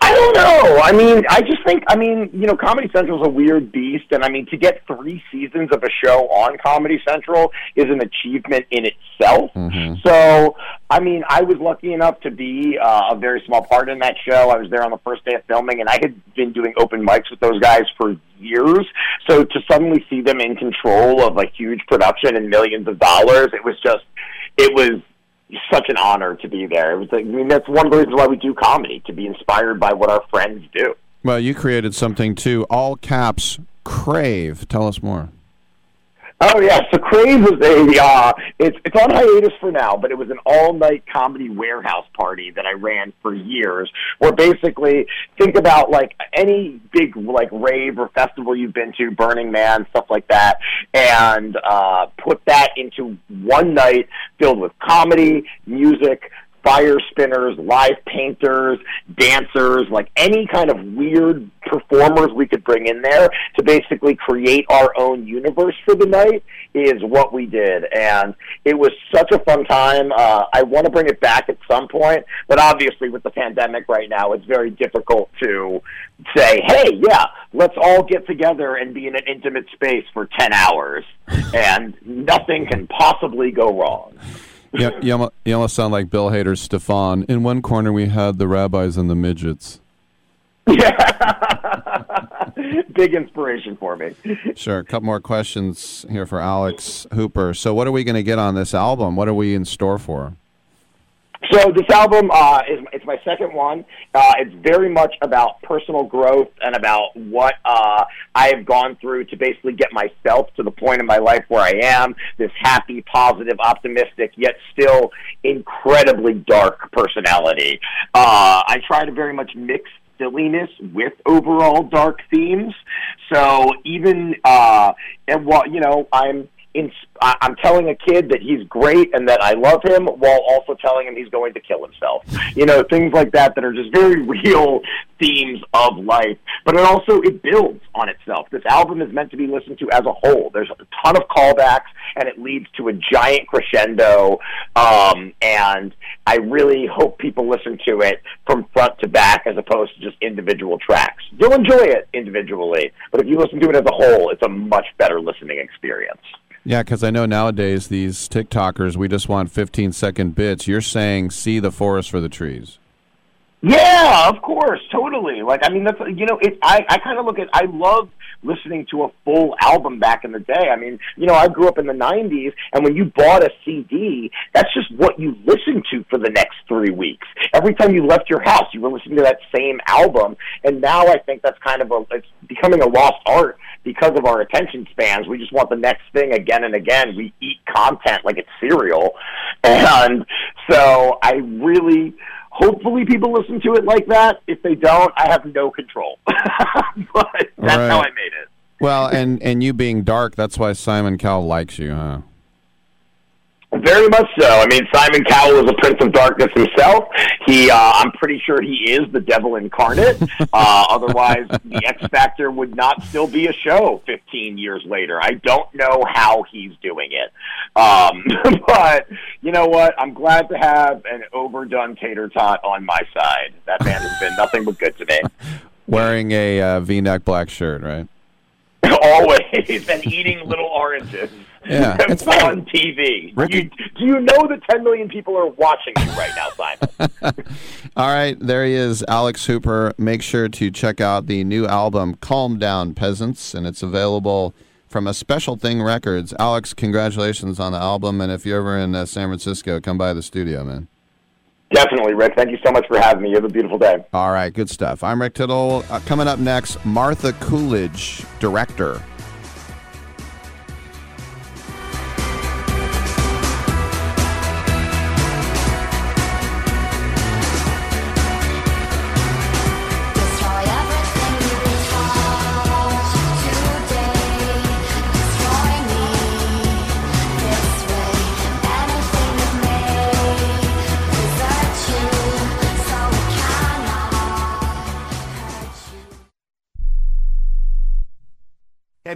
[0.00, 0.80] I don't know.
[0.82, 4.06] I mean, I just think, I mean, you know, Comedy Central is a weird beast,
[4.10, 8.00] and I mean, to get three seasons of a show on Comedy Central is an
[8.00, 9.52] achievement in itself.
[9.54, 10.00] Mm-hmm.
[10.04, 10.56] So,
[10.90, 14.16] I mean, I was lucky enough to be uh, a very small part in that
[14.28, 14.50] show.
[14.50, 17.06] I was there on the first day of filming, and I had been doing open
[17.06, 18.84] mics with those guys for years.
[19.28, 23.50] So to suddenly see them in control of a huge production and millions of dollars,
[23.52, 24.04] it was just
[24.58, 25.00] it was
[25.72, 26.92] such an honor to be there.
[26.92, 29.12] It was like, I mean, that's one of the reasons why we do comedy to
[29.12, 30.94] be inspired by what our friends do.
[31.24, 32.66] Well, you created something too.
[32.68, 34.68] All caps crave.
[34.68, 35.30] Tell us more.
[36.40, 40.14] Oh yeah, so Crave was a uh, it's it's on hiatus for now, but it
[40.16, 43.90] was an all night comedy warehouse party that I ran for years.
[44.18, 49.50] Where basically think about like any big like rave or festival you've been to, Burning
[49.50, 50.58] Man, stuff like that,
[50.94, 54.08] and uh, put that into one night
[54.38, 56.30] filled with comedy, music,
[56.68, 58.78] fire spinners, live painters,
[59.16, 64.66] dancers, like any kind of weird performers we could bring in there to basically create
[64.68, 67.84] our own universe for the night is what we did.
[67.96, 68.34] And
[68.66, 70.12] it was such a fun time.
[70.12, 73.88] Uh, I want to bring it back at some point, but obviously with the pandemic
[73.88, 75.80] right now, it's very difficult to
[76.36, 77.24] say, hey, yeah,
[77.54, 81.04] let's all get together and be in an intimate space for 10 hours
[81.54, 84.12] and nothing can possibly go wrong
[84.72, 87.24] you, you, you almost sound like Bill Hader's Stefan.
[87.24, 89.80] In one corner, we had the rabbis and the midgets.
[90.66, 91.34] Yeah.
[92.92, 94.14] Big inspiration for me.
[94.54, 94.78] Sure.
[94.78, 97.54] A couple more questions here for Alex Hooper.
[97.54, 99.16] So, what are we going to get on this album?
[99.16, 100.34] What are we in store for?
[101.52, 103.84] So this album uh, is it's my second one.
[104.12, 108.04] Uh, it's very much about personal growth and about what uh,
[108.34, 111.62] I have gone through to basically get myself to the point in my life where
[111.62, 112.16] I am.
[112.38, 115.10] This happy, positive, optimistic, yet still
[115.44, 117.80] incredibly dark personality.
[118.12, 119.88] Uh, I try to very much mix
[120.18, 122.74] silliness with overall dark themes.
[123.32, 124.92] So even uh,
[125.28, 129.42] and what you know, I'm in, I'm telling a kid that he's great and that
[129.42, 132.24] I love him while also telling him he's going to kill himself.
[132.54, 134.80] You know, things like that that are just very real
[135.18, 136.38] themes of life.
[136.64, 138.48] But it also it builds on itself.
[138.50, 140.50] This album is meant to be listened to as a whole.
[140.52, 144.38] There's a ton of callbacks and it leads to a giant crescendo.
[144.76, 145.94] Um, and
[146.26, 150.16] I really hope people listen to it from front to back as opposed to just
[150.20, 151.24] individual tracks.
[151.38, 154.48] You'll enjoy it individually, but if you listen to it as a whole, it's a
[154.48, 156.20] much better listening experience.
[156.68, 160.68] Yeah, because I know nowadays these TikTokers, we just want 15 second bits.
[160.68, 162.78] You're saying see the forest for the trees.
[163.62, 165.40] Yeah, of course, totally.
[165.40, 166.58] Like, I mean, that's you know, it.
[166.60, 167.48] I I kind of look at.
[167.54, 168.10] I love
[168.42, 170.68] listening to a full album back in the day.
[170.72, 173.50] I mean, you know, I grew up in the '90s, and when you bought a
[173.64, 177.26] CD, that's just what you listened to for the next three weeks.
[177.52, 180.36] Every time you left your house, you were listening to that same album.
[180.64, 182.04] And now I think that's kind of a.
[182.10, 185.26] It's becoming a lost art because of our attention spans.
[185.26, 187.16] We just want the next thing again and again.
[187.16, 189.12] We eat content like it's cereal,
[189.64, 190.24] and
[190.70, 192.14] so I really
[192.58, 194.40] Hopefully, people listen to it like that.
[194.48, 196.18] If they don't, I have no control.
[196.26, 196.36] but
[197.14, 197.88] that's right.
[197.88, 198.48] how I made it.
[198.80, 202.20] Well, and and you being dark, that's why Simon Cowell likes you, huh?
[203.70, 204.48] Very much so.
[204.48, 207.04] I mean, Simon Cowell is a prince of darkness himself.
[207.46, 210.20] He, uh, I'm pretty sure he is the devil incarnate.
[210.50, 215.20] Uh, otherwise, the X Factor would not still be a show 15 years later.
[215.22, 217.30] I don't know how he's doing it.
[217.78, 218.24] Um,
[218.66, 219.08] but
[219.42, 219.94] you know what?
[219.98, 223.52] I'm glad to have an overdone tater tot on my side.
[223.66, 225.20] That man has been nothing but good to me.
[225.86, 228.08] Wearing a uh, V-neck black shirt, right?
[229.02, 231.30] Always, and eating little oranges.
[231.68, 232.42] Yeah, it's fine.
[232.42, 233.36] on TV.
[233.36, 233.56] Ricky...
[233.56, 237.10] You, do you know that 10 million people are watching you right now, Simon?
[237.96, 239.92] All right, there he is, Alex Hooper.
[239.98, 244.54] Make sure to check out the new album, Calm Down Peasants, and it's available
[244.88, 246.32] from a Special Thing Records.
[246.38, 250.12] Alex, congratulations on the album, and if you're ever in uh, San Francisco, come by
[250.12, 250.88] the studio, man.
[251.72, 252.32] Definitely, Rick.
[252.34, 253.28] Thank you so much for having me.
[253.30, 254.02] You have a beautiful day.
[254.14, 255.04] All right, good stuff.
[255.04, 255.84] I'm Rick Tittle.
[255.90, 259.02] Uh, coming up next, Martha Coolidge, director.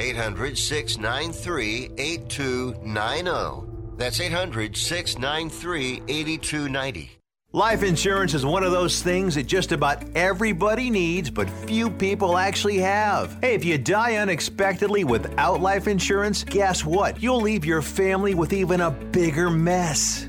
[0.00, 3.72] 800 693 8290.
[3.96, 7.10] That's 800 693 8290.
[7.52, 12.36] Life insurance is one of those things that just about everybody needs, but few people
[12.36, 13.38] actually have.
[13.40, 17.22] Hey, if you die unexpectedly without life insurance, guess what?
[17.22, 20.28] You'll leave your family with even a bigger mess.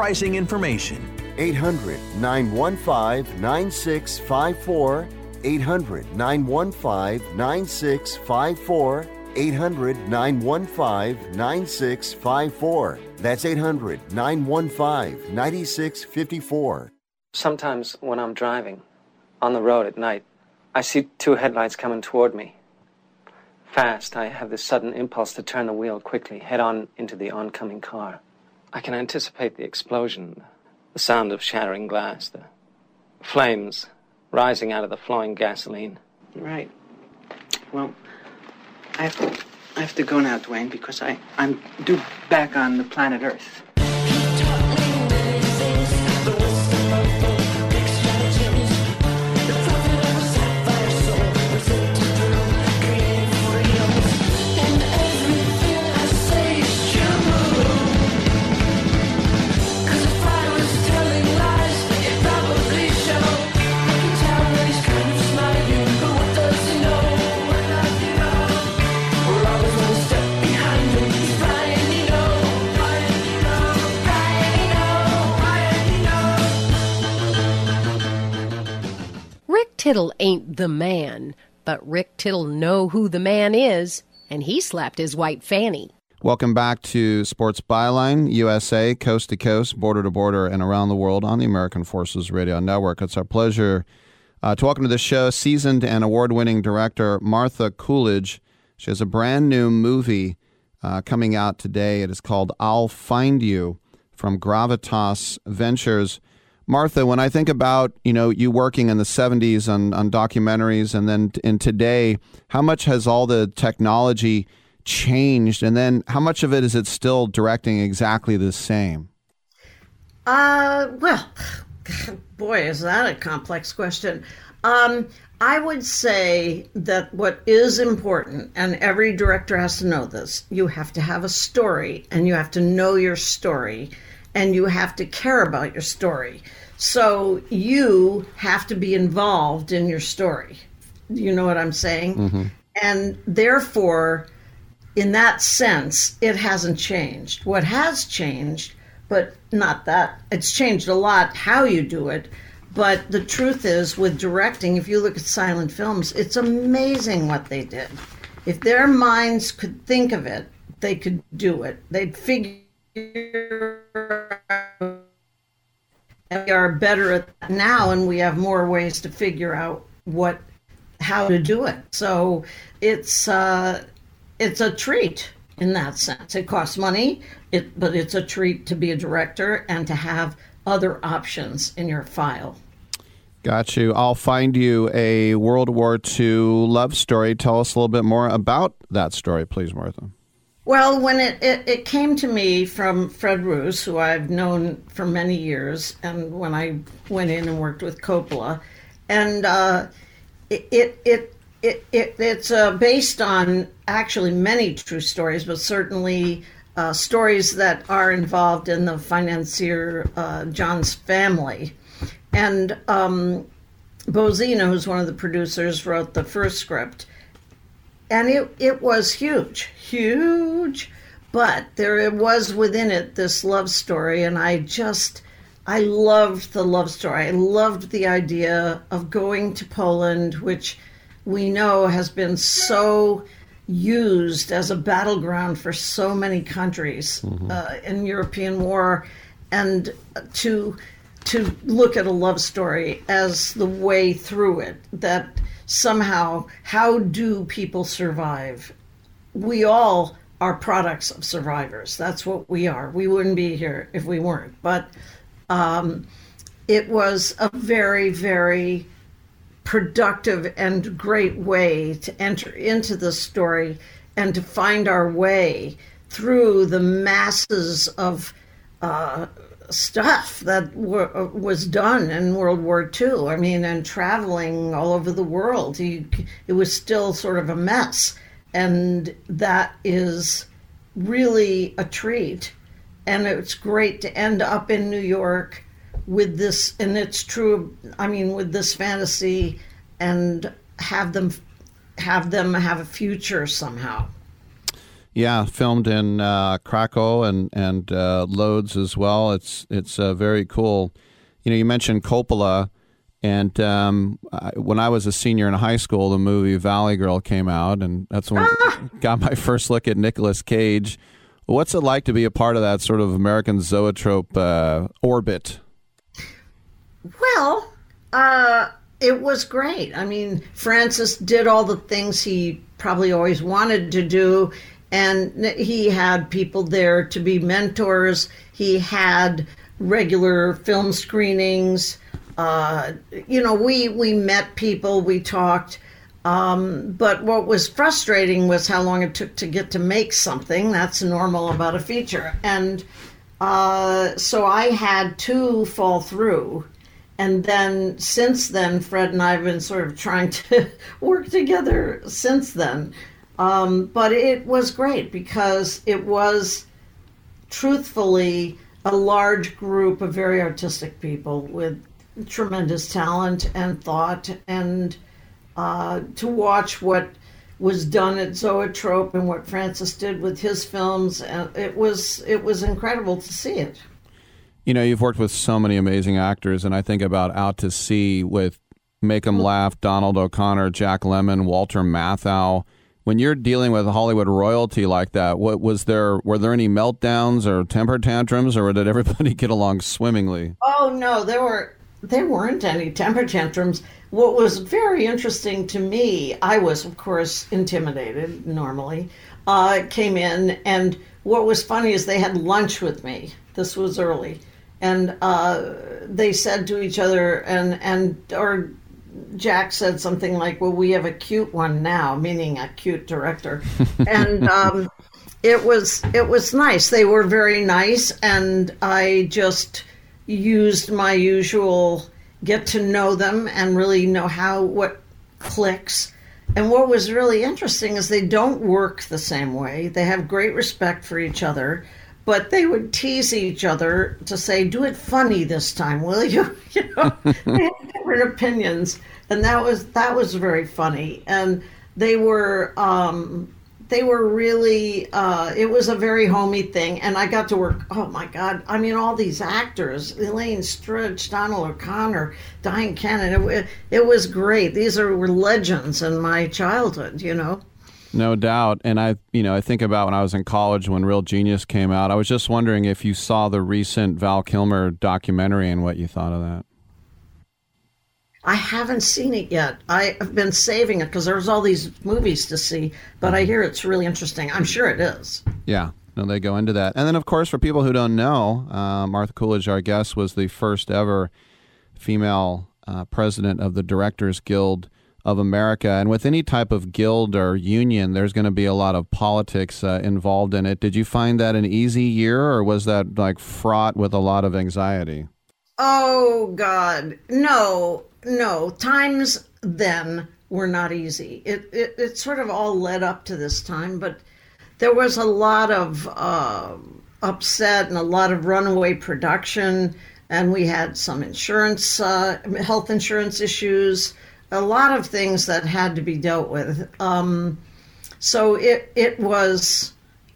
[0.00, 0.96] pricing information.
[1.36, 5.08] 800 915 9654.
[5.44, 9.06] 800 915 9654.
[9.36, 12.98] 800 915 9654.
[13.18, 16.92] That's 800 915 9654.
[17.34, 18.80] Sometimes when I'm driving
[19.42, 20.24] on the road at night,
[20.74, 22.56] I see two headlights coming toward me.
[23.66, 27.30] Fast, I have this sudden impulse to turn the wheel quickly, head on into the
[27.30, 28.22] oncoming car.
[28.72, 30.42] I can anticipate the explosion,
[30.92, 32.44] the sound of shattering glass, the
[33.22, 33.86] flames
[34.30, 35.98] rising out of the flowing gasoline.
[36.34, 36.70] Right.
[37.72, 37.92] Well,
[38.98, 39.44] I have to,
[39.76, 43.62] I have to go now, Dwayne, because I, I'm due back on the planet Earth.
[79.80, 81.34] Tittle ain't the man,
[81.64, 85.90] but Rick Tittle know who the man is, and he slapped his white fanny.
[86.22, 90.94] Welcome back to Sports Byline USA, coast to coast, border to border, and around the
[90.94, 93.00] world on the American Forces Radio Network.
[93.00, 93.86] It's our pleasure
[94.42, 98.42] uh, to welcome to the show seasoned and award winning director Martha Coolidge.
[98.76, 100.36] She has a brand new movie
[100.82, 102.02] uh, coming out today.
[102.02, 103.78] It is called I'll Find You
[104.12, 106.20] from Gravitas Ventures.
[106.70, 110.94] Martha, when I think about you know you working in the '70s on, on documentaries,
[110.94, 112.16] and then in today,
[112.48, 114.46] how much has all the technology
[114.84, 119.08] changed, and then how much of it is it still directing exactly the same?
[120.26, 121.26] Uh, well,
[122.36, 124.24] boy, is that a complex question.
[124.62, 125.08] Um,
[125.40, 130.68] I would say that what is important, and every director has to know this, you
[130.68, 133.90] have to have a story, and you have to know your story,
[134.34, 136.42] and you have to care about your story.
[136.80, 140.56] So you have to be involved in your story.
[141.10, 142.16] You know what I'm saying?
[142.16, 142.44] Mm-hmm.
[142.80, 144.28] And therefore,
[144.96, 147.44] in that sense, it hasn't changed.
[147.44, 148.72] What has changed,
[149.10, 152.28] but not that, it's changed a lot how you do it.
[152.74, 157.44] But the truth is, with directing, if you look at silent films, it's amazing what
[157.44, 157.88] they did.
[158.46, 160.48] If their minds could think of it,
[160.80, 161.82] they could do it.
[161.90, 162.62] They'd figure
[166.30, 170.40] we are better at that now and we have more ways to figure out what
[171.00, 172.44] how to do it so
[172.80, 173.82] it's uh
[174.38, 177.20] it's a treat in that sense it costs money
[177.50, 180.36] it but it's a treat to be a director and to have
[180.66, 182.56] other options in your file
[183.42, 183.94] Got you.
[183.94, 187.34] I'll find you a World War II love story.
[187.34, 190.10] Tell us a little bit more about that story, please, Martha.
[190.70, 195.04] Well, when it, it, it, came to me from Fred Roos, who I've known for
[195.04, 196.78] many years, and when I
[197.08, 198.60] went in and worked with Coppola,
[199.08, 199.88] and uh,
[200.48, 206.44] it, it, it, it, it, it's uh, based on actually many true stories, but certainly
[206.76, 211.74] uh, stories that are involved in the financier uh, John's family.
[212.32, 213.44] And um,
[214.06, 217.06] Bozina, who's one of the producers, wrote the first script
[218.10, 220.90] and it, it was huge, huge.
[221.32, 225.22] But there was within it this love story, and I just,
[225.66, 227.26] I loved the love story.
[227.26, 230.76] I loved the idea of going to Poland, which
[231.24, 233.24] we know has been so
[233.68, 237.48] used as a battleground for so many countries mm-hmm.
[237.48, 239.06] uh, in European war,
[239.52, 239.94] and
[240.32, 240.76] to
[241.26, 245.39] to look at a love story as the way through it that
[245.70, 248.72] somehow, how do people survive?
[249.34, 251.96] We all are products of survivors.
[251.96, 252.90] That's what we are.
[252.90, 254.60] We wouldn't be here if we weren't.
[254.62, 254.90] But
[255.48, 256.08] um,
[256.66, 258.84] it was a very, very
[259.62, 263.78] productive and great way to enter into the story
[264.16, 265.78] and to find our way
[266.08, 268.34] through the masses of
[268.82, 269.26] uh,
[269.70, 273.28] stuff that were, was done in World War II.
[273.28, 276.06] I mean, and traveling all over the world, you,
[276.46, 278.16] it was still sort of a mess.
[278.52, 280.46] And that is
[280.96, 282.52] really a treat.
[283.06, 285.64] And it's great to end up in New York
[286.06, 289.60] with this, and it's true, I mean, with this fantasy
[290.00, 291.32] and have them
[291.98, 294.08] have them have a future somehow.
[295.12, 299.32] Yeah, filmed in uh, Krakow and and uh, Lodz as well.
[299.32, 300.92] It's it's uh, very cool.
[301.42, 302.70] You know, you mentioned Coppola,
[303.22, 307.20] and um, I, when I was a senior in high school, the movie Valley Girl
[307.20, 310.98] came out, and that's when I got my first look at Nicolas Cage.
[311.46, 315.58] What's it like to be a part of that sort of American zoetrope uh, orbit?
[317.20, 317.72] Well,
[318.12, 318.68] uh,
[319.00, 319.96] it was great.
[319.96, 324.52] I mean, Francis did all the things he probably always wanted to do
[324.92, 328.28] and he had people there to be mentors.
[328.52, 329.46] He had
[329.78, 331.98] regular film screenings.
[332.36, 332.92] Uh,
[333.28, 335.78] you know, we we met people, we talked.
[336.24, 340.70] Um, but what was frustrating was how long it took to get to make something.
[340.70, 342.84] That's normal about a feature, and
[343.40, 346.64] uh, so I had to fall through.
[347.16, 352.02] And then since then, Fred and I have been sort of trying to work together
[352.06, 352.94] since then.
[353.40, 356.66] Um, but it was great because it was
[357.48, 361.82] truthfully a large group of very artistic people with
[362.26, 364.28] tremendous talent and thought.
[364.46, 364.94] And
[365.56, 367.08] uh, to watch what
[367.58, 372.62] was done at Zoetrope and what Francis did with his films, it was it was
[372.62, 373.80] incredible to see it.
[374.66, 377.70] You know, you've worked with so many amazing actors, and I think about Out to
[377.70, 378.58] Sea with
[379.00, 382.64] Make 'em Laugh, Donald O'Connor, Jack Lemmon, Walter Matthau
[383.10, 386.18] when you're dealing with Hollywood royalty like that, what was there?
[386.18, 390.54] Were there any meltdowns or temper tantrums, or did everybody get along swimmingly?
[390.62, 391.74] Oh no, there were
[392.04, 393.82] there weren't any temper tantrums.
[394.10, 399.08] What was very interesting to me, I was of course intimidated normally.
[399.44, 403.32] Uh, came in, and what was funny is they had lunch with me.
[403.54, 404.38] This was early,
[404.80, 405.72] and uh,
[406.04, 408.70] they said to each other, and and or
[409.36, 413.62] Jack said something like, "Well, we have a cute one now," meaning a cute director,
[414.06, 414.90] and um,
[415.42, 416.90] it was it was nice.
[416.90, 419.84] They were very nice, and I just
[420.26, 422.06] used my usual
[422.44, 425.00] get to know them and really know how what
[425.38, 426.12] clicks.
[426.56, 429.88] And what was really interesting is they don't work the same way.
[429.88, 431.86] They have great respect for each other,
[432.24, 436.56] but they would tease each other to say, "Do it funny this time, will you?"
[436.72, 441.22] you know, they had different opinions, and that was that was very funny.
[441.26, 441.62] And
[441.96, 443.52] they were um,
[443.88, 447.84] they were really uh, it was a very homey thing, and I got to work.
[447.90, 448.62] Oh my God!
[448.66, 453.48] I mean, all these actors: Elaine Stritch, Donald O'Connor, Dyan Cannon.
[453.50, 454.74] It, it was great.
[454.74, 457.20] These are were legends in my childhood.
[457.20, 457.60] You know.
[458.12, 458.80] No doubt.
[458.84, 461.64] And I, you know, I think about when I was in college when Real Genius
[461.64, 462.10] came out.
[462.10, 466.08] I was just wondering if you saw the recent Val Kilmer documentary and what you
[466.08, 466.64] thought of that.
[468.42, 469.76] I haven't seen it yet.
[469.88, 473.84] I've been saving it because there's all these movies to see, but I hear it's
[473.84, 474.50] really interesting.
[474.50, 475.44] I'm sure it is.
[475.66, 475.90] Yeah.
[476.16, 476.94] No, they go into that.
[476.96, 480.34] And then, of course, for people who don't know, uh, Martha Coolidge, our guest, was
[480.34, 481.30] the first ever
[481.94, 484.88] female uh, president of the Directors Guild
[485.24, 485.88] of America.
[485.88, 489.10] And with any type of guild or union, there's going to be a lot of
[489.10, 490.80] politics uh, involved in it.
[490.80, 494.44] Did you find that an easy year, or was that like fraught with a lot
[494.44, 495.26] of anxiety?
[495.78, 497.18] Oh, God.
[497.28, 498.70] No, no.
[498.70, 501.42] Times then were not easy.
[501.44, 504.18] It, it, it sort of all led up to this time, but
[504.78, 506.76] there was a lot of uh,
[507.22, 509.94] upset and a lot of runaway production.
[510.28, 514.14] And we had some insurance, uh, health insurance issues
[514.50, 516.88] a lot of things that had to be dealt with.
[517.00, 517.58] Um,
[518.18, 519.92] so it it was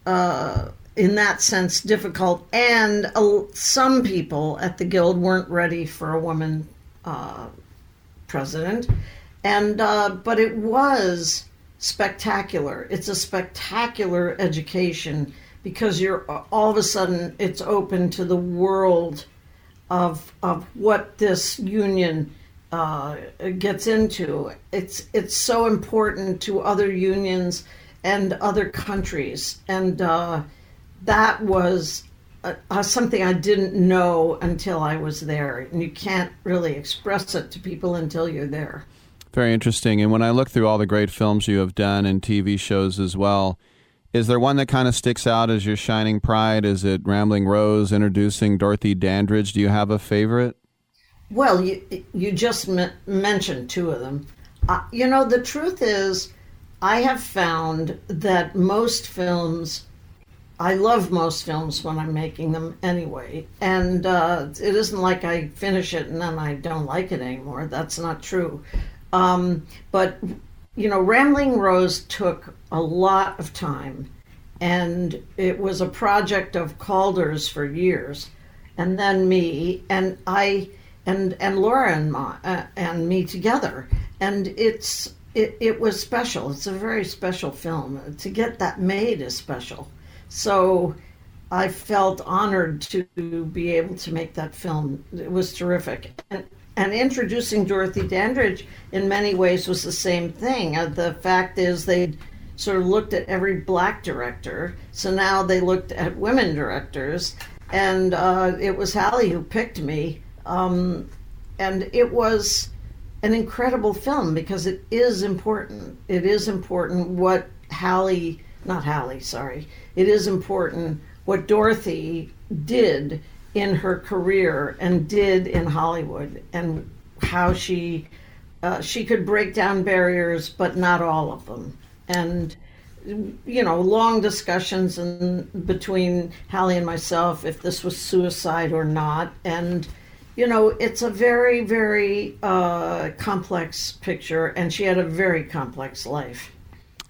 [0.07, 6.13] uh, in that sense difficult, and uh, some people at the guild weren't ready for
[6.13, 6.69] a woman
[7.05, 7.49] uh,
[8.27, 8.89] president,
[9.43, 11.45] and uh, but it was
[11.79, 12.87] spectacular.
[12.91, 19.27] It's a spectacular education because you're all of a sudden it's open to the world
[19.91, 22.33] of of what this union
[22.75, 23.17] uh,
[23.59, 24.51] gets into.
[24.73, 27.65] It's it's so important to other unions
[28.03, 30.43] and other countries, and uh,
[31.05, 32.03] that was
[32.43, 37.53] uh, something I didn't know until I was there, and you can't really express it
[37.53, 38.85] to people until you're there.
[39.33, 40.03] Very interesting.
[40.03, 42.99] And when I look through all the great films you have done and TV shows
[42.99, 43.59] as well,
[44.13, 46.65] is there one that kind of sticks out as your shining pride?
[46.65, 49.53] Is it Rambling Rose introducing Dorothy Dandridge?
[49.53, 50.57] Do you have a favorite?
[51.35, 51.83] Well, you
[52.15, 54.29] you just m- mentioned two of them.
[54.69, 56.33] Uh, you know, the truth is,
[56.81, 59.87] I have found that most films,
[60.61, 65.49] I love most films when I'm making them anyway, and uh, it isn't like I
[65.49, 67.67] finish it and then I don't like it anymore.
[67.67, 68.63] That's not true.
[69.13, 70.19] Um, but
[70.77, 74.09] you know, Rambling Rose took a lot of time,
[74.61, 78.31] and it was a project of Calder's for years,
[78.79, 80.71] and then me, and I,
[81.07, 83.89] and and Laura and, my, uh, and me together,
[84.21, 86.51] and it's it, it was special.
[86.51, 88.17] It's a very special film.
[88.19, 89.89] To get that made is special.
[90.29, 90.95] So
[91.51, 93.05] I felt honored to
[93.53, 95.05] be able to make that film.
[95.17, 96.23] It was terrific.
[96.31, 96.45] And
[96.77, 100.77] and introducing Dorothy Dandridge in many ways was the same thing.
[100.77, 102.15] Uh, the fact is, they
[102.57, 107.37] sort of looked at every black director, so now they looked at women directors,
[107.71, 110.21] and uh, it was Halle who picked me.
[110.47, 111.09] Um,
[111.59, 112.71] and it was
[113.23, 115.99] an incredible film because it is important.
[116.09, 119.67] It is important what Halle, not Halle, sorry,
[119.97, 122.31] it is important what Dorothy
[122.65, 123.23] did
[123.55, 126.91] in her career and did in Hollywood, and
[127.23, 128.09] how she
[128.63, 131.77] uh, she could break down barriers, but not all of them.
[132.09, 132.55] And
[133.47, 139.33] you know, long discussions in, between Halle and myself if this was suicide or not,
[139.45, 139.87] and
[140.37, 146.07] you know, it's a very, very uh, complex picture, and she had a very complex
[146.07, 146.51] life.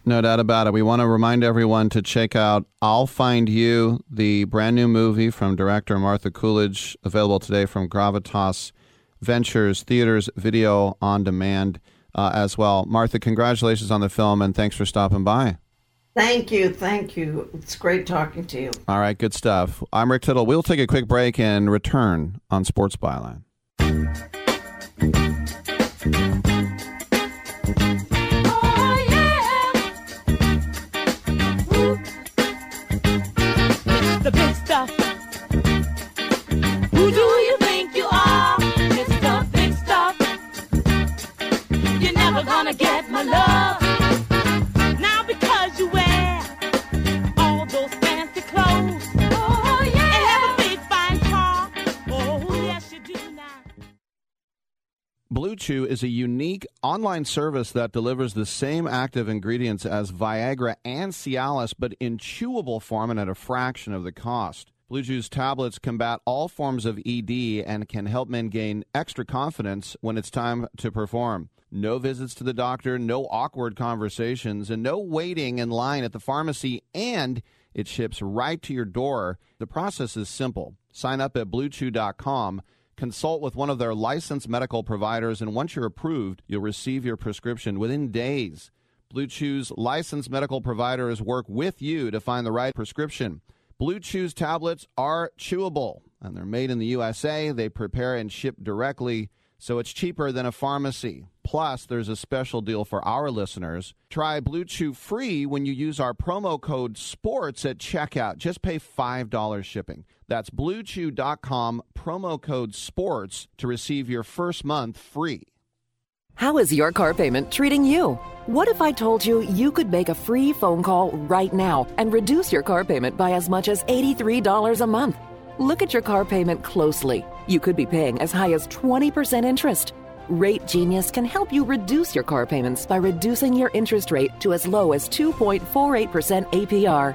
[0.07, 0.75] No doubt about it.
[0.75, 5.31] We want to remind everyone to check out I'll Find You, the brand new movie
[5.31, 8.73] from director Martha Coolidge, available today from Gravitas
[9.23, 11.81] Ventures Theaters Video on Demand
[12.15, 12.85] uh, as well.
[12.85, 15.57] Martha, congratulations on the film and thanks for stopping by.
[16.17, 16.71] Thank you.
[16.73, 17.51] Thank you.
[17.55, 18.71] It's great talking to you.
[18.87, 19.83] All right, good stuff.
[19.93, 20.47] I'm Rick Tittle.
[20.47, 23.43] We'll take a quick break and return on Sports Byline.
[31.77, 31.99] Oh,
[34.23, 34.91] the big stuff.
[36.93, 37.44] Who do you
[55.35, 60.77] Blue Chew is a unique online service that delivers the same active ingredients as Viagra
[60.85, 64.71] and Cialis, but in chewable form and at a fraction of the cost.
[64.89, 69.97] Blue Chew's tablets combat all forms of ED and can help men gain extra confidence
[70.01, 71.49] when it's time to perform.
[71.69, 76.21] No visits to the doctor, no awkward conversations, and no waiting in line at the
[76.21, 77.43] pharmacy, and
[77.75, 79.41] it ships right to your door.
[79.59, 80.77] The process is simple.
[80.93, 82.63] Sign up at bluechew.com
[82.97, 87.17] consult with one of their licensed medical providers, and once you're approved, you'll receive your
[87.17, 88.71] prescription within days.
[89.11, 93.41] Blue Chew's licensed medical providers work with you to find the right prescription.
[93.79, 97.51] Blue Chew's tablets are chewable, and they're made in the USA.
[97.51, 101.27] They prepare and ship directly, so it's cheaper than a pharmacy.
[101.43, 103.95] Plus, there's a special deal for our listeners.
[104.11, 108.37] Try Blue Chew free when you use our promo code SPORTS at checkout.
[108.39, 110.05] Just pay $5 shipping.
[110.29, 115.43] That's bluechew.com, promo code SPORTS to receive your first month free.
[116.37, 118.15] How is your car payment treating you?
[118.47, 122.13] What if I told you you could make a free phone call right now and
[122.13, 125.17] reduce your car payment by as much as $83 a month?
[125.59, 127.25] Look at your car payment closely.
[127.47, 129.93] You could be paying as high as 20% interest.
[130.29, 134.53] Rate Genius can help you reduce your car payments by reducing your interest rate to
[134.53, 137.15] as low as 2.48% APR.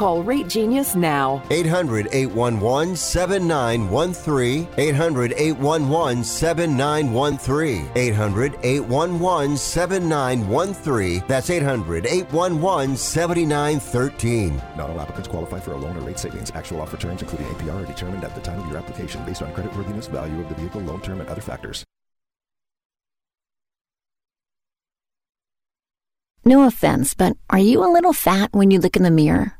[0.00, 1.42] Call Rate Genius now.
[1.50, 4.66] 800 811 7913.
[4.78, 7.90] 800 811 7913.
[7.94, 11.22] 800 811 7913.
[11.28, 14.62] That's 800 811 7913.
[14.74, 16.50] Not all applicants qualify for a loan or rate savings.
[16.52, 19.52] Actual offer terms, including APR, are determined at the time of your application based on
[19.52, 21.84] creditworthiness, value of the vehicle, loan term, and other factors.
[26.42, 29.59] No offense, but are you a little fat when you look in the mirror?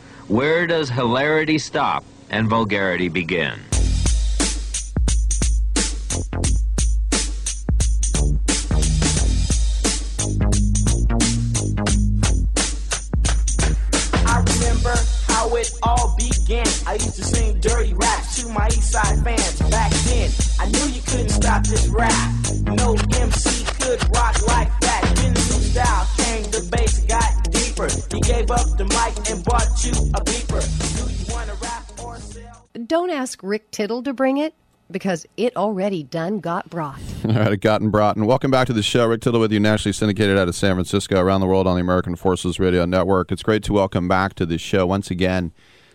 [0.31, 3.59] Where does hilarity stop and vulgarity begin?
[14.25, 14.95] I remember
[15.27, 16.65] how it all began.
[16.87, 20.31] I used to sing dirty raps to my fans back then.
[20.61, 22.31] I knew you couldn't stop this rap.
[22.67, 25.11] No MC could rock like that.
[25.21, 26.20] New style
[27.87, 28.13] got.
[28.13, 31.07] He gave up the mic and bought you a beeper.
[31.07, 32.67] Do you wanna rap or sell?
[32.87, 34.53] Don't ask Rick Tittle to bring it
[34.89, 36.99] because it already done got brought.
[37.25, 38.17] All right, it gotten brought.
[38.17, 39.07] And welcome back to the show.
[39.07, 41.81] Rick Tittle with you, nationally syndicated out of San Francisco, around the world on the
[41.81, 43.31] American Forces Radio Network.
[43.31, 45.53] It's great to welcome back to the show once again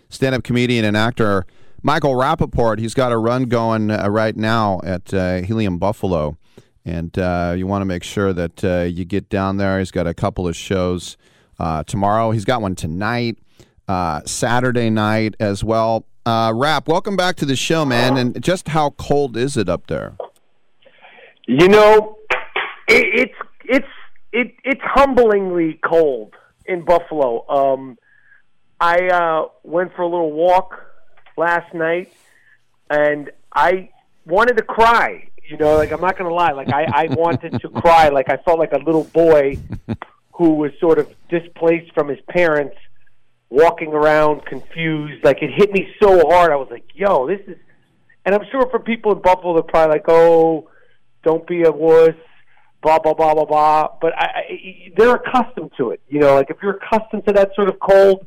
[0.09, 1.47] stand up comedian and actor
[1.83, 2.79] Michael Rapaport.
[2.79, 6.37] He's got a run going uh, right now at uh, Helium Buffalo.
[6.85, 9.79] And uh, you want to make sure that uh, you get down there.
[9.81, 11.17] He's got a couple of shows
[11.59, 12.31] uh, tomorrow.
[12.31, 13.39] He's got one tonight,
[13.89, 16.07] uh, Saturday night as well.
[16.25, 18.17] Uh, Rap, welcome back to the show, man.
[18.17, 20.17] And just how cold is it up there?
[21.47, 22.19] You know,
[22.89, 23.35] it, it's
[23.65, 23.87] it's
[24.33, 26.35] it, it's humblingly cold
[26.67, 27.47] in Buffalo.
[27.49, 27.97] Um,
[28.81, 30.75] I uh, went for a little walk
[31.37, 32.13] last night,
[32.91, 33.91] and I
[34.27, 35.29] wanted to cry.
[35.49, 38.09] You know, like I'm not to lie, like I, I wanted to cry.
[38.09, 39.59] Like I felt like a little boy
[40.37, 42.77] who was sort of displaced from his parents,
[43.49, 45.25] walking around confused.
[45.25, 46.53] Like it hit me so hard.
[46.53, 47.57] I was like, "Yo, this is."
[48.25, 50.69] And I'm sure for people in Buffalo, they're probably like, "Oh,
[51.23, 52.15] don't be a wuss."
[52.83, 53.89] Blah blah blah blah blah.
[54.01, 56.01] But I, I, they're accustomed to it.
[56.09, 58.27] You know, like if you're accustomed to that sort of cold,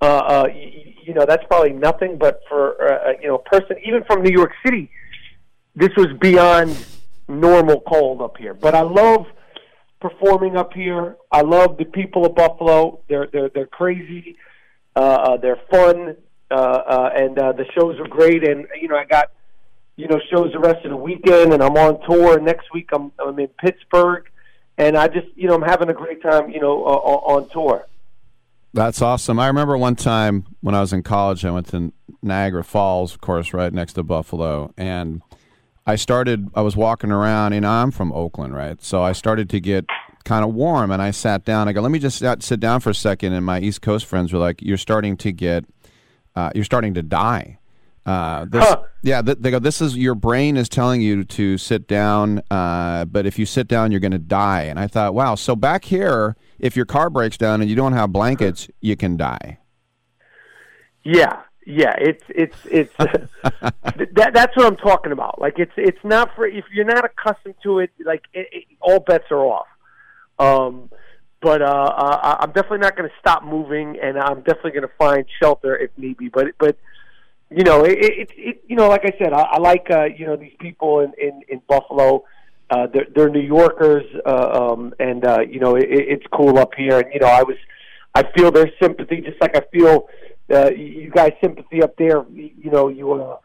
[0.00, 2.16] uh, uh, you, you know that's probably nothing.
[2.16, 4.90] But for uh, you know a person, even from New York City,
[5.76, 6.74] this was beyond
[7.28, 8.54] normal cold up here.
[8.54, 9.26] But I love
[10.02, 11.16] performing up here.
[11.30, 13.00] I love the people of Buffalo.
[13.08, 14.36] They're they're they're crazy.
[14.94, 16.16] Uh, uh, they're fun,
[16.50, 18.46] uh, uh, and uh, the shows are great.
[18.46, 19.30] And you know, I got
[19.96, 22.38] you know shows the rest of the weekend, and I'm on tour.
[22.40, 24.28] Next week, I'm I'm in Pittsburgh,
[24.76, 26.50] and I just you know I'm having a great time.
[26.50, 27.86] You know, uh, on tour.
[28.74, 29.38] That's awesome.
[29.38, 31.92] I remember one time when I was in college, I went to
[32.22, 35.22] Niagara Falls, of course, right next to Buffalo, and
[35.86, 36.48] I started.
[36.54, 38.82] I was walking around, and I'm from Oakland, right?
[38.82, 39.86] So I started to get
[40.24, 41.68] kind of warm, and I sat down.
[41.68, 43.32] I go, "Let me just sit, sit down for a second.
[43.32, 45.64] And my East Coast friends were like, "You're starting to get,
[46.36, 47.58] uh, you're starting to die."
[48.04, 49.58] Uh, this, Yeah, th- they go.
[49.58, 53.66] This is your brain is telling you to sit down, uh, but if you sit
[53.68, 54.62] down, you're going to die.
[54.62, 55.34] And I thought, wow.
[55.34, 59.16] So back here, if your car breaks down and you don't have blankets, you can
[59.16, 59.58] die.
[61.04, 65.40] Yeah, yeah, it's it's it's that that's what I'm talking about.
[65.40, 67.90] Like it's it's not for if you're not accustomed to it.
[68.04, 69.66] Like it, it, all bets are off.
[70.38, 70.90] Um,
[71.40, 74.94] but uh, uh, I'm definitely not going to stop moving, and I'm definitely going to
[74.96, 76.28] find shelter if need be.
[76.28, 76.76] But but
[77.50, 80.26] you know, it, it, it you know, like I said, I, I like uh, you
[80.26, 82.24] know these people in in, in Buffalo.
[82.70, 86.74] Uh, they're, they're New Yorkers, uh, um, and uh, you know it, it's cool up
[86.74, 87.00] here.
[87.00, 87.56] And you know, I was,
[88.14, 90.08] I feel their sympathy, just like I feel
[90.52, 92.24] uh, you guys' sympathy up there.
[92.30, 93.38] You know, you, uh,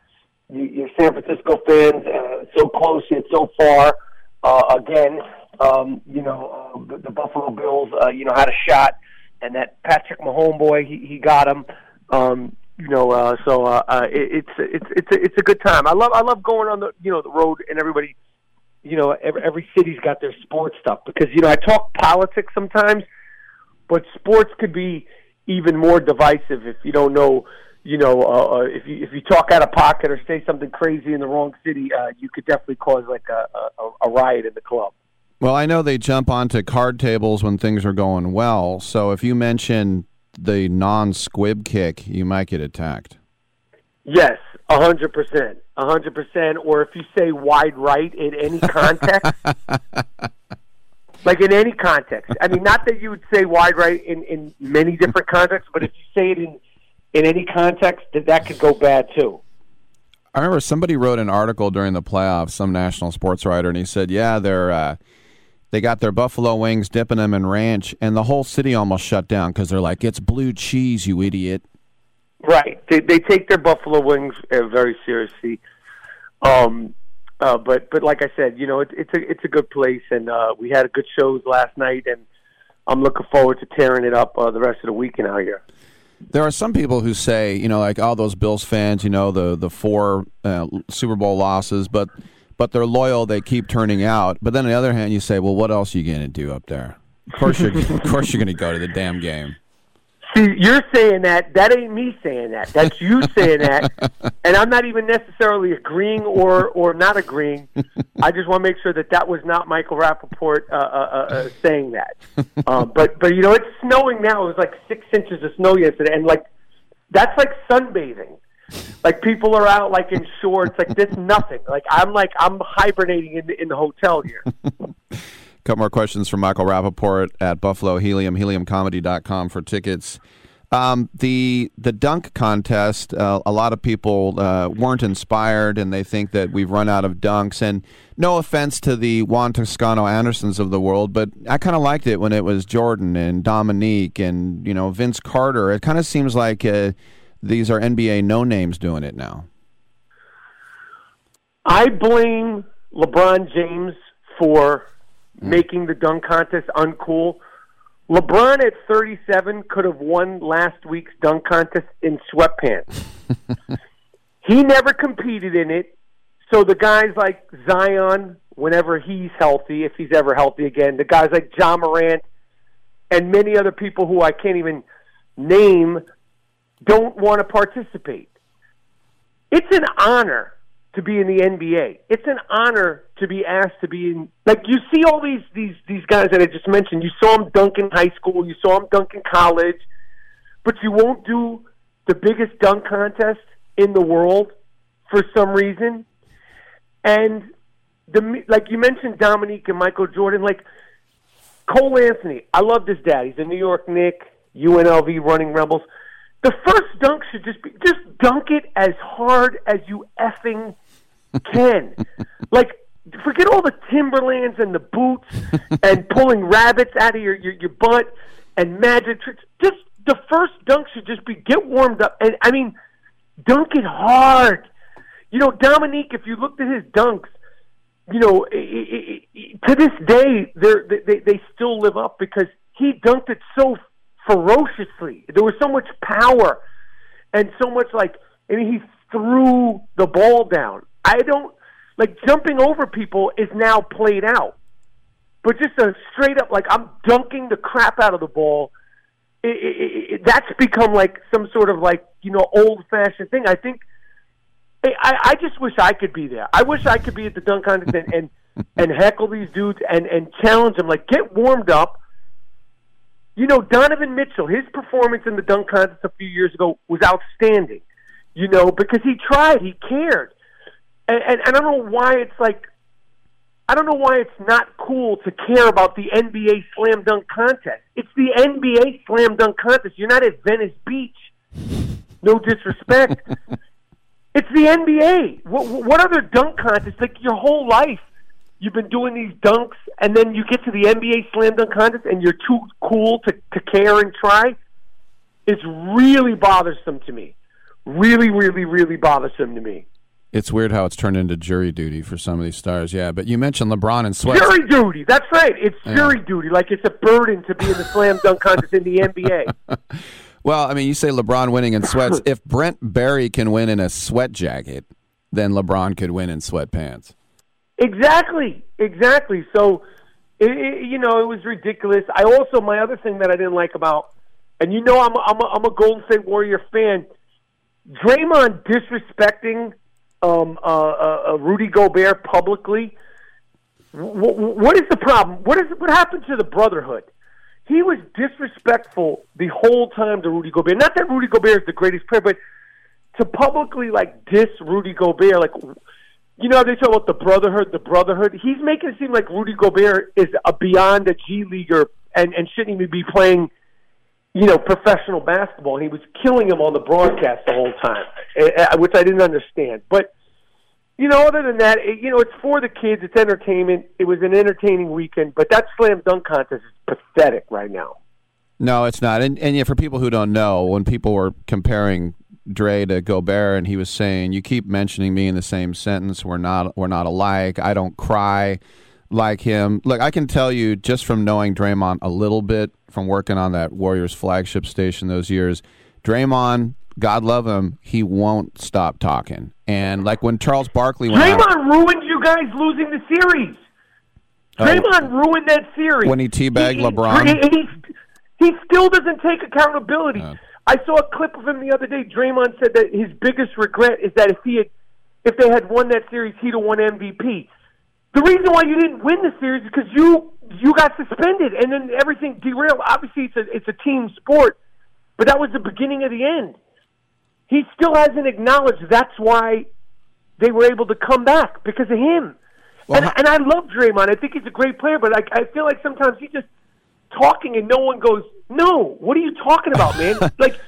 [0.52, 3.96] you you're San Francisco fans, uh, so close yet so far.
[4.44, 5.20] Uh, again,
[5.60, 8.96] um, you know, uh, the, the Buffalo Bills, uh, you know, had a shot,
[9.42, 11.66] and that Patrick Mahomes boy, he, he got him.
[12.10, 15.60] Um, you know, uh, so uh, uh, it, it's it's it's a, it's a good
[15.66, 15.88] time.
[15.88, 18.16] I love I love going on the you know the road and everybody,
[18.84, 22.54] you know, every, every city's got their sports stuff because you know I talk politics
[22.54, 23.04] sometimes,
[23.88, 25.08] but sports could be
[25.48, 27.45] even more divisive if you don't know.
[27.84, 30.69] You know, uh, uh, if you if you talk out of pocket or say something
[30.69, 33.48] crazy in the wrong city, uh, you could definitely cause like a,
[33.82, 34.91] a, a riot in the club.
[35.40, 38.80] Well, I know they jump onto card tables when things are going well.
[38.82, 40.06] So if you mention
[40.38, 43.19] the non-squib kick, you might get attacked.
[44.03, 44.38] Yes,
[44.69, 46.57] a hundred percent, a hundred percent.
[46.64, 49.34] Or if you say wide right in any context,
[51.28, 52.32] like in any context.
[52.40, 55.84] I mean, not that you would say wide right in in many different contexts, but
[55.84, 56.58] if you say it in
[57.14, 59.41] in any context, that that could go bad too.
[60.34, 63.84] I remember somebody wrote an article during the playoffs, some national sports writer, and he
[63.84, 64.95] said, "Yeah, they're uh,
[65.72, 69.28] they got their buffalo wings, dipping them in ranch, and the whole city almost shut
[69.28, 71.62] down because they're like, it's blue cheese, you idiot."
[72.41, 72.82] Right.
[72.90, 75.60] They they take their buffalo wings uh, very seriously.
[76.41, 76.94] Um,
[77.40, 80.02] uh, but but like I said, you know, it, it's a it's a good place,
[80.10, 82.26] and uh, we had a good shows last night, and
[82.88, 85.62] I'm looking forward to tearing it up uh, the rest of the weekend out here.
[86.20, 89.32] There are some people who say, you know, like all those Bills fans, you know,
[89.32, 92.10] the the four uh, Super Bowl losses, but
[92.58, 93.28] but they're loyal.
[93.28, 94.40] They keep turning out.
[94.42, 96.28] But then on the other hand, you say, well, what else are you going to
[96.28, 96.98] do up there?
[97.32, 99.56] Of course, you're of course you're going to go to the damn game.
[100.38, 101.56] See, you're saying that.
[101.56, 102.68] That ain't me saying that.
[102.68, 103.92] That's you saying that.
[104.44, 107.68] And I'm not even necessarily agreeing or or not agreeing.
[108.22, 111.34] I just want to make sure that that was not Michael Rapaport uh, uh, uh,
[111.34, 112.18] uh, saying that.
[112.68, 114.44] Um, but but you know, it's snowing now.
[114.44, 116.46] It was like six inches of snow yesterday, and like
[117.10, 118.38] that's like sunbathing.
[119.04, 121.60] Like people are out like in shorts, like this nothing.
[121.68, 124.44] Like I'm like I'm hibernating in the, in the hotel here.
[125.68, 130.18] couple more questions from Michael Rapaport at Buffalo Helium, heliumcomedy.com for tickets.
[130.72, 136.03] Um, the the dunk contest, uh, a lot of people uh, weren't inspired, and they
[136.03, 137.61] think that we've run out of dunks.
[137.61, 137.85] And
[138.15, 142.07] no offense to the Juan Toscano Andersons of the world, but I kind of liked
[142.07, 145.72] it when it was Jordan and Dominique and you know Vince Carter.
[145.72, 146.94] It kind of seems like uh,
[147.44, 149.45] these are NBA no names doing it now.
[151.65, 152.64] I blame
[152.94, 153.95] LeBron James
[154.39, 154.85] for
[155.42, 155.48] Mm.
[155.50, 157.38] making the dunk contest uncool.
[158.10, 163.04] LeBron at 37 could have won last week's dunk contest in sweatpants.
[164.48, 165.98] he never competed in it.
[166.54, 171.30] So the guys like Zion, whenever he's healthy, if he's ever healthy again, the guys
[171.32, 172.24] like Ja Morant
[173.12, 174.84] and many other people who I can't even
[175.36, 176.00] name
[176.84, 178.30] don't want to participate.
[179.52, 180.54] It's an honor
[180.98, 181.99] to be in the NBA.
[182.10, 184.30] It's an honor to be asked to be in.
[184.48, 187.03] Like you see all these these these guys that I just mentioned.
[187.03, 188.45] You saw them dunk in high school.
[188.48, 189.80] You saw them dunk in college,
[190.65, 191.64] but you won't do
[192.07, 193.45] the biggest dunk contest
[193.78, 194.52] in the world
[195.11, 196.06] for some reason.
[197.03, 197.44] And
[198.07, 200.41] the like you mentioned Dominique and Michael Jordan.
[200.41, 200.61] Like
[201.68, 203.28] Cole Anthony, I love this dad.
[203.28, 204.22] He's a New York Knick,
[204.56, 205.84] UNLV running Rebels.
[206.41, 210.74] The first dunk should just be just dunk it as hard as you effing
[211.54, 211.96] can.
[212.52, 212.72] like
[213.24, 215.28] forget all the Timberlands and the boots
[215.84, 218.14] and pulling rabbits out of your, your your butt
[218.56, 219.44] and magic tricks.
[219.62, 222.76] Just the first dunk should just be get warmed up and I mean
[223.46, 224.68] dunk it hard.
[225.32, 227.28] You know, Dominique, if you looked at his dunks,
[228.12, 232.48] you know, i i i to this day, they're, they they still live up because
[232.78, 233.76] he dunked it so
[234.26, 235.26] ferociously.
[235.34, 236.60] There was so much power
[237.34, 238.16] and so much like
[238.50, 238.80] I mean, he
[239.12, 240.86] threw the ball down.
[241.08, 241.54] I don't
[241.98, 244.58] like jumping over people is now played out,
[245.42, 248.72] but just a straight up like I'm dunking the crap out of the ball.
[249.42, 253.44] It, it, it, that's become like some sort of like you know old fashioned thing.
[253.48, 253.80] I think
[254.84, 256.50] I, I just wish I could be there.
[256.52, 258.30] I wish I could be at the dunk contest and, and
[258.76, 260.88] and heckle these dudes and and challenge them.
[260.88, 262.02] Like get warmed up.
[263.36, 267.00] You know, Donovan Mitchell, his performance in the dunk contest a few years ago was
[267.02, 267.82] outstanding.
[268.34, 270.34] You know, because he tried, he cared,
[271.08, 272.68] and, and, and I don't know why it's like,
[273.70, 277.84] I don't know why it's not cool to care about the NBA slam dunk contest.
[277.96, 279.98] It's the NBA slam dunk contest.
[279.98, 281.16] You're not at Venice Beach.
[282.22, 283.22] No disrespect.
[284.38, 285.48] It's the NBA.
[285.48, 287.02] What, what other dunk contest?
[287.02, 288.00] Like your whole life,
[288.60, 292.06] you've been doing these dunks, and then you get to the NBA slam dunk contest,
[292.06, 294.56] and you're too cool to, to care and try.
[295.48, 297.34] It's really bothersome to me.
[297.88, 299.88] Really, really, really bothersome to me.
[300.38, 302.94] It's weird how it's turned into jury duty for some of these stars.
[302.94, 304.38] Yeah, but you mentioned LeBron and sweat.
[304.38, 305.04] Jury duty.
[305.04, 305.54] That's right.
[305.58, 305.96] It's yeah.
[305.96, 306.50] jury duty.
[306.50, 309.80] Like it's a burden to be in the slam dunk contest in the NBA.
[310.44, 312.22] Well, I mean, you say LeBron winning in sweats.
[312.26, 314.86] if Brent Barry can win in a sweat jacket,
[315.32, 317.16] then LeBron could win in sweatpants.
[317.80, 319.44] Exactly, exactly.
[319.56, 319.82] So,
[320.40, 322.04] it, it, you know, it was ridiculous.
[322.16, 324.14] I also my other thing that I didn't like about,
[324.62, 327.08] and you know, I'm a, I'm a, I'm a Golden State Warrior fan.
[328.04, 329.74] Draymond disrespecting
[330.22, 332.95] um, uh, uh, uh, Rudy Gobert publicly.
[333.94, 335.44] W- what is the problem?
[335.44, 337.03] What is what happened to the brotherhood?
[337.68, 340.77] he was disrespectful the whole time to Rudy Gobert.
[340.77, 342.38] Not that Rudy Gobert is the greatest player, but
[343.19, 345.52] to publicly like diss Rudy Gobert, like
[346.39, 348.39] you know, they talk about the brotherhood, the brotherhood.
[348.41, 352.48] He's making it seem like Rudy Gobert is a beyond a G leaguer and and
[352.56, 353.49] shouldn't even be playing,
[354.38, 355.80] you know, professional basketball.
[355.80, 358.06] He was killing him on the broadcast the whole time,
[358.36, 359.82] eh, eh, which I didn't understand.
[359.90, 360.14] But
[361.00, 363.02] you know, other than that, it, you know, it's for the kids.
[363.04, 363.88] It's entertainment.
[363.98, 367.98] It was an entertaining weekend, but that slam dunk contest is pathetic right now.
[368.60, 369.24] No, it's not.
[369.24, 372.14] And and yeah, for people who don't know, when people were comparing
[372.52, 376.24] Dre to Gobert, and he was saying, "You keep mentioning me in the same sentence.
[376.24, 377.58] We're not we're not alike.
[377.58, 378.60] I don't cry
[379.10, 383.08] like him." Look, I can tell you just from knowing Draymond a little bit from
[383.08, 385.62] working on that Warriors flagship station those years,
[386.04, 389.52] Draymond, God love him, he won't stop talking.
[389.68, 393.56] And like when Charles Barkley went out, Draymond ruined you guys losing the series.
[394.60, 394.66] Oh.
[394.66, 396.10] Draymond ruined that series.
[396.10, 397.28] when he teabagged He- LeBron.
[397.28, 397.60] he,
[398.40, 400.24] he, he still doesn't take accountability.
[400.66, 402.04] I saw a clip of him the other day.
[402.04, 404.70] Draymond said that his biggest regret is that if he had,
[405.24, 407.48] if they had won that series, he'd have won MVP.
[408.18, 411.72] The reason why you didn't win the series is because you you got suspended, and
[411.72, 412.80] then everything derailed.
[412.84, 414.57] Obviously, it's a it's a team sport,
[415.18, 416.56] but that was the beginning of the end.
[417.45, 419.68] He still hasn't acknowledged that's why
[420.39, 422.35] they were able to come back because of him.
[422.89, 424.10] and, and I love Draymond.
[424.10, 426.48] I think he's a great player, but I, I feel like sometimes he's just
[427.22, 430.60] talking and no one goes, "No, what are you talking about, man?" like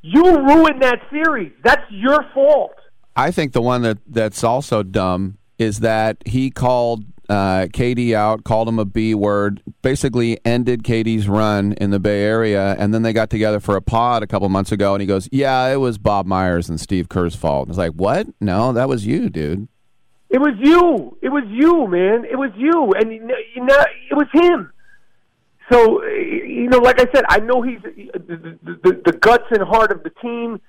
[0.00, 1.52] you ruined that series.
[1.62, 2.76] That's your fault.
[3.14, 8.44] I think the one that that's also dumb is that he called uh, KD out,
[8.44, 13.02] called him a B word, basically ended KD's run in the Bay Area, and then
[13.02, 15.76] they got together for a pod a couple months ago, and he goes, "Yeah, it
[15.76, 18.26] was Bob Myers and Steve Kerr's fault." It's like, what?
[18.40, 19.68] No, that was you, dude.
[20.28, 21.16] It was you.
[21.22, 22.24] It was you, man.
[22.24, 24.70] It was you, and you know, it was him.
[25.72, 29.92] So you know, like I said, I know he's the, the, the guts and heart
[29.92, 30.60] of the team.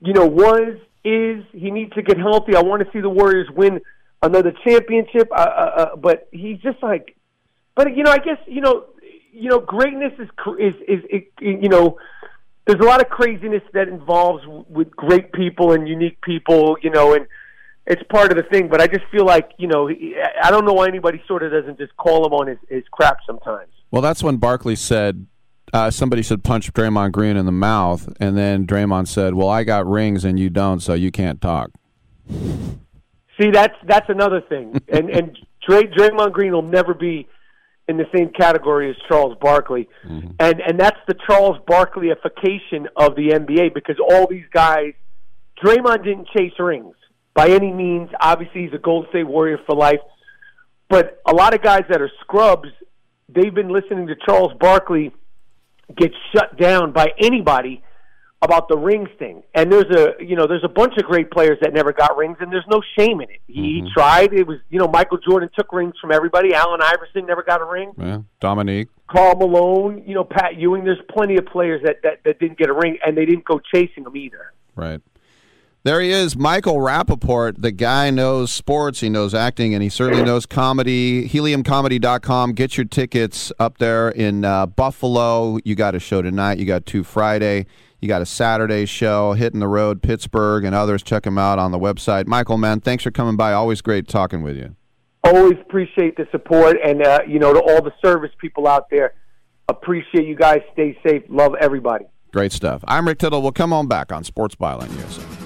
[0.00, 2.54] You know, was is he needs to get healthy.
[2.54, 3.80] I want to see the Warriors win
[4.26, 5.28] another championship.
[5.30, 7.16] Uh, uh, uh, but he's just like,
[7.74, 8.86] but you know, I guess you know,
[9.32, 10.28] you know, greatness is
[10.58, 11.98] is is, is you know.
[12.66, 17.14] There's a lot of craziness that involves with great people and unique people, you know,
[17.14, 17.24] and
[17.86, 18.66] it's part of the thing.
[18.66, 21.78] But I just feel like, you know, I don't know why anybody sort of doesn't
[21.78, 23.70] just call him on his, his crap sometimes.
[23.92, 25.28] Well, that's when Barkley said
[25.72, 29.64] uh, somebody said punch Draymond Green in the mouth, and then Draymond said, "Well, I
[29.64, 31.70] got rings and you don't, so you can't talk."
[33.40, 37.28] See, that's that's another thing, and and Dray, Draymond Green will never be
[37.88, 40.30] in the same category as Charles Barkley, mm-hmm.
[40.38, 44.92] and and that's the Charles Barkleyification of the NBA because all these guys,
[45.62, 46.94] Draymond didn't chase rings
[47.34, 48.10] by any means.
[48.20, 50.00] Obviously, he's a Golden State Warrior for life,
[50.88, 52.68] but a lot of guys that are scrubs,
[53.28, 55.12] they've been listening to Charles Barkley
[55.94, 57.82] get shut down by anybody
[58.42, 59.42] about the rings thing.
[59.54, 62.36] And there's a you know there's a bunch of great players that never got rings,
[62.40, 63.40] and there's no shame in it.
[63.46, 64.32] He, he tried.
[64.32, 66.54] It was you know Michael Jordan took rings from everybody.
[66.54, 67.92] Allen Iverson never got a ring.
[67.98, 68.88] Yeah, Dominique.
[69.08, 70.84] Karl Malone, you know Pat Ewing.
[70.84, 73.60] There's plenty of players that that, that didn't get a ring, and they didn't go
[73.72, 74.52] chasing them either.
[74.74, 75.00] Right.
[75.86, 77.62] There he is, Michael Rapaport.
[77.62, 81.28] The guy knows sports, he knows acting, and he certainly knows comedy.
[81.28, 82.54] Heliumcomedy.com.
[82.54, 85.60] Get your tickets up there in uh, Buffalo.
[85.64, 86.58] You got a show tonight.
[86.58, 87.66] You got two Friday.
[88.06, 91.02] You got a Saturday show, hitting the road, Pittsburgh, and others.
[91.02, 92.28] Check them out on the website.
[92.28, 93.52] Michael, man, thanks for coming by.
[93.52, 94.76] Always great talking with you.
[95.24, 99.14] Always appreciate the support, and uh, you know to all the service people out there.
[99.68, 100.60] Appreciate you guys.
[100.72, 101.24] Stay safe.
[101.28, 102.04] Love everybody.
[102.32, 102.84] Great stuff.
[102.86, 103.42] I'm Rick Tittle.
[103.42, 105.45] We'll come on back on Sports Byline USA.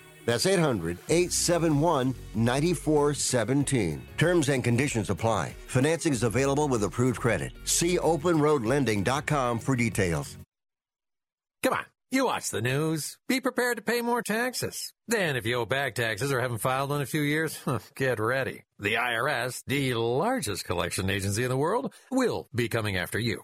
[0.31, 4.01] That's 800 871 9417.
[4.17, 5.53] Terms and conditions apply.
[5.67, 7.51] Financing is available with approved credit.
[7.65, 10.37] See openroadlending.com for details.
[11.61, 13.17] Come on, you watch the news.
[13.27, 14.93] Be prepared to pay more taxes.
[15.05, 17.59] Then, if you owe back taxes or haven't filed in a few years,
[17.95, 18.63] get ready.
[18.79, 23.43] The IRS, the largest collection agency in the world, will be coming after you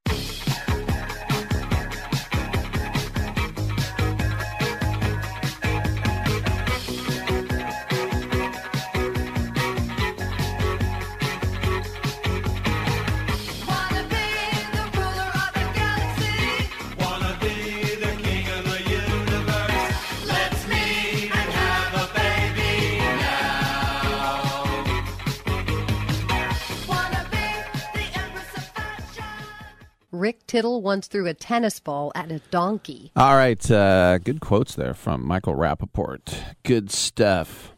[30.21, 33.11] Rick Tittle once threw a tennis ball at a donkey.
[33.15, 36.55] All right, uh, good quotes there from Michael Rapaport.
[36.61, 37.73] Good stuff.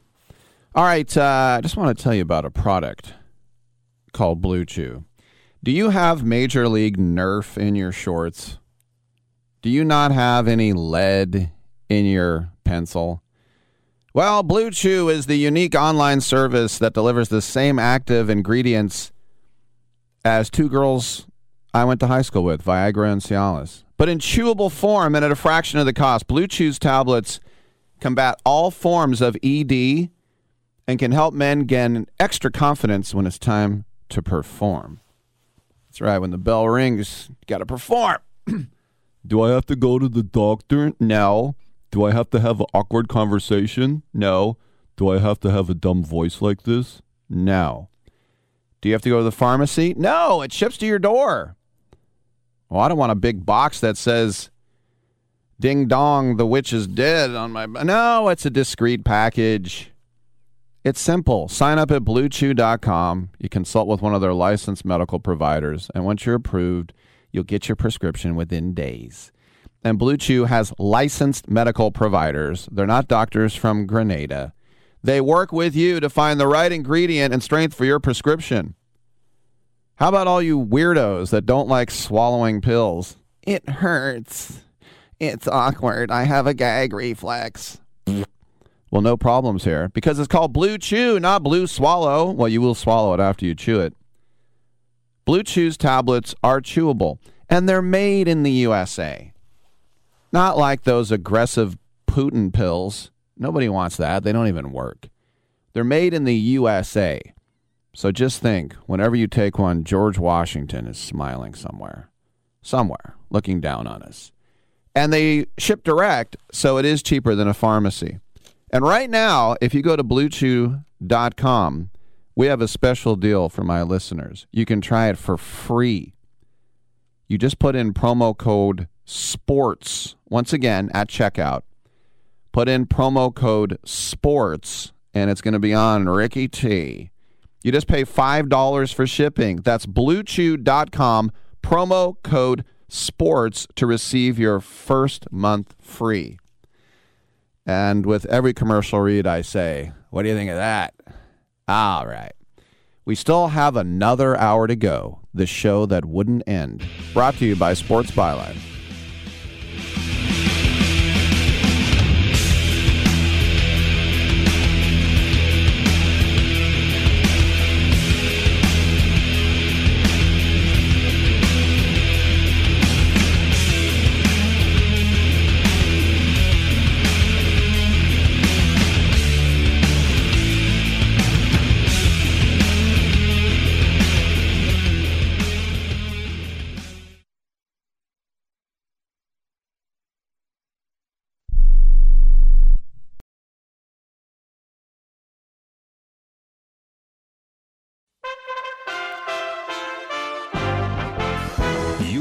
[0.76, 3.14] All right, uh, I just want to tell you about a product
[4.12, 5.06] called Blue Chew.
[5.64, 8.60] Do you have Major League Nerf in your shorts?
[9.62, 11.50] Do you not have any lead
[11.88, 13.24] in your pencil?
[14.14, 19.14] Well, Blue Chew is the unique online service that delivers the same active ingredients
[20.26, 21.26] as two girls
[21.74, 23.84] I went to high school with, Viagra and Cialis.
[23.98, 27.40] But in chewable form and at a fraction of the cost, Blue Chew's tablets
[28.00, 30.10] combat all forms of ED
[30.88, 35.00] and can help men gain extra confidence when it's time to perform.
[35.90, 38.18] That's right, when the bell rings, you got to perform.
[39.26, 40.94] Do I have to go to the doctor?
[41.00, 41.56] No.
[41.92, 44.04] Do I have to have an awkward conversation?
[44.14, 44.58] No.
[44.98, 47.02] Do I have to have a dumb voice like this?
[47.30, 47.90] No.
[48.82, 49.94] Do you have to go to the pharmacy?
[49.96, 51.56] No, it ships to your door.
[52.74, 54.50] Well, I don't want a big box that says
[55.60, 57.68] Ding dong, the witch is dead on my.
[57.68, 59.92] No, it's a discreet package.
[60.84, 61.48] It's simple.
[61.48, 63.30] Sign up at bluechew.com.
[63.38, 66.94] You consult with one of their licensed medical providers, and once you're approved,
[67.32, 69.32] you'll get your prescription within days.
[69.84, 72.68] And Blue Chew has licensed medical providers.
[72.72, 74.52] They're not doctors from Grenada.
[75.04, 78.74] They work with you to find the right ingredient and strength for your prescription.
[80.04, 83.16] How about all you weirdos that don't like swallowing pills?
[83.42, 84.60] It hurts.
[85.18, 86.12] It's awkward.
[86.12, 87.80] I have a gag reflex.
[88.06, 92.32] Well, no problems here because it's called Blue Chew, not Blue Swallow.
[92.32, 93.94] Well, you will swallow it after you chew it.
[95.24, 97.20] Blue Chew's tablets are chewable
[97.50, 99.32] and they're made in the USA.
[100.34, 101.78] Not like those aggressive
[102.08, 104.24] Putin pills Nobody wants that.
[104.24, 105.08] They don't even work.
[105.72, 107.22] They're made in the USA.
[107.96, 112.10] So just think whenever you take one, George Washington is smiling somewhere,
[112.62, 114.32] somewhere, looking down on us.
[114.96, 118.20] And they ship direct, so it is cheaper than a pharmacy.
[118.72, 121.90] And right now, if you go to bluechew.com,
[122.36, 124.48] we have a special deal for my listeners.
[124.52, 126.16] You can try it for free.
[127.28, 131.62] You just put in promo code SPORTS once again at checkout.
[132.52, 137.12] Put in promo code SPORTS, and it's going to be on Ricky T.
[137.64, 139.58] You just pay $5 for shipping.
[139.58, 141.32] That's bluechew.com,
[141.64, 146.38] promo code SPORTS to receive your first month free.
[147.66, 150.94] And with every commercial read, I say, What do you think of that?
[151.68, 152.34] All right.
[153.06, 155.20] We still have another hour to go.
[155.34, 156.86] The show that wouldn't end.
[157.14, 158.58] Brought to you by Sports Byline.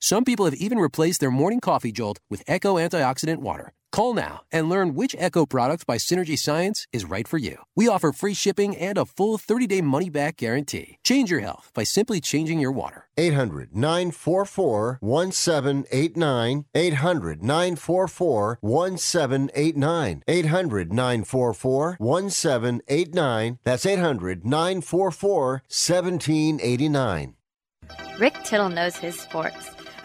[0.00, 3.72] Some people have even replaced their morning coffee jolt with Echo Antioxidant Water.
[3.92, 7.56] Call now and learn which Echo product by Synergy Science is right for you.
[7.74, 10.98] We offer free shipping and a full 30 day money back guarantee.
[11.02, 13.08] Change your health by simply changing your water.
[13.16, 16.66] 800 944 1789.
[16.74, 20.22] 800 944 1789.
[20.28, 23.58] 800 944 1789.
[23.64, 27.34] That's 800 944 1789.
[28.18, 29.75] Rick Tittle knows his sports.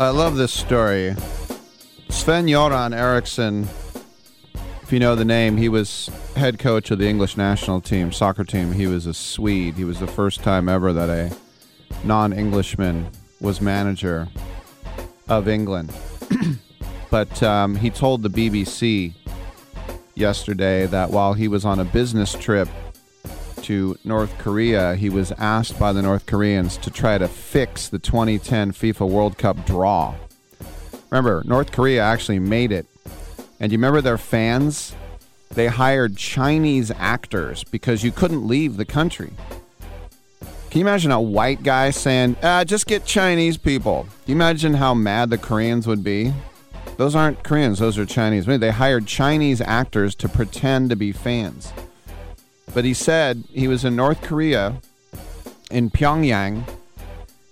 [0.00, 1.14] I love this story.
[2.08, 3.68] Sven Göran Eriksson,
[4.82, 8.42] if you know the name, he was head coach of the English national team, soccer
[8.42, 8.72] team.
[8.72, 9.74] He was a Swede.
[9.74, 11.36] He was the first time ever that a
[12.04, 13.08] non Englishman
[13.40, 14.26] was manager
[15.28, 15.92] of England.
[17.10, 19.14] but um, he told the BBC
[20.16, 22.68] yesterday that while he was on a business trip
[23.64, 27.98] to North Korea, he was asked by the North Koreans to try to fix the
[27.98, 30.14] 2010 FIFA World Cup draw.
[31.10, 32.86] Remember, North Korea actually made it.
[33.58, 34.94] And you remember their fans?
[35.50, 39.32] They hired Chinese actors because you couldn't leave the country.
[40.40, 44.08] Can you imagine a white guy saying, ah, just get Chinese people?
[44.26, 46.34] Do you imagine how mad the Koreans would be?
[46.98, 48.44] Those aren't Koreans, those are Chinese.
[48.44, 51.72] They hired Chinese actors to pretend to be fans.
[52.72, 54.80] But he said he was in North Korea,
[55.70, 56.64] in Pyongyang,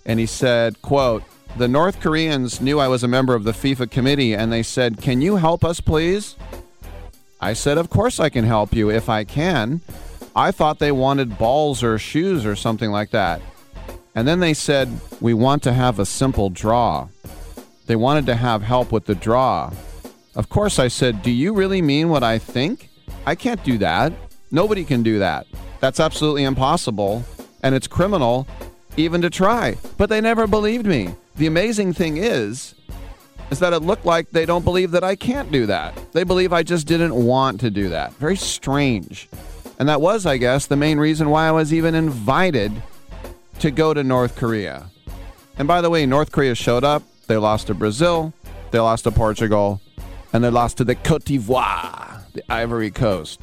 [0.05, 1.23] and he said, quote,
[1.55, 5.01] the North Koreans knew I was a member of the FIFA committee and they said,
[5.01, 6.35] Can you help us, please?
[7.39, 9.81] I said, Of course I can help you if I can.
[10.35, 13.39] I thought they wanted balls or shoes or something like that.
[14.15, 17.09] And then they said, We want to have a simple draw.
[17.85, 19.71] They wanted to have help with the draw.
[20.35, 22.89] Of course, I said, Do you really mean what I think?
[23.27, 24.11] I can't do that.
[24.53, 25.47] Nobody can do that.
[25.79, 27.25] That's absolutely impossible,
[27.63, 28.47] and it's criminal
[28.95, 29.77] even to try.
[29.97, 31.15] But they never believed me.
[31.37, 32.75] The amazing thing is,
[33.49, 35.99] is that it looked like they don't believe that I can't do that.
[36.13, 38.13] They believe I just didn't want to do that.
[38.13, 39.27] Very strange.
[39.79, 42.71] And that was, I guess, the main reason why I was even invited
[43.57, 44.85] to go to North Korea.
[45.57, 47.01] And by the way, North Korea showed up.
[47.25, 48.33] They lost to Brazil,
[48.69, 49.81] they lost to Portugal,
[50.31, 53.41] and they lost to the Cote d'Ivoire, the Ivory Coast.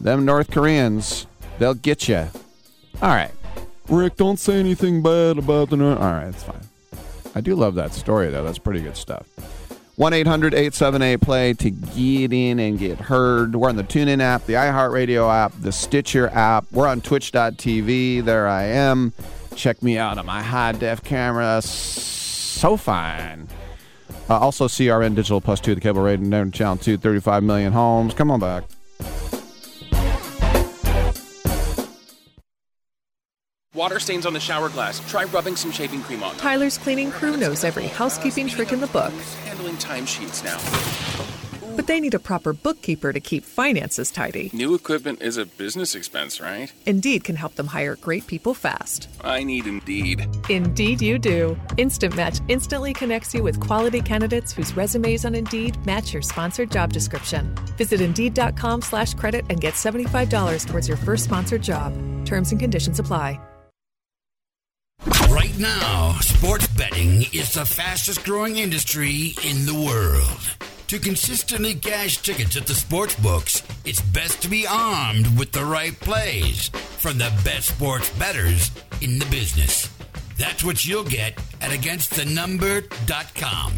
[0.00, 1.26] Them North Koreans,
[1.58, 2.28] they'll get you.
[3.02, 3.32] All right.
[3.88, 5.98] Rick, don't say anything bad about the North.
[5.98, 6.60] All right, it's fine.
[7.34, 8.44] I do love that story, though.
[8.44, 9.26] That's pretty good stuff.
[9.96, 13.56] 1 800 878 play to get in and get heard.
[13.56, 16.66] We're on the TuneIn app, the iHeartRadio app, the Stitcher app.
[16.70, 18.24] We're on twitch.tv.
[18.24, 19.12] There I am.
[19.56, 21.60] Check me out on my high def camera.
[21.62, 23.48] So fine.
[24.30, 28.14] Uh, also, CRN Digital Plus 2, the cable rating, channel 2, 35 million homes.
[28.14, 28.64] Come on back.
[33.78, 34.98] Water stains on the shower glass.
[35.08, 36.40] Try rubbing some shaving cream on them.
[36.40, 39.12] Tyler's cleaning crew knows every housekeeping trick in the book.
[39.44, 40.58] Handling timesheets now.
[41.76, 44.50] But they need a proper bookkeeper to keep finances tidy.
[44.52, 46.72] New equipment is a business expense, right?
[46.86, 49.08] Indeed can help them hire great people fast.
[49.22, 50.26] I need Indeed.
[50.50, 51.56] Indeed, you do.
[51.76, 56.72] Instant Match instantly connects you with quality candidates whose resumes on Indeed match your sponsored
[56.72, 57.54] job description.
[57.76, 61.92] Visit Indeed.com/slash credit and get seventy-five dollars towards your first sponsored job.
[62.24, 63.38] Terms and conditions apply.
[65.30, 70.40] Right now, sports betting is the fastest growing industry in the world.
[70.88, 75.64] To consistently cash tickets at the sports books, it's best to be armed with the
[75.64, 78.70] right plays from the best sports bettors
[79.00, 79.88] in the business.
[80.38, 83.72] That's what you'll get at againstthenumber.com.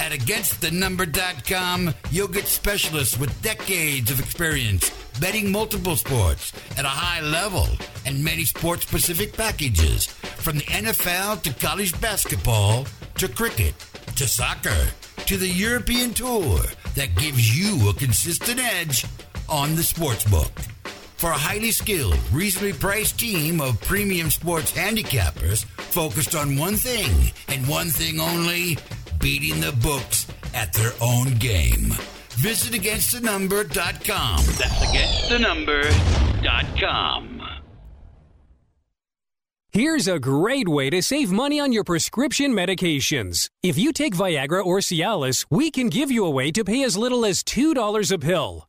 [0.00, 7.20] At againstthenumber.com, you'll get specialists with decades of experience betting multiple sports at a high
[7.20, 7.66] level
[8.06, 12.86] and many sports specific packages from the NFL to college basketball
[13.16, 13.74] to cricket
[14.16, 14.88] to soccer
[15.26, 16.60] to the European tour
[16.94, 19.04] that gives you a consistent edge
[19.48, 20.50] on the sports book.
[21.16, 27.32] For a highly skilled, reasonably priced team of premium sports handicappers focused on one thing
[27.48, 28.76] and one thing only
[29.20, 31.94] beating the books at their own game.
[32.36, 34.36] Visit againstthenumber.com.
[34.36, 37.40] That's againstthenumber.com.
[39.70, 43.48] Here's a great way to save money on your prescription medications.
[43.62, 46.96] If you take Viagra or Cialis, we can give you a way to pay as
[46.96, 48.68] little as $2 a pill.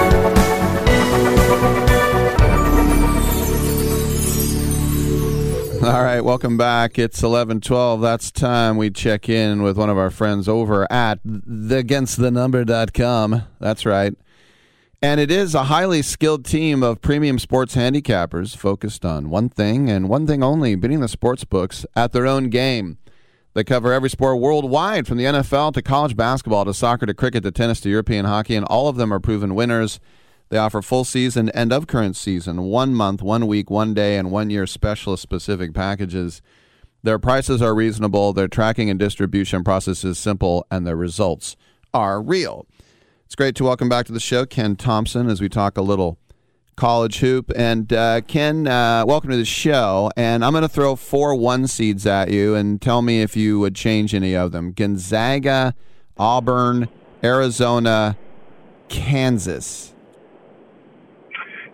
[5.83, 6.99] All right, welcome back.
[6.99, 8.03] It's 11:12.
[8.03, 13.41] That's time we check in with one of our friends over at theagainstthenumber.com.
[13.59, 14.13] That's right.
[15.01, 19.89] And it is a highly skilled team of premium sports handicappers focused on one thing
[19.89, 22.99] and one thing only, beating the sports books at their own game.
[23.55, 27.41] They cover every sport worldwide, from the NFL to college basketball to soccer to cricket
[27.41, 29.99] to tennis to European hockey, and all of them are proven winners.
[30.51, 34.31] They offer full season and of current season, one month, one week, one day, and
[34.31, 36.41] one year specialist specific packages.
[37.03, 41.55] Their prices are reasonable, their tracking and distribution process is simple, and their results
[41.93, 42.67] are real.
[43.25, 46.19] It's great to welcome back to the show Ken Thompson as we talk a little
[46.75, 47.49] college hoop.
[47.55, 50.11] And uh, Ken, uh, welcome to the show.
[50.17, 53.57] And I'm going to throw four one seeds at you and tell me if you
[53.61, 55.75] would change any of them Gonzaga,
[56.17, 56.89] Auburn,
[57.23, 58.17] Arizona,
[58.89, 59.91] Kansas.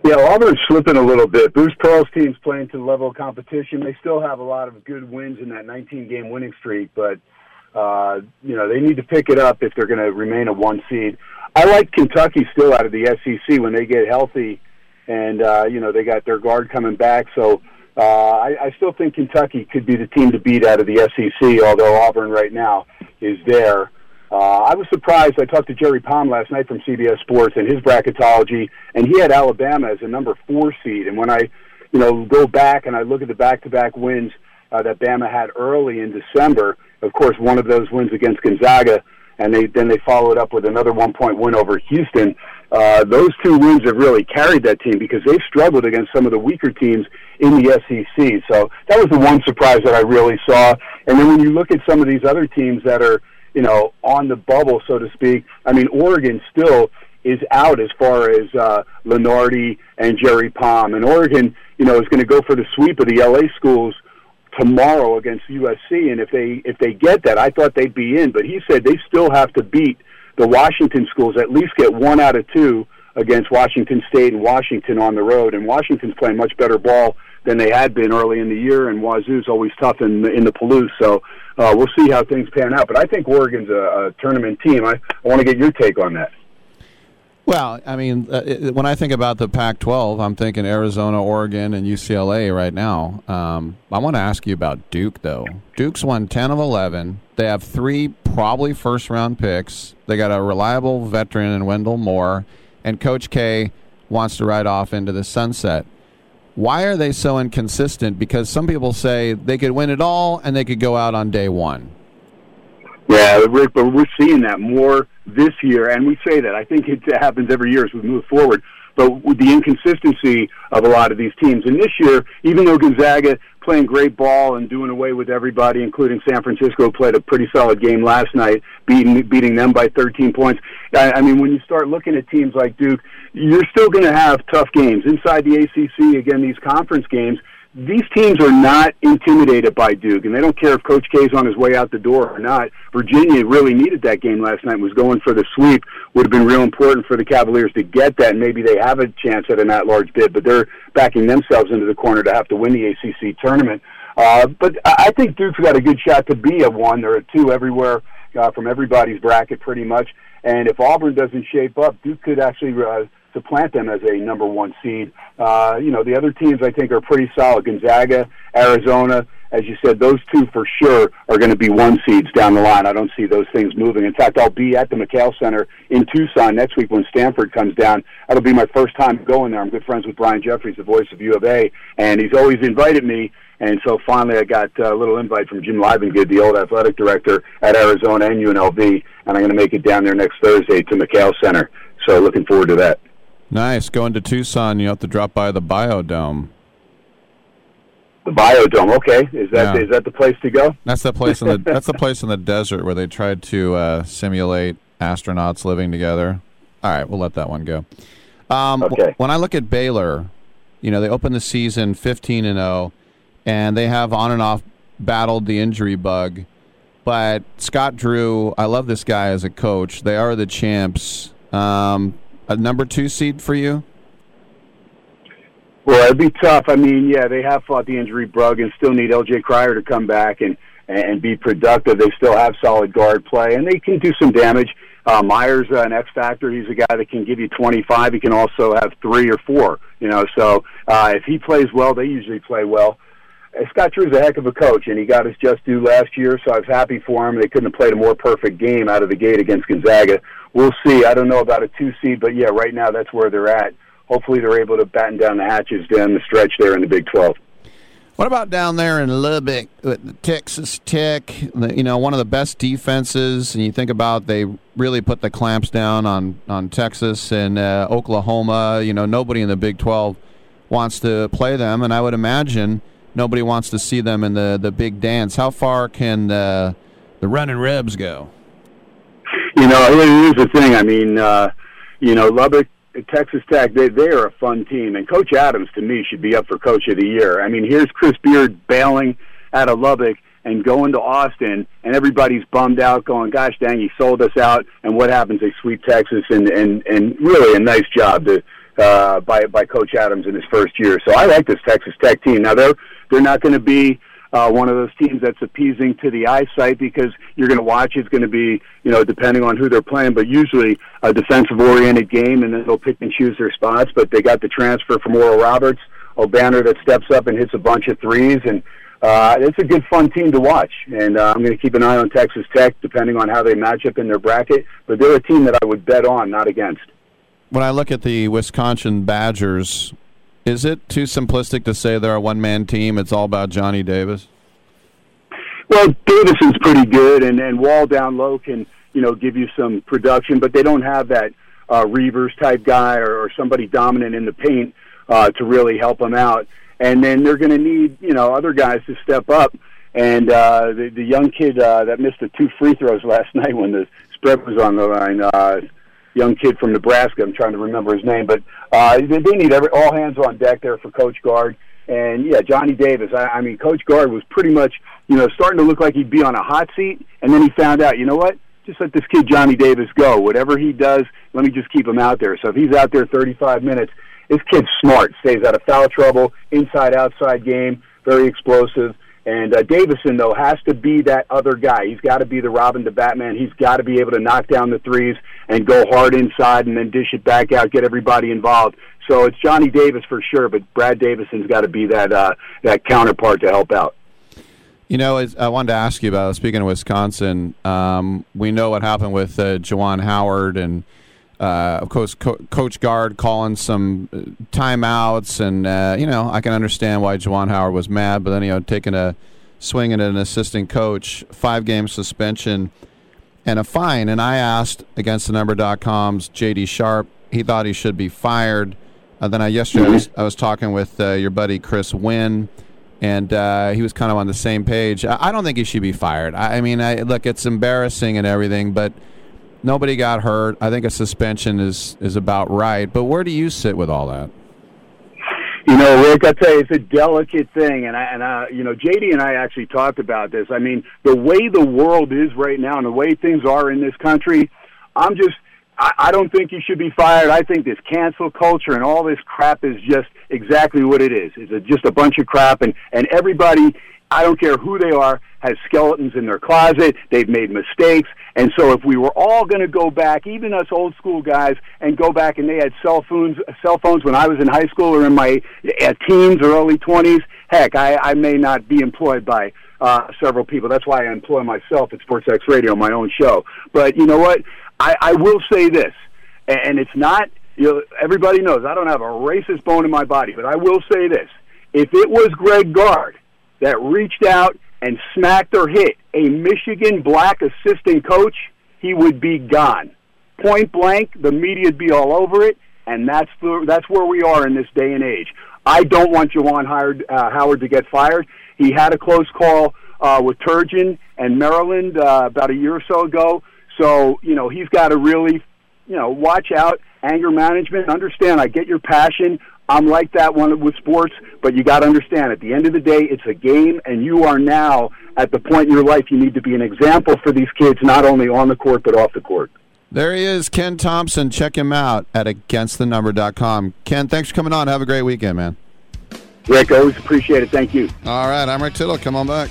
[0.04, 1.52] Yeah, Auburn's slipping a little bit.
[1.52, 3.80] Bruce Pearl's team's playing to the level of competition.
[3.80, 7.18] They still have a lot of good wins in that 19 game winning streak, but
[7.74, 10.52] uh, you know they need to pick it up if they're going to remain a
[10.52, 11.18] one seed.
[11.54, 14.60] I like Kentucky still out of the SEC when they get healthy,
[15.08, 17.26] and uh, you know they got their guard coming back.
[17.34, 17.60] So
[17.96, 21.10] uh, I, I still think Kentucky could be the team to beat out of the
[21.16, 21.62] SEC.
[21.62, 22.86] Although Auburn right now
[23.20, 23.90] is there.
[24.30, 25.34] Uh, I was surprised.
[25.40, 29.18] I talked to Jerry Palm last night from CBS Sports and his bracketology, and he
[29.18, 31.06] had Alabama as a number four seed.
[31.06, 31.48] And when I,
[31.92, 34.32] you know, go back and I look at the back-to-back wins
[34.70, 39.02] uh, that Bama had early in December, of course, one of those wins against Gonzaga,
[39.38, 42.34] and they then they followed up with another one-point win over Houston.
[42.70, 46.32] Uh, those two wins have really carried that team because they've struggled against some of
[46.32, 47.06] the weaker teams
[47.40, 48.42] in the SEC.
[48.50, 50.74] So that was the one surprise that I really saw.
[51.06, 53.22] And then when you look at some of these other teams that are
[53.58, 55.44] you know, on the bubble, so to speak.
[55.66, 56.92] I mean, Oregon still
[57.24, 62.06] is out as far as uh, Lunardi and Jerry Palm, and Oregon, you know, is
[62.06, 63.96] going to go for the sweep of the LA schools
[64.60, 66.12] tomorrow against USC.
[66.12, 68.84] And if they if they get that, I thought they'd be in, but he said
[68.84, 69.98] they still have to beat
[70.36, 72.86] the Washington schools, at least get one out of two
[73.18, 75.54] against Washington State and Washington on the road.
[75.54, 79.02] And Washington's playing much better ball than they had been early in the year, and
[79.02, 80.90] Wazoo's always tough in the, in the Palouse.
[81.00, 81.22] So
[81.56, 82.86] uh, we'll see how things pan out.
[82.86, 84.84] But I think Oregon's a, a tournament team.
[84.84, 86.30] I, I want to get your take on that.
[87.48, 91.72] Well, I mean, uh, it, when I think about the Pac-12, I'm thinking Arizona, Oregon,
[91.72, 93.22] and UCLA right now.
[93.26, 95.46] Um, I want to ask you about Duke, though.
[95.74, 97.20] Duke's won 10 of 11.
[97.36, 99.94] They have three probably first-round picks.
[100.06, 102.44] They got a reliable veteran in Wendell Moore,
[102.88, 103.70] and Coach K
[104.08, 105.84] wants to ride off into the sunset.
[106.54, 108.18] Why are they so inconsistent?
[108.18, 111.30] Because some people say they could win it all and they could go out on
[111.30, 111.90] day one.
[113.08, 116.54] Yeah, Rick, but we're seeing that more this year, and we say that.
[116.54, 118.62] I think it happens every year as we move forward.
[118.96, 122.76] But with the inconsistency of a lot of these teams, and this year, even though
[122.76, 127.46] Gonzaga playing great ball and doing away with everybody, including San Francisco, played a pretty
[127.54, 130.58] solid game last night, beating beating them by 13 points.
[130.96, 133.00] I, I mean, when you start looking at teams like Duke,
[133.34, 136.16] you're still going to have tough games inside the ACC.
[136.16, 137.38] Again, these conference games
[137.74, 141.34] these teams are not intimidated by Duke, and they don't care if Coach K is
[141.34, 142.70] on his way out the door or not.
[142.92, 144.80] Virginia really needed that game last night.
[144.80, 145.84] Was going for the sweep.
[146.14, 148.30] Would have been real important for the Cavaliers to get that.
[148.30, 151.84] And maybe they have a chance at an at-large bid, but they're backing themselves into
[151.84, 153.82] the corner to have to win the ACC tournament.
[154.16, 157.24] Uh, but I think Duke's got a good shot to be a one or a
[157.36, 158.02] two everywhere
[158.36, 160.08] uh, from everybody's bracket, pretty much.
[160.42, 164.46] And if Auburn doesn't shape up, Duke could actually uh, supplant them as a number
[164.46, 165.12] one seed.
[165.38, 167.64] Uh, you know, the other teams I think are pretty solid.
[167.64, 172.30] Gonzaga, Arizona, as you said, those two for sure are going to be one seeds
[172.32, 172.86] down the line.
[172.86, 174.04] I don't see those things moving.
[174.04, 177.74] In fact, I'll be at the McKale Center in Tucson next week when Stanford comes
[177.76, 178.04] down.
[178.26, 179.60] That'll be my first time going there.
[179.60, 182.58] I'm good friends with Brian Jeffries, the voice of U of A, and he's always
[182.62, 183.32] invited me.
[183.60, 187.42] And so finally, I got a little invite from Jim Livengood, the old athletic director
[187.62, 190.94] at Arizona and UNLV, and I'm going to make it down there next Thursday to
[190.94, 191.70] McKale Center.
[192.06, 193.00] So looking forward to that.
[193.50, 193.88] Nice.
[193.88, 196.48] Going to Tucson, you have to drop by the Biodome.
[198.24, 199.28] The Biodome, okay.
[199.36, 199.82] Is that yeah.
[199.82, 200.76] is that the place to go?
[200.84, 203.74] That's the place in the that's the place in the desert where they tried to
[203.74, 206.42] uh, simulate astronauts living together.
[206.82, 207.86] All right, we'll let that one go.
[208.50, 209.14] Um, okay.
[209.16, 210.26] When I look at Baylor,
[210.80, 212.92] you know they opened the season 15 and 0,
[213.46, 214.62] and they have on and off
[215.00, 216.44] battled the injury bug.
[217.04, 220.02] But Scott Drew, I love this guy as a coach.
[220.02, 221.32] They are the champs.
[221.50, 222.18] Um,
[222.48, 223.84] a number two seed for you?
[225.84, 226.64] Well, it'd be tough.
[226.68, 229.82] I mean, yeah, they have fought the injury bug and still need LJ Cryer to
[229.82, 230.56] come back and
[230.88, 231.98] and be productive.
[231.98, 234.68] They still have solid guard play and they can do some damage.
[235.06, 236.50] Uh, Myers, uh, an X factor.
[236.50, 238.12] He's a guy that can give you 25.
[238.12, 239.80] He can also have three or four.
[240.00, 242.98] You know, so uh, if he plays well, they usually play well.
[243.58, 246.16] Uh, Scott Drew's a heck of a coach, and he got his just due last
[246.16, 247.40] year, so I was happy for him.
[247.40, 250.20] They couldn't have played a more perfect game out of the gate against Gonzaga
[250.52, 251.04] we'll see.
[251.04, 253.74] I don't know about a two seed, but yeah, right now that's where they're at.
[254.06, 257.06] Hopefully, they're able to batten down the hatches down the stretch there in the Big
[257.06, 257.36] 12.
[258.16, 259.68] What about down there in Lubbock
[260.22, 261.40] Texas Tech?
[261.40, 264.44] You know, one of the best defenses, and you think about they
[264.76, 268.82] really put the clamps down on on Texas and uh, Oklahoma.
[268.82, 270.16] You know, nobody in the Big Twelve
[270.68, 272.80] wants to play them, and I would imagine
[273.14, 275.36] nobody wants to see them in the the big dance.
[275.36, 276.74] How far can the
[277.20, 278.30] the running Rebs go?
[279.58, 280.76] You know, here's the thing.
[280.76, 281.50] I mean, uh,
[281.98, 282.68] you know, Lubbock,
[283.12, 286.36] Texas Tech, they they are a fun team, and Coach Adams to me should be
[286.36, 287.42] up for Coach of the Year.
[287.42, 289.16] I mean, here's Chris Beard bailing
[289.52, 293.90] out of Lubbock and going to Austin, and everybody's bummed out, going, "Gosh dang, he
[293.98, 295.40] sold us out." And what happens?
[295.40, 298.40] They sweep Texas, and and and really a nice job to
[298.78, 301.00] uh, by by Coach Adams in his first year.
[301.04, 302.42] So I like this Texas Tech team.
[302.42, 302.74] Now they're
[303.10, 303.98] they're not going to be
[304.32, 307.92] uh, one of those teams that's appeasing to the eyesight because you're going to watch
[307.96, 311.58] it's going to be you know depending on who they're playing, but usually a defensive
[311.58, 313.90] oriented game, and then they'll pick and choose their spots.
[313.94, 315.80] But they got the transfer from Oral Roberts,
[316.16, 318.62] Obanor that steps up and hits a bunch of threes and.
[319.00, 321.84] Uh, it's a good, fun team to watch, and uh, I'm going to keep an
[321.84, 324.66] eye on Texas Tech, depending on how they match up in their bracket.
[324.88, 326.80] But they're a team that I would bet on, not against.
[327.50, 329.94] When I look at the Wisconsin Badgers,
[330.44, 332.98] is it too simplistic to say they're a one man team?
[332.98, 334.28] It's all about Johnny Davis.
[335.68, 339.48] Well, Davis is pretty good, and and Wall down low can you know give you
[339.56, 341.32] some production, but they don't have that
[341.68, 344.74] uh, Reavers type guy or, or somebody dominant in the paint
[345.08, 346.46] uh, to really help them out.
[346.80, 349.54] And then they're going to need you know other guys to step up.
[349.94, 353.54] And uh, the the young kid uh, that missed the two free throws last night
[353.54, 355.60] when the spread was on the line, uh,
[356.14, 357.22] young kid from Nebraska.
[357.22, 360.38] I'm trying to remember his name, but uh, they, they need every all hands on
[360.38, 361.56] deck there for Coach Gard.
[361.88, 363.10] And yeah, Johnny Davis.
[363.16, 364.74] I, I mean, Coach Gard was pretty much,
[365.06, 367.50] you know, starting to look like he'd be on a hot seat, and then he
[367.50, 368.36] found out, you know what?
[368.66, 370.20] Just let this kid Johnny Davis go.
[370.20, 372.38] Whatever he does, let me just keep him out there.
[372.42, 373.90] So if he's out there 35 minutes,
[374.28, 375.14] this kid's smart.
[375.20, 378.94] Stays out of foul trouble, inside outside game, very explosive.
[379.26, 381.86] And uh, Davison though has to be that other guy.
[381.86, 383.36] He's got to be the Robin to Batman.
[383.36, 385.16] He's got to be able to knock down the threes
[385.48, 388.76] and go hard inside and then dish it back out, get everybody involved.
[389.08, 392.84] So it's Johnny Davis for sure, but Brad Davison's got to be that uh, that
[392.84, 393.94] counterpart to help out.
[394.88, 397.54] You know, I wanted to ask you about speaking of Wisconsin.
[397.64, 400.84] Um, we know what happened with uh, Juwan Howard and,
[401.40, 404.18] uh, of course, Co- Coach Gard calling some uh,
[404.50, 408.42] timeouts, and uh, you know I can understand why Juwan Howard was mad, but then
[408.42, 409.14] you know taking a
[409.60, 412.70] swing at an assistant coach, five game suspension,
[413.46, 414.08] and a fine.
[414.08, 418.76] And I asked against the number.com's JD Sharp, he thought he should be fired.
[419.20, 422.48] Uh, then I yesterday I was, I was talking with uh, your buddy Chris Wynn,
[423.00, 425.04] and uh, he was kind of on the same page.
[425.04, 426.34] I, I don't think he should be fired.
[426.34, 428.92] I, I mean, I, look, it's embarrassing and everything, but
[429.68, 430.56] nobody got hurt.
[430.60, 432.92] I think a suspension is is about right.
[432.92, 434.30] But where do you sit with all that?
[435.68, 438.64] You know, Rick, I tell you, it's a delicate thing, and I, and I, you
[438.64, 440.46] know, JD and I actually talked about this.
[440.50, 443.78] I mean, the way the world is right now, and the way things are in
[443.78, 444.50] this country,
[444.96, 445.36] I'm just,
[445.78, 447.28] I, don't think you should be fired.
[447.28, 451.32] I think this cancel culture and all this crap is just exactly what it is.
[451.36, 453.74] It's just a bunch of crap, and and everybody,
[454.10, 456.96] I don't care who they are, has skeletons in their closet.
[457.10, 460.66] They've made mistakes, and so if we were all going to go back, even us
[460.70, 464.26] old school guys, and go back and they had cell phones, cell phones when I
[464.26, 465.40] was in high school or in my
[465.82, 470.44] uh, teens or early twenties, heck, I, I may not be employed by uh, several
[470.44, 470.68] people.
[470.68, 473.44] That's why I employ myself at Sports X Radio, my own show.
[473.72, 474.40] But you know what?
[474.80, 475.94] I, I will say this,
[476.46, 477.30] and, and it's not.
[477.56, 480.56] You know, everybody knows I don't have a racist bone in my body, but I
[480.56, 481.28] will say this:
[481.72, 483.16] if it was Greg Gard
[483.60, 488.36] that reached out and smacked or hit a Michigan black assistant coach,
[488.80, 489.90] he would be gone.
[490.40, 494.46] Point blank, the media'd be all over it, and that's the, that's where we are
[494.46, 495.28] in this day and age.
[495.66, 498.26] I don't want Juwan Howard, uh, Howard to get fired.
[498.56, 502.82] He had a close call uh, with Turgeon and Maryland uh, about a year or
[502.88, 503.42] so ago.
[503.80, 505.42] So you know he's got to really,
[505.86, 507.88] you know, watch out, anger management.
[507.88, 509.38] Understand, I get your passion.
[509.68, 512.32] I'm like that one with sports, but you got to understand.
[512.32, 515.38] At the end of the day, it's a game, and you are now at the
[515.38, 518.28] point in your life you need to be an example for these kids, not only
[518.28, 519.50] on the court but off the court.
[519.90, 521.30] There he is, Ken Thompson.
[521.30, 523.74] Check him out at againstthenumber.com.
[523.84, 524.68] Ken, thanks for coming on.
[524.68, 525.56] Have a great weekend, man.
[526.46, 527.50] Rick, always appreciate it.
[527.50, 527.88] Thank you.
[528.06, 528.98] All right, I'm Rick Tittle.
[528.98, 529.50] Come on back.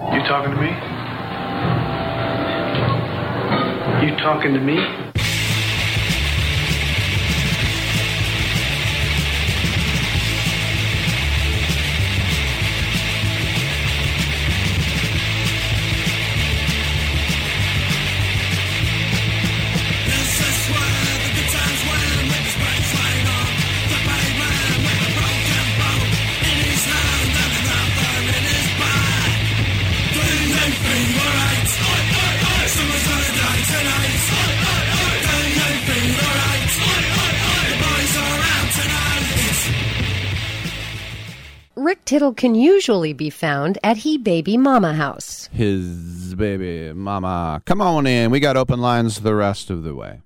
[0.00, 0.70] You talking to me?
[4.02, 5.09] You talking to me?
[41.80, 45.48] Rick Tittle can usually be found at He Baby Mama House.
[45.50, 47.62] His baby mama.
[47.64, 48.30] Come on in.
[48.30, 50.20] We got open lines the rest of the way.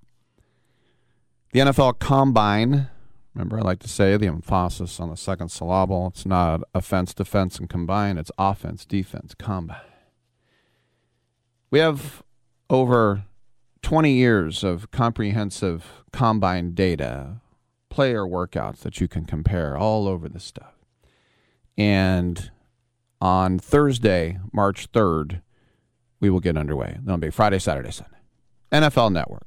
[1.52, 2.88] The NFL Combine.
[3.34, 6.08] Remember, I like to say the emphasis on the second syllable.
[6.08, 8.18] It's not offense, defense, and combine.
[8.18, 9.78] It's offense, defense, combine.
[11.70, 12.24] We have
[12.68, 13.26] over
[13.82, 17.40] 20 years of comprehensive combine data,
[17.90, 20.73] player workouts that you can compare all over the stuff.
[21.76, 22.50] And
[23.20, 25.40] on Thursday, March 3rd,
[26.20, 26.98] we will get underway.
[27.02, 28.18] That'll be Friday, Saturday, Sunday.
[28.72, 29.46] NFL Network.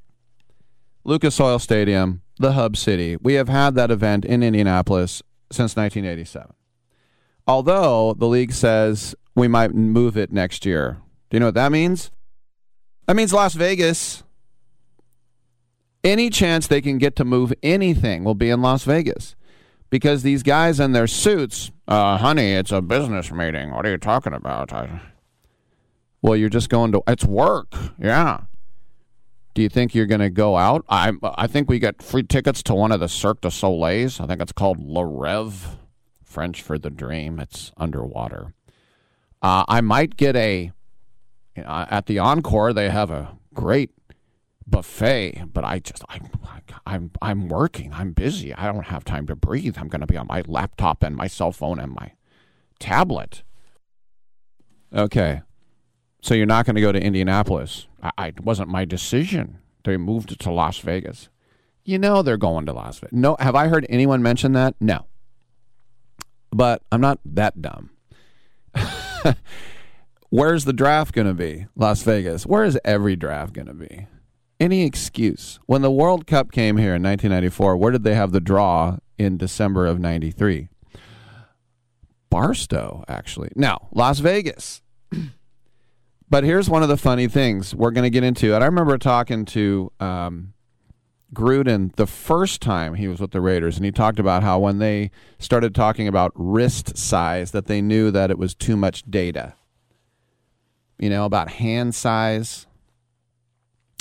[1.04, 3.16] Lucas Oil Stadium, the hub city.
[3.22, 6.54] We have had that event in Indianapolis since 1987.
[7.48, 10.98] Although the league says we might move it next year.
[11.30, 12.12] Do you know what that means?
[13.06, 14.24] That means Las Vegas.
[16.04, 19.37] Any chance they can get to move anything will be in Las Vegas
[19.90, 23.72] because these guys in their suits, uh, honey, it's a business meeting.
[23.72, 24.74] What are you talking about?
[24.74, 25.02] I,
[26.22, 27.74] well, you're just going to, it's work.
[28.00, 28.42] Yeah.
[29.54, 30.86] Do you think you're going to go out?
[30.88, 34.20] I I think we got free tickets to one of the Cirque du Soleils.
[34.20, 35.78] I think it's called Le Rêve
[36.24, 37.40] French for the dream.
[37.40, 38.54] It's underwater.
[39.42, 40.72] Uh, I might get a.
[41.56, 43.90] Know, at the Encore, they have a great
[44.68, 46.30] buffet, but I just I'm
[46.86, 47.94] I'm I'm working.
[47.94, 48.54] I'm busy.
[48.54, 49.78] I don't have time to breathe.
[49.78, 52.14] I'm going to be on my laptop and my cell phone and my
[52.80, 53.44] tablet.
[54.94, 55.42] Okay.
[56.22, 57.88] So you're not going to go to Indianapolis.
[58.02, 59.60] I, I it wasn't my decision.
[59.84, 61.30] They moved to Las Vegas.
[61.86, 63.14] You know they're going to Las Vegas.
[63.14, 64.76] No, have I heard anyone mention that?
[64.82, 65.06] No.
[66.52, 67.92] But I'm not that dumb.
[70.30, 71.68] Where's the draft going to be?
[71.76, 72.46] Las Vegas.
[72.46, 74.08] Where is every draft going to be?
[74.60, 75.60] Any excuse.
[75.68, 79.38] When the World Cup came here in 1994, where did they have the draw in
[79.38, 80.70] December of 93?
[82.30, 83.52] Barstow, actually.
[83.56, 84.82] Now, Las Vegas.
[86.30, 88.54] but here's one of the funny things we're going to get into.
[88.54, 90.54] And I remember talking to um,
[91.34, 94.80] Gruden the first time he was with the Raiders, and he talked about how when
[94.80, 99.56] they started talking about wrist size, that they knew that it was too much data.
[101.00, 102.67] You know, about hand size.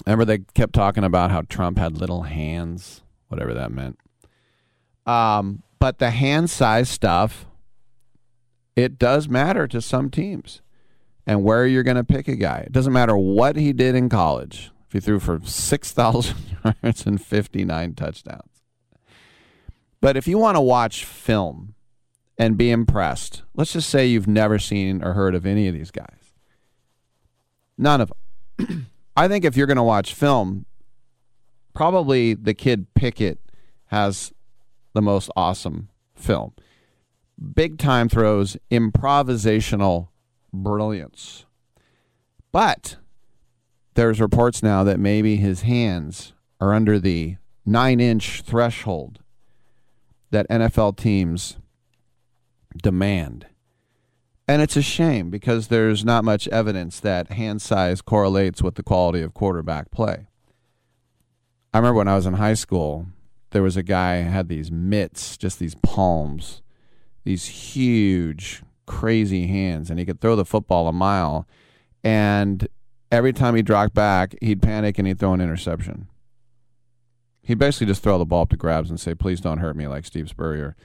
[0.07, 3.99] Remember, they kept talking about how Trump had little hands, whatever that meant.
[5.05, 7.47] Um, but the hand size stuff,
[8.77, 10.63] it does matter to some teams
[11.27, 12.59] and where you're going to pick a guy.
[12.59, 14.71] It doesn't matter what he did in college.
[14.87, 16.37] If he threw for 6,000
[16.83, 18.63] yards and 59 touchdowns.
[20.01, 21.75] But if you want to watch film
[22.39, 25.91] and be impressed, let's just say you've never seen or heard of any of these
[25.91, 26.35] guys.
[27.77, 28.13] None of
[28.59, 28.87] them.
[29.17, 30.67] I think if you're going to watch film,
[31.75, 33.39] probably the kid Pickett
[33.87, 34.33] has
[34.93, 36.53] the most awesome film.
[37.55, 40.09] Big time throws, improvisational
[40.53, 41.45] brilliance.
[42.53, 42.97] But
[43.95, 49.21] there's reports now that maybe his hands are under the nine inch threshold
[50.31, 51.59] that NFL teams
[52.83, 53.47] demand.
[54.49, 58.83] And it's a shame because there's not much evidence that hand size correlates with the
[58.83, 60.29] quality of quarterback play.
[61.75, 63.07] I remember when I was in high school,
[63.51, 66.63] there was a guy had these mitts, just these palms,
[67.25, 71.47] these huge, crazy hands, and he could throw the football a mile.
[72.05, 72.69] And
[73.11, 76.07] every time he dropped back, he'd panic and he'd throw an interception.
[77.43, 79.89] He'd basically just throw the ball up to grabs and say, please don't hurt me,
[79.89, 80.77] like Steve Spurrier.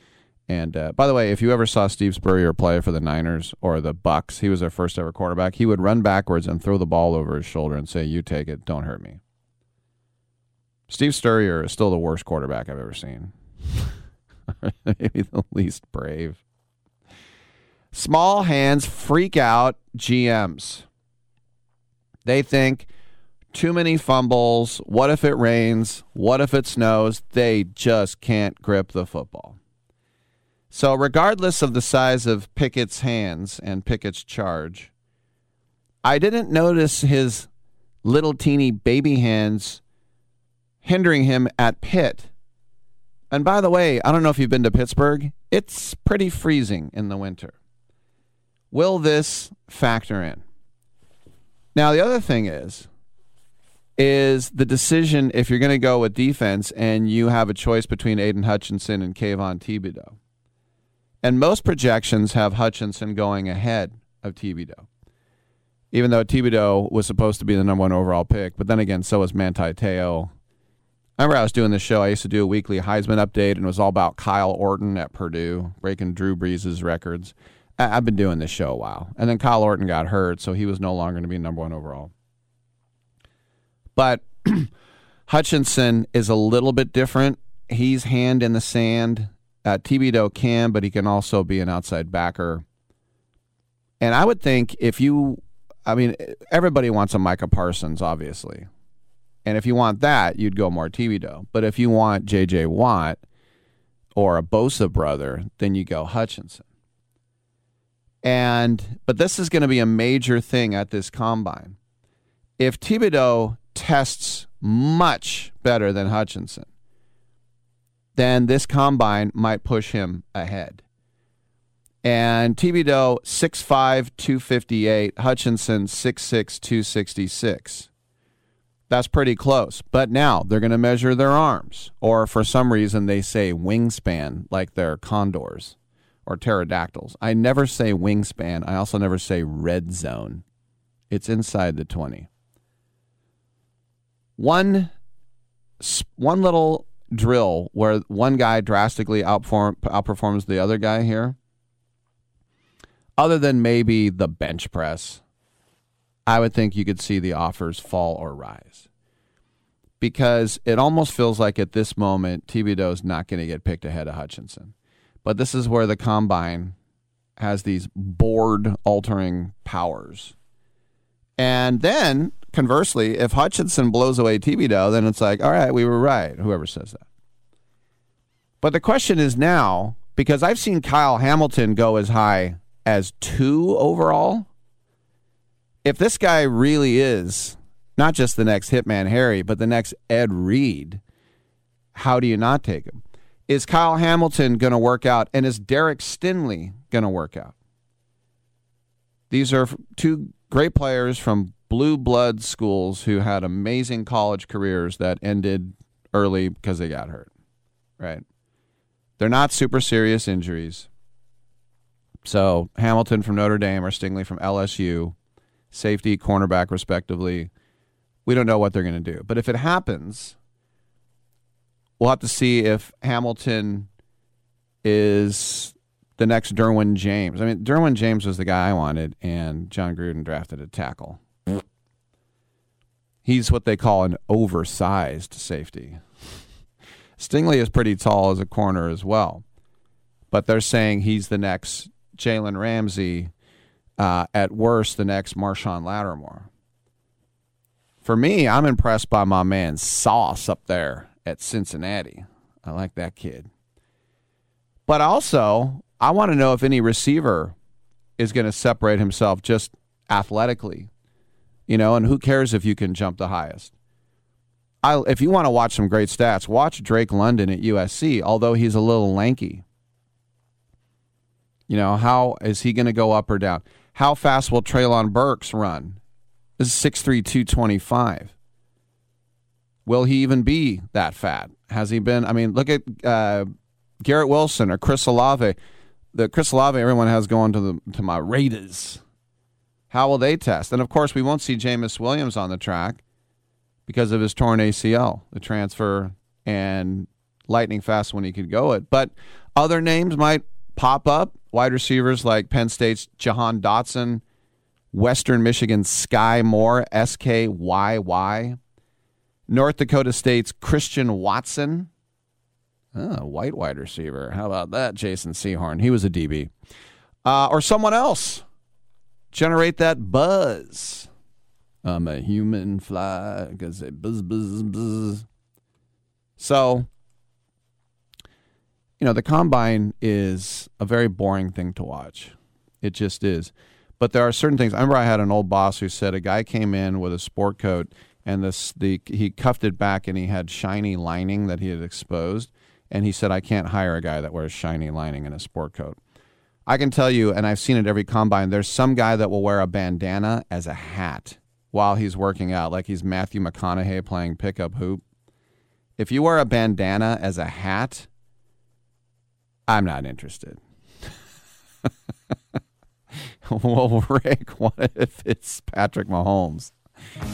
[0.49, 3.53] And uh, by the way, if you ever saw Steve Spurrier play for the Niners
[3.61, 5.55] or the Bucks, he was their first ever quarterback.
[5.55, 8.47] He would run backwards and throw the ball over his shoulder and say, "You take
[8.47, 9.21] it, don't hurt me."
[10.89, 13.31] Steve Spurrier is still the worst quarterback I've ever seen.
[14.85, 16.43] Maybe the least brave.
[17.93, 20.83] Small hands freak out GMs.
[22.25, 22.87] They think
[23.53, 24.79] too many fumbles.
[24.79, 26.03] What if it rains?
[26.13, 27.21] What if it snows?
[27.31, 29.57] They just can't grip the football.
[30.73, 34.89] So, regardless of the size of Pickett's hands and Pickett's charge,
[36.01, 37.49] I didn't notice his
[38.03, 39.81] little teeny baby hands
[40.79, 42.29] hindering him at Pitt.
[43.29, 46.89] And by the way, I don't know if you've been to Pittsburgh, it's pretty freezing
[46.93, 47.55] in the winter.
[48.71, 50.41] Will this factor in?
[51.75, 52.87] Now, the other thing is,
[53.97, 57.85] is the decision if you're going to go with defense and you have a choice
[57.85, 60.15] between Aidan Hutchinson and Kayvon Thibodeaux.
[61.23, 63.93] And most projections have Hutchinson going ahead
[64.23, 64.87] of Thibodeaux,
[65.91, 68.57] even though Thibodeaux was supposed to be the number one overall pick.
[68.57, 70.31] But then again, so was Manti Te'o.
[71.19, 72.01] I remember I was doing this show.
[72.01, 74.97] I used to do a weekly Heisman update, and it was all about Kyle Orton
[74.97, 77.35] at Purdue, breaking Drew Brees' records.
[77.77, 79.09] I've been doing this show a while.
[79.17, 81.61] And then Kyle Orton got hurt, so he was no longer going to be number
[81.61, 82.11] one overall.
[83.95, 84.21] But
[85.27, 87.37] Hutchinson is a little bit different.
[87.69, 89.29] He's hand in the sand.
[89.63, 92.65] Uh, Thibodeaux can, but he can also be an outside backer.
[93.99, 95.41] And I would think if you,
[95.85, 96.15] I mean,
[96.51, 98.65] everybody wants a Micah Parsons, obviously.
[99.45, 101.47] And if you want that, you'd go more Thibodeaux.
[101.51, 102.67] But if you want J.J.
[102.67, 103.19] Watt
[104.15, 106.65] or a Bosa brother, then you go Hutchinson.
[108.23, 111.77] And but this is going to be a major thing at this combine.
[112.59, 116.65] If Thibodeaux tests much better than Hutchinson,
[118.15, 120.81] then this combine might push him ahead.
[122.03, 127.89] And Thibodeaux, 6'5, 258, Hutchinson, 6'6, 266.
[128.89, 129.81] That's pretty close.
[129.91, 134.47] But now they're going to measure their arms, or for some reason they say wingspan,
[134.49, 135.77] like they're condors
[136.25, 137.15] or pterodactyls.
[137.21, 138.67] I never say wingspan.
[138.67, 140.43] I also never say red zone.
[141.09, 142.29] It's inside the 20.
[144.37, 144.89] One,
[146.15, 151.35] one little drill where one guy drastically outperform, outperforms the other guy here,
[153.17, 155.21] other than maybe the bench press,
[156.25, 158.87] I would think you could see the offers fall or rise.
[159.99, 163.85] Because it almost feels like at this moment, Thibodeaux is not going to get picked
[163.85, 164.73] ahead of Hutchinson.
[165.23, 166.73] But this is where the combine
[167.37, 170.35] has these board altering powers.
[171.41, 175.99] And then, conversely, if Hutchinson blows away Thibodeaux, then it's like, all right, we were
[175.99, 177.07] right, whoever says that.
[178.61, 183.75] But the question is now, because I've seen Kyle Hamilton go as high as two
[183.75, 184.45] overall.
[185.83, 187.57] If this guy really is
[187.97, 191.01] not just the next Hitman Harry, but the next Ed Reed,
[191.93, 193.01] how do you not take him?
[193.47, 195.27] Is Kyle Hamilton going to work out?
[195.33, 197.55] And is Derek Stingley going to work out?
[199.31, 205.17] These are two great players from blue blood schools who had amazing college careers that
[205.23, 205.73] ended
[206.13, 207.31] early because they got hurt,
[207.97, 208.23] right?
[209.17, 210.89] They're not super serious injuries.
[212.25, 215.15] So Hamilton from Notre Dame or Stingley from LSU,
[215.71, 217.49] safety, cornerback, respectively.
[218.25, 219.23] We don't know what they're going to do.
[219.25, 220.35] But if it happens,
[221.97, 223.87] we'll have to see if Hamilton
[224.83, 225.73] is
[226.21, 227.41] the next Derwin James.
[227.41, 231.19] I mean, Derwin James was the guy I wanted, and Jon Gruden drafted a tackle.
[233.23, 235.97] He's what they call an oversized safety.
[237.17, 239.43] Stingley is pretty tall as a corner as well,
[240.29, 243.29] but they're saying he's the next Jalen Ramsey,
[243.97, 246.51] uh, at worst, the next Marshon Lattimore.
[247.99, 252.25] For me, I'm impressed by my man Sauce up there at Cincinnati.
[252.63, 253.49] I like that kid.
[254.85, 257.53] But also, I want to know if any receiver
[258.17, 259.71] is going to separate himself just
[260.09, 260.89] athletically.
[261.67, 263.73] You know, and who cares if you can jump the highest?
[264.83, 268.55] I, if you want to watch some great stats, watch Drake London at USC, although
[268.55, 269.63] he's a little lanky.
[271.67, 273.61] You know, how is he going to go up or down?
[273.93, 276.01] How fast will Treylon Burks run?
[276.57, 278.33] This is 6'3", 225.
[279.85, 281.51] Will he even be that fat?
[281.69, 282.25] Has he been?
[282.25, 283.45] I mean, look at uh,
[284.03, 285.55] Garrett Wilson or Chris Olave.
[286.13, 288.99] The Chris Olave everyone has going to the to my Raiders.
[289.89, 290.71] How will they test?
[290.71, 293.03] And of course, we won't see Jameson Williams on the track
[293.85, 296.13] because of his torn ACL, the transfer,
[296.45, 297.07] and
[297.47, 298.89] lightning fast when he could go it.
[298.89, 299.11] But
[299.55, 300.43] other names might
[300.75, 304.21] pop up wide receivers like Penn State's Jahan Dotson,
[304.93, 308.55] Western Michigan's Skyy Moore, S K Y Y,
[309.47, 311.89] North Dakota State's Christian Watson,
[312.95, 314.31] oh, white wide receiver.
[314.31, 315.81] How about that, Jason Sehorn?
[315.81, 316.49] He was a DB.
[317.23, 318.43] Uh, or someone else.
[319.31, 321.07] Generate that buzz.
[321.83, 325.25] I'm a human fly because it buzz, buzz, buzz.
[326.35, 326.87] So
[329.01, 332.33] you know, the combine is a very boring thing to watch.
[332.83, 333.51] It just is.
[333.97, 334.75] But there are certain things.
[334.75, 337.19] I remember I had an old boss who said a guy came in with a
[337.19, 337.91] sport coat
[338.23, 341.81] and this the he cuffed it back and he had shiny lining that he had
[341.81, 342.51] exposed
[342.91, 345.73] and he said I can't hire a guy that wears shiny lining in a sport
[345.73, 345.97] coat.
[346.67, 349.41] I can tell you and I've seen it every combine there's some guy that will
[349.41, 351.37] wear a bandana as a hat
[351.71, 355.01] while he's working out like he's Matthew McConaughey playing pickup hoop.
[355.97, 358.07] If you wear a bandana as a hat,
[359.67, 360.57] I'm not interested.
[363.49, 366.71] well, Rick, what if it's Patrick Mahomes?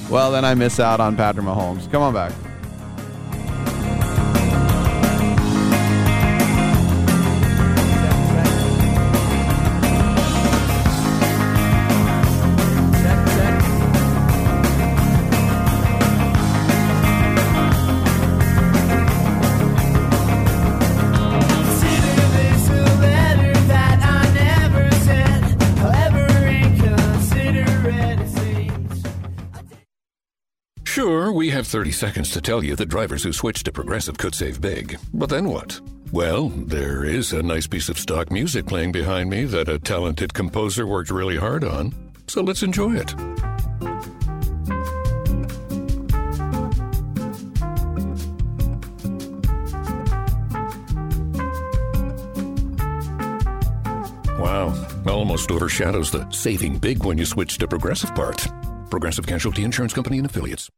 [0.09, 1.91] Well, then I miss out on Patrick Mahomes.
[1.91, 2.56] Come on back.
[30.97, 34.33] Sure, we have 30 seconds to tell you that drivers who switch to Progressive could
[34.33, 34.97] save big.
[35.13, 35.79] But then what?
[36.11, 40.33] Well, there is a nice piece of stock music playing behind me that a talented
[40.33, 41.93] composer worked really hard on.
[42.25, 43.13] So let's enjoy it.
[54.39, 54.73] Wow,
[55.05, 58.47] almost overshadows the saving big when you switch to Progressive part.
[58.89, 60.71] Progressive Casualty Insurance Company and affiliates.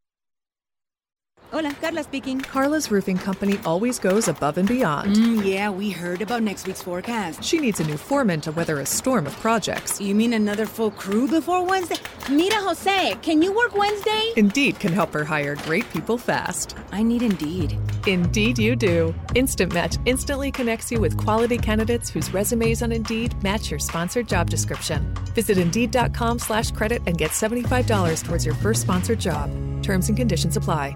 [1.52, 2.40] Hola, Carla speaking.
[2.40, 5.16] Carla's roofing company always goes above and beyond.
[5.16, 7.44] Mm, yeah, we heard about next week's forecast.
[7.44, 10.00] She needs a new foreman to weather a storm of projects.
[10.00, 11.96] You mean another full crew before Wednesday?
[12.30, 14.32] Mira, Jose, can you work Wednesday?
[14.38, 16.78] Indeed can help her hire great people fast.
[16.92, 17.76] I need Indeed.
[18.06, 19.16] Indeed, you do.
[19.34, 24.28] Instant Match instantly connects you with quality candidates whose resumes on Indeed match your sponsored
[24.28, 25.12] job description.
[25.34, 29.50] Visit Indeed.com slash credit and get $75 towards your first sponsored job.
[29.82, 30.96] Terms and conditions apply.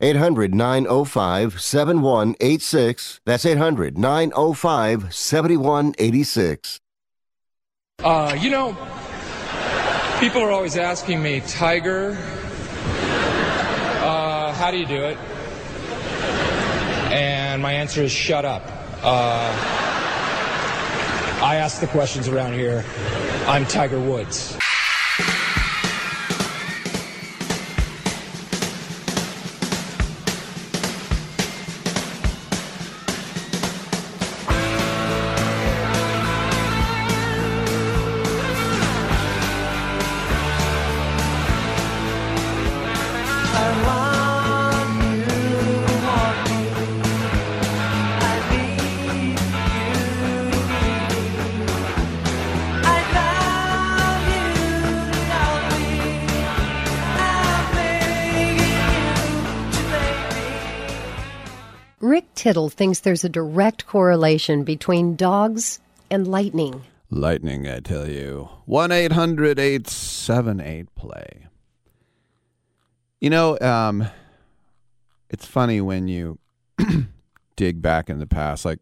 [0.00, 3.20] 800 905 7186.
[3.24, 6.80] That's 800 905 7186.
[8.00, 8.76] Uh, you know,
[10.20, 12.16] people are always asking me, Tiger,
[14.02, 15.18] uh, how do you do it?
[17.10, 18.62] And my answer is shut up.
[19.02, 19.52] Uh,
[21.42, 22.84] I ask the questions around here.
[23.48, 24.56] I'm Tiger Woods.
[62.38, 66.84] Tittle thinks there's a direct correlation between dogs and lightning.
[67.10, 68.48] Lightning, I tell you.
[68.64, 71.48] 1 800 878 play.
[73.20, 74.06] You know, um,
[75.28, 76.38] it's funny when you
[77.56, 78.64] dig back in the past.
[78.64, 78.78] Like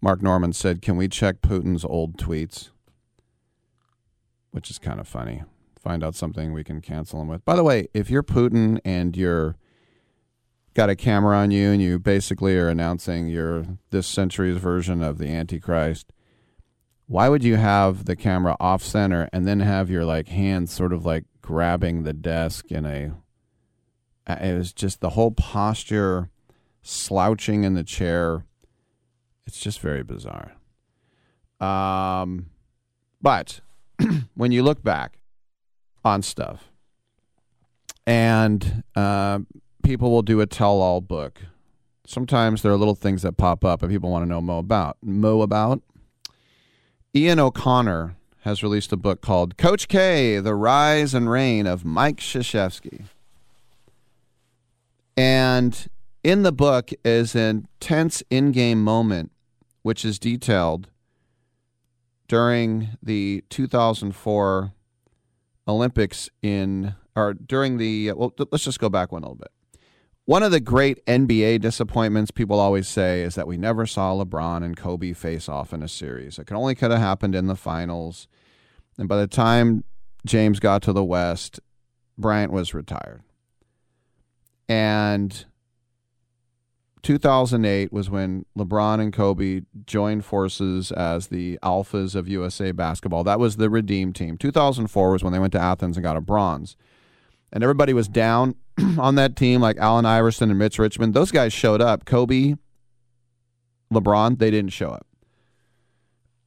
[0.00, 2.70] Mark Normand said, can we check Putin's old tweets?
[4.50, 5.42] Which is kind of funny.
[5.78, 7.44] Find out something we can cancel him with.
[7.44, 9.56] By the way, if you're Putin and you're
[10.74, 15.18] got a camera on you and you basically are announcing your this century's version of
[15.18, 16.12] the Antichrist,
[17.06, 20.92] why would you have the camera off center and then have your like hands sort
[20.92, 23.12] of like grabbing the desk in a
[24.26, 26.30] it was just the whole posture
[26.82, 28.44] slouching in the chair?
[29.46, 30.52] It's just very bizarre.
[31.60, 32.46] Um
[33.22, 33.60] but
[34.34, 35.18] when you look back
[36.04, 36.70] on stuff
[38.06, 39.38] and uh,
[39.84, 41.42] people will do a tell-all book
[42.06, 44.96] sometimes there are little things that pop up and people want to know mo about
[45.02, 45.82] mo about
[47.16, 52.16] Ian O'Connor has released a book called Coach K: The Rise and Reign of Mike
[52.16, 53.04] Krzyzewski.
[55.16, 55.86] And
[56.24, 59.30] in the book is an intense in-game moment
[59.82, 60.88] which is detailed
[62.26, 64.72] during the 2004
[65.68, 69.52] Olympics in or during the well let's just go back one a little bit.
[70.26, 74.64] One of the great NBA disappointments people always say is that we never saw LeBron
[74.64, 76.38] and Kobe face off in a series.
[76.38, 78.26] It could only could have happened in the finals.
[78.96, 79.84] And by the time
[80.24, 81.60] James got to the West,
[82.16, 83.22] Bryant was retired.
[84.66, 85.44] And
[87.02, 93.24] 2008 was when LeBron and Kobe joined forces as the alphas of USA basketball.
[93.24, 94.38] That was the Redeem team.
[94.38, 96.76] 2004 was when they went to Athens and got a bronze.
[97.52, 98.54] And everybody was down
[98.98, 101.14] on that team, like Allen Iverson and Mitch Richmond.
[101.14, 102.04] Those guys showed up.
[102.04, 102.54] Kobe,
[103.92, 105.06] LeBron, they didn't show up.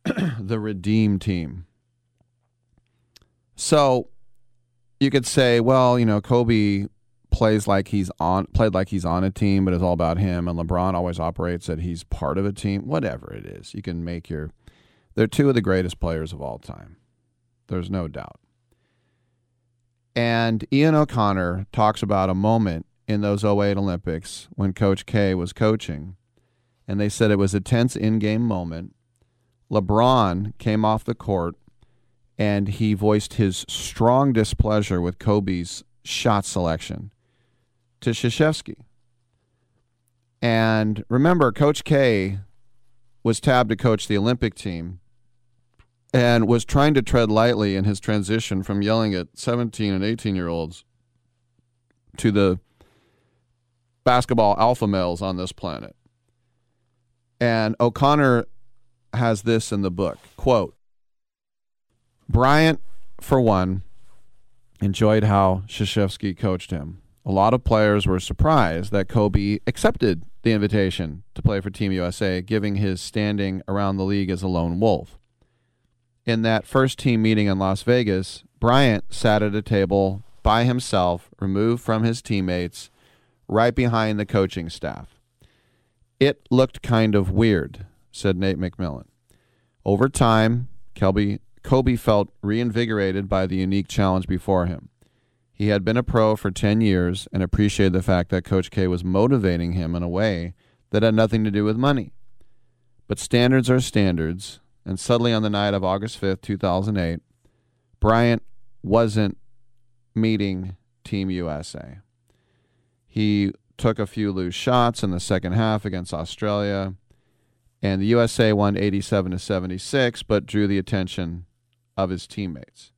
[0.40, 1.66] the Redeem team.
[3.56, 4.10] So
[5.00, 6.86] you could say, well, you know, Kobe
[7.32, 10.48] plays like he's on played like he's on a team, but it's all about him.
[10.48, 12.88] And LeBron always operates that he's part of a team.
[12.88, 14.52] Whatever it is, you can make your.
[15.16, 16.98] They're two of the greatest players of all time.
[17.68, 18.40] There's no doubt.
[20.18, 25.54] And Ian O'Connor talks about a moment in those 08 Olympics when Coach K was
[25.54, 26.16] coaching,
[26.88, 28.96] and they said it was a tense in-game moment.
[29.72, 31.54] LeBron came off the court
[32.36, 37.12] and he voiced his strong displeasure with Kobe's shot selection
[38.02, 38.76] to Krzyzewski.
[40.42, 42.40] And remember, Coach K
[43.22, 45.00] was tabbed to coach the Olympic team
[46.18, 50.36] and was trying to tread lightly in his transition from yelling at 17 and 18
[50.36, 50.84] year olds
[52.18, 52.60] to the
[54.04, 55.96] basketball alpha males on this planet.
[57.40, 58.48] And O'Connor
[59.14, 60.76] has this in the book quote
[62.28, 62.82] Bryant,
[63.22, 63.84] for one,
[64.82, 67.00] enjoyed how Krzyzewski coached him.
[67.28, 71.92] A lot of players were surprised that Kobe accepted the invitation to play for Team
[71.92, 75.20] USA, giving his standing around the league as a lone wolf.
[76.28, 81.30] In that first team meeting in Las Vegas, Bryant sat at a table by himself,
[81.40, 82.90] removed from his teammates,
[83.48, 85.22] right behind the coaching staff.
[86.20, 89.06] It looked kind of weird, said Nate McMillan.
[89.86, 94.90] Over time, Kelby, Kobe felt reinvigorated by the unique challenge before him.
[95.54, 98.86] He had been a pro for 10 years and appreciated the fact that Coach K
[98.88, 100.56] was motivating him in a way
[100.90, 102.12] that had nothing to do with money.
[103.08, 107.20] But standards are standards, and suddenly on the night of August 5th, 2008,
[108.00, 108.42] Bryant
[108.82, 109.38] wasn't
[110.16, 111.98] meeting Team USA.
[113.06, 116.94] He took a few loose shots in the second half against Australia,
[117.82, 121.46] and the USA won 87 to 76, but drew the attention
[121.98, 122.94] of his teammates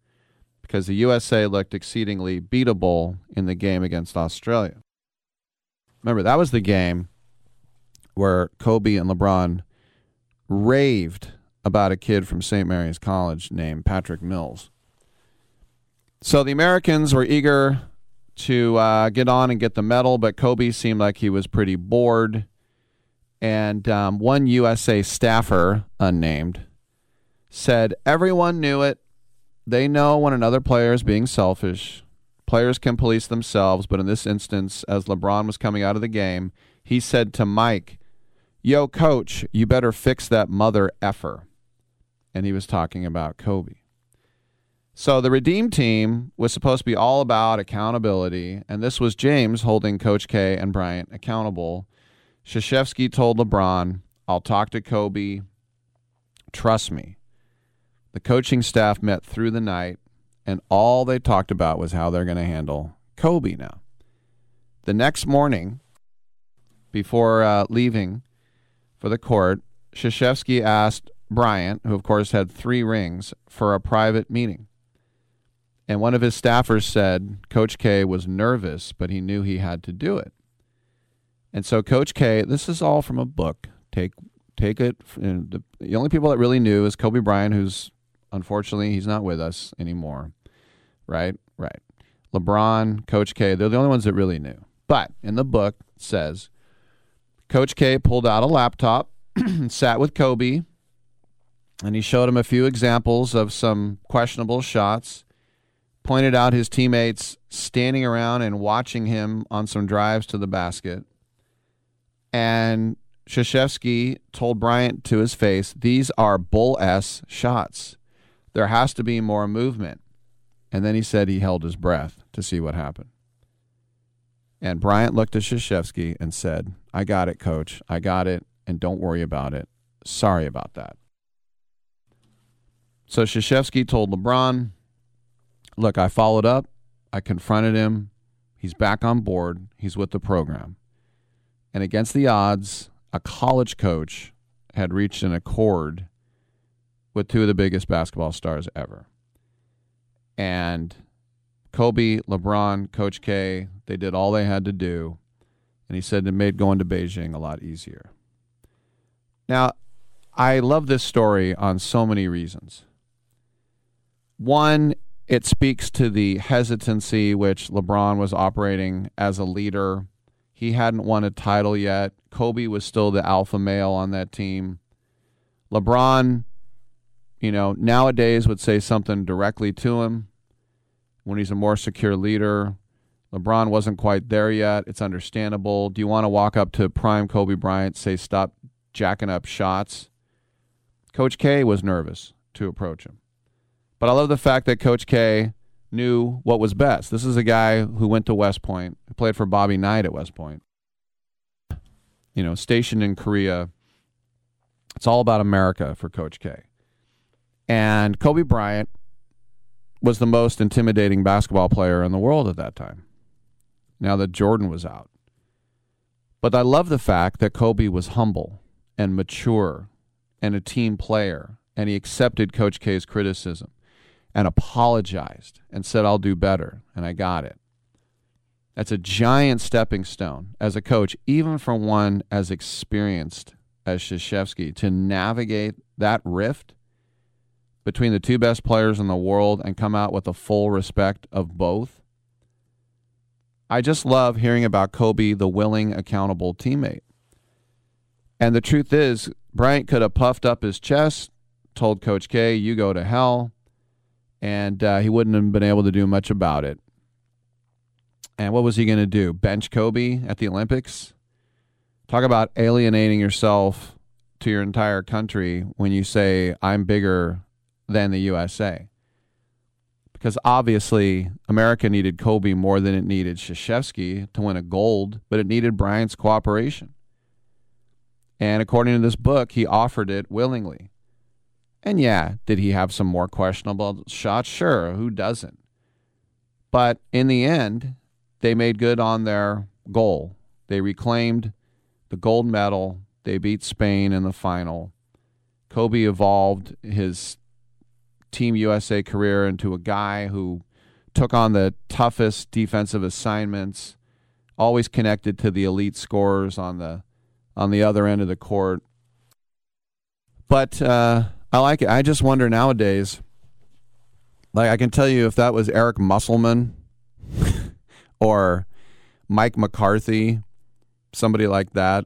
[0.62, 4.84] because the USA looked exceedingly beatable in the game against Australia.
[6.04, 7.10] Remember, that was the game
[8.14, 9.64] where Kobe and LeBron
[10.48, 11.32] raved
[11.64, 12.68] about a kid from St.
[12.68, 14.70] Mary's College named Patrick Mills.
[16.22, 17.82] So the Americans were eager
[18.36, 21.76] to uh, get on and get the medal, but Kobe seemed like he was pretty
[21.76, 22.46] bored.
[23.42, 26.66] And um, one USA staffer, unnamed,
[27.50, 29.00] said everyone knew it.
[29.66, 32.04] They know when another player is being selfish.
[32.46, 36.08] Players can police themselves, but in this instance, as LeBron was coming out of the
[36.08, 36.52] game,
[36.84, 38.00] he said to Mike,
[38.62, 41.46] Yo, coach, you better fix that mother effer.
[42.34, 43.76] And he was talking about Kobe.
[44.94, 49.62] So the Redeem team was supposed to be all about accountability, and this was James
[49.62, 51.88] holding Coach K and Bryant accountable.
[52.46, 55.40] Krzyzewski told LeBron, I'll talk to Kobe.
[56.52, 57.16] Trust me.
[58.12, 60.00] The coaching staff met through the night,
[60.46, 63.82] and all they talked about was how they're going to handle Kobe now.
[64.84, 65.80] The next morning,
[66.92, 68.24] before uh, leaving
[68.98, 69.62] for the court,
[69.96, 74.68] Krzyzewski asked Bryant, who of course had three rings, for a private meeting.
[75.88, 79.82] And one of his staffers said Coach K was nervous, but he knew he had
[79.84, 80.32] to do it.
[81.52, 83.68] And so Coach K, this is all from a book.
[83.92, 84.14] Take
[84.56, 84.98] take it.
[85.16, 87.92] The, the only people that really knew is Kobe Bryant, who's
[88.32, 90.32] unfortunately he's not with us anymore.
[91.08, 91.80] Right, right.
[92.34, 94.64] LeBron, Coach K, they're the only ones that really knew.
[94.88, 96.50] But in the book says
[97.48, 100.62] Coach K pulled out a laptop, and sat with Kobe,
[101.84, 105.24] and he showed him a few examples of some questionable shots
[106.04, 111.06] pointed out his teammates standing around and watching him on some drives to the basket.
[112.34, 112.98] And
[113.30, 117.96] Krzyzewski told Bryant to his face, These are bull S shots.
[118.54, 120.02] There has to be more movement.
[120.72, 123.10] And then he said he held his breath to see what happened.
[124.62, 127.82] And Bryant looked at Krzyzewski and said, I got it, coach.
[127.88, 128.46] I got it.
[128.68, 129.70] And don't worry about it.
[130.06, 130.96] Sorry about that.
[133.10, 134.70] So Krzyzewski told LeBron,
[135.76, 136.68] Look, I followed up.
[137.12, 138.12] I confronted him.
[138.56, 139.68] He's back on board.
[139.78, 140.76] He's with the program.
[141.74, 144.32] And against the odds, a college coach
[144.76, 146.06] had reached an accord
[147.16, 149.08] with two of the biggest basketball stars ever.
[150.38, 150.96] And
[151.72, 155.18] Kobe, LeBron, Coach K, they did all they had to do.
[155.88, 158.12] And he said it made going to Beijing a lot easier.
[159.48, 159.72] Now,
[160.36, 162.84] I love this story on so many reasons.
[164.40, 164.96] One,
[165.28, 170.06] it speaks to the hesitancy which LeBron was operating as a leader.
[170.54, 172.14] He hadn't won a title yet.
[172.32, 174.80] Kobe was still the alpha male on that team.
[175.72, 176.46] LeBron,
[177.42, 180.30] you know, nowadays would say something directly to him
[181.26, 182.76] when he's a more secure leader.
[183.34, 184.86] LeBron wasn't quite there yet.
[184.88, 185.90] It's understandable.
[185.90, 188.54] Do you want to walk up to prime Kobe Bryant, say, stop
[188.94, 190.10] jacking up shots?
[191.12, 193.20] Coach K was nervous to approach him.
[194.00, 195.54] But I love the fact that Coach K
[195.92, 197.12] knew what was best.
[197.12, 200.14] This is a guy who went to West Point, who played for Bobby Knight at
[200.14, 200.64] West Point.
[202.34, 203.70] You know, stationed in Korea.
[204.96, 206.64] It's all about America for Coach K.
[207.68, 208.90] And Kobe Bryant
[210.02, 213.04] was the most intimidating basketball player in the world at that time.
[214.00, 215.10] Now that Jordan was out.
[216.42, 218.62] But I love the fact that Kobe was humble
[218.98, 219.90] and mature
[220.42, 223.72] and a team player, and he accepted Coach K's criticism
[224.34, 227.58] and apologized and said, I'll do better, and I got it.
[228.76, 234.74] That's a giant stepping stone as a coach, even for one as experienced as Krzyzewski,
[234.76, 236.76] to navigate that rift
[237.84, 241.28] between the two best players in the world and come out with the full respect
[241.32, 242.02] of both.
[243.70, 247.02] I just love hearing about Kobe, the willing, accountable teammate.
[248.40, 251.32] And the truth is, Bryant could have puffed up his chest,
[251.76, 253.52] told Coach K, you go to hell,
[254.42, 256.80] and uh, he wouldn't have been able to do much about it.
[258.38, 259.34] And what was he going to do?
[259.34, 261.14] Bench Kobe at the Olympics?
[262.08, 263.96] Talk about alienating yourself
[264.40, 267.42] to your entire country when you say, I'm bigger
[267.88, 268.88] than the USA.
[270.14, 275.40] Because obviously, America needed Kobe more than it needed Krzyzewski to win a gold, but
[275.40, 276.94] it needed Bryant's cooperation.
[278.40, 280.92] And according to this book, he offered it willingly.
[281.84, 284.50] And yeah, did he have some more questionable shots?
[284.50, 285.60] Sure, who doesn't?
[286.72, 287.96] But in the end,
[288.42, 290.36] they made good on their goal.
[290.68, 291.54] They reclaimed
[292.10, 293.02] the gold medal.
[293.24, 294.92] They beat Spain in the final.
[295.70, 297.38] Kobe evolved his
[298.32, 300.62] Team USA career into a guy who
[301.14, 303.98] took on the toughest defensive assignments,
[304.58, 307.04] always connected to the elite scorers on the
[307.56, 308.82] on the other end of the court.
[310.48, 311.90] But uh, I like it.
[311.90, 313.22] I just wonder nowadays.
[314.54, 316.76] Like I can tell you, if that was Eric Musselman
[318.20, 318.68] or
[319.28, 320.42] Mike McCarthy,
[321.14, 322.06] somebody like that,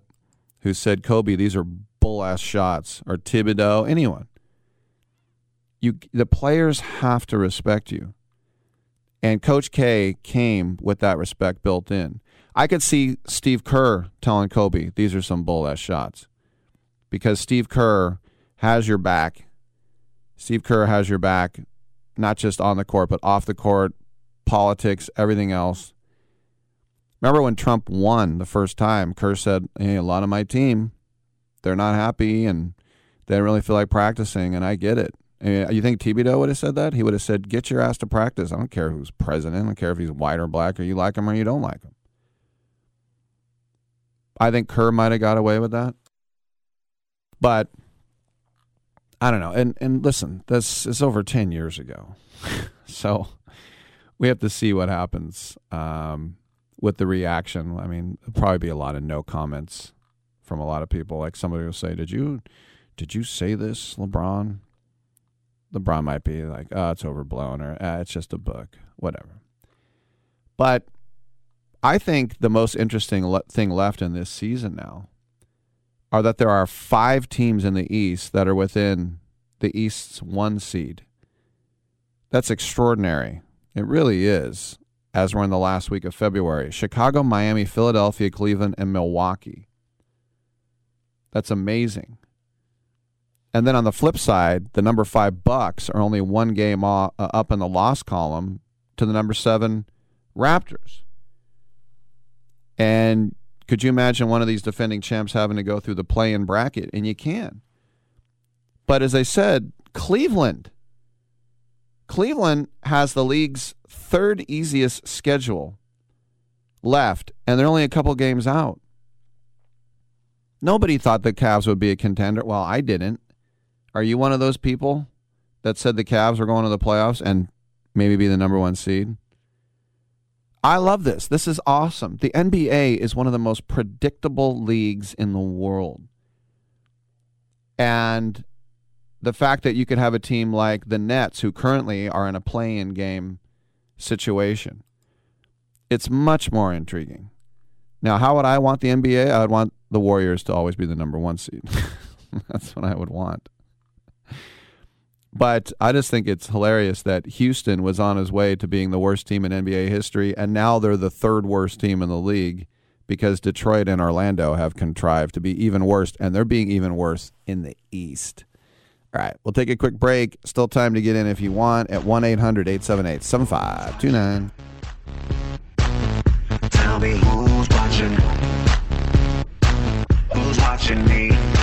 [0.61, 4.27] who said, "Kobe, these are bull ass shots," or Thibodeau, anyone.
[5.81, 8.13] You, the players have to respect you.
[9.21, 12.21] And Coach K came with that respect built in.
[12.55, 16.27] I could see Steve Kerr telling Kobe, these are some bull ass shots.
[17.09, 18.19] Because Steve Kerr
[18.63, 19.43] has your back.
[20.37, 21.59] Steve Kerr has your back,
[22.17, 23.93] not just on the court, but off the court,
[24.45, 25.93] politics, everything else.
[27.21, 30.93] Remember when Trump won the first time, Kerr said, Hey, a lot of my team,
[31.61, 32.73] they're not happy and
[33.25, 35.13] they don't really feel like practicing, and I get it.
[35.41, 36.93] And you think Thibodeau would have said that?
[36.93, 38.53] He would have said, Get your ass to practice.
[38.53, 39.61] I don't care who's president.
[39.61, 41.61] I don't care if he's white or black or you like him or you don't
[41.61, 41.95] like him.
[44.39, 45.95] I think Kerr might have got away with that.
[47.41, 47.67] But
[49.23, 49.53] I don't know.
[49.53, 52.15] And and listen, this is over ten years ago,
[52.85, 53.29] so
[54.17, 56.35] we have to see what happens um,
[56.81, 57.79] with the reaction.
[57.79, 59.93] I mean, probably be a lot of no comments
[60.41, 61.19] from a lot of people.
[61.19, 62.41] Like somebody will say, "Did you
[62.97, 64.57] did you say this, LeBron?"
[65.73, 69.39] LeBron might be like, "Oh, it's overblown," or ah, "It's just a book," whatever.
[70.57, 70.85] But
[71.81, 75.07] I think the most interesting le- thing left in this season now
[76.13, 79.19] are that there are five teams in the East that are within
[79.59, 81.01] the East's one seed.
[82.29, 83.41] That's extraordinary.
[83.73, 84.77] It really is,
[85.11, 86.69] as we're in the last week of February.
[86.69, 89.67] Chicago, Miami, Philadelphia, Cleveland, and Milwaukee.
[91.31, 92.19] That's amazing.
[93.51, 97.13] And then on the flip side, the number five Bucks are only one game off,
[97.17, 98.59] uh, up in the loss column
[98.97, 99.85] to the number seven
[100.37, 101.01] Raptors.
[102.77, 103.35] And
[103.67, 106.45] could you imagine one of these defending champs having to go through the play in
[106.45, 106.89] bracket?
[106.93, 107.61] And you can.
[108.85, 110.71] But as I said, Cleveland.
[112.07, 115.79] Cleveland has the league's third easiest schedule
[116.83, 118.79] left, and they're only a couple games out.
[120.61, 122.43] Nobody thought the Cavs would be a contender.
[122.43, 123.19] Well, I didn't.
[123.95, 125.07] Are you one of those people
[125.61, 127.49] that said the Cavs were going to the playoffs and
[127.95, 129.17] maybe be the number one seed?
[130.63, 131.27] I love this.
[131.27, 132.17] This is awesome.
[132.21, 136.03] The NBA is one of the most predictable leagues in the world.
[137.77, 138.45] And
[139.21, 142.35] the fact that you could have a team like the Nets, who currently are in
[142.35, 143.39] a play in game
[143.97, 144.83] situation,
[145.89, 147.29] it's much more intriguing.
[148.01, 149.31] Now, how would I want the NBA?
[149.31, 151.63] I would want the Warriors to always be the number one seed.
[152.49, 153.49] That's what I would want.
[155.35, 158.99] But I just think it's hilarious that Houston was on his way to being the
[158.99, 162.67] worst team in NBA history, and now they're the third worst team in the league
[163.07, 167.31] because Detroit and Orlando have contrived to be even worse, and they're being even worse
[167.47, 168.45] in the East.
[169.13, 170.37] All right, we'll take a quick break.
[170.45, 174.51] Still time to get in if you want at 1 800 878 7529.
[176.69, 178.13] Tell me who's watching?
[180.33, 181.62] Who's watching me?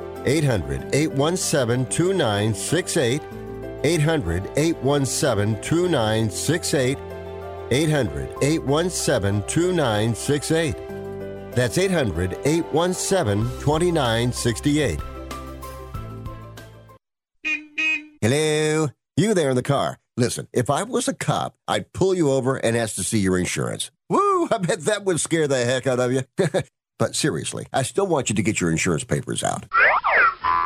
[0.25, 3.21] 800 817 2968.
[3.83, 6.97] 800 817 2968.
[7.71, 10.75] 800 817 2968.
[11.53, 14.99] That's 800 817 2968.
[18.21, 18.89] Hello?
[19.17, 19.97] You there in the car.
[20.17, 23.37] Listen, if I was a cop, I'd pull you over and ask to see your
[23.37, 23.89] insurance.
[24.09, 24.47] Woo!
[24.51, 26.23] I bet that would scare the heck out of you.
[26.99, 29.65] but seriously, I still want you to get your insurance papers out.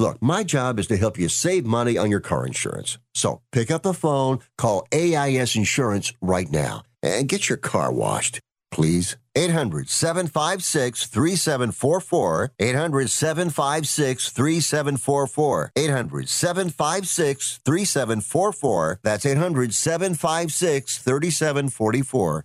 [0.00, 2.96] Look, my job is to help you save money on your car insurance.
[3.14, 8.40] So pick up the phone, call AIS Insurance right now, and get your car washed,
[8.70, 9.18] please.
[9.36, 12.52] 800 756 3744.
[12.58, 15.72] 800 756 3744.
[15.76, 19.00] 800 756 3744.
[19.02, 22.44] That's 800 756 3744.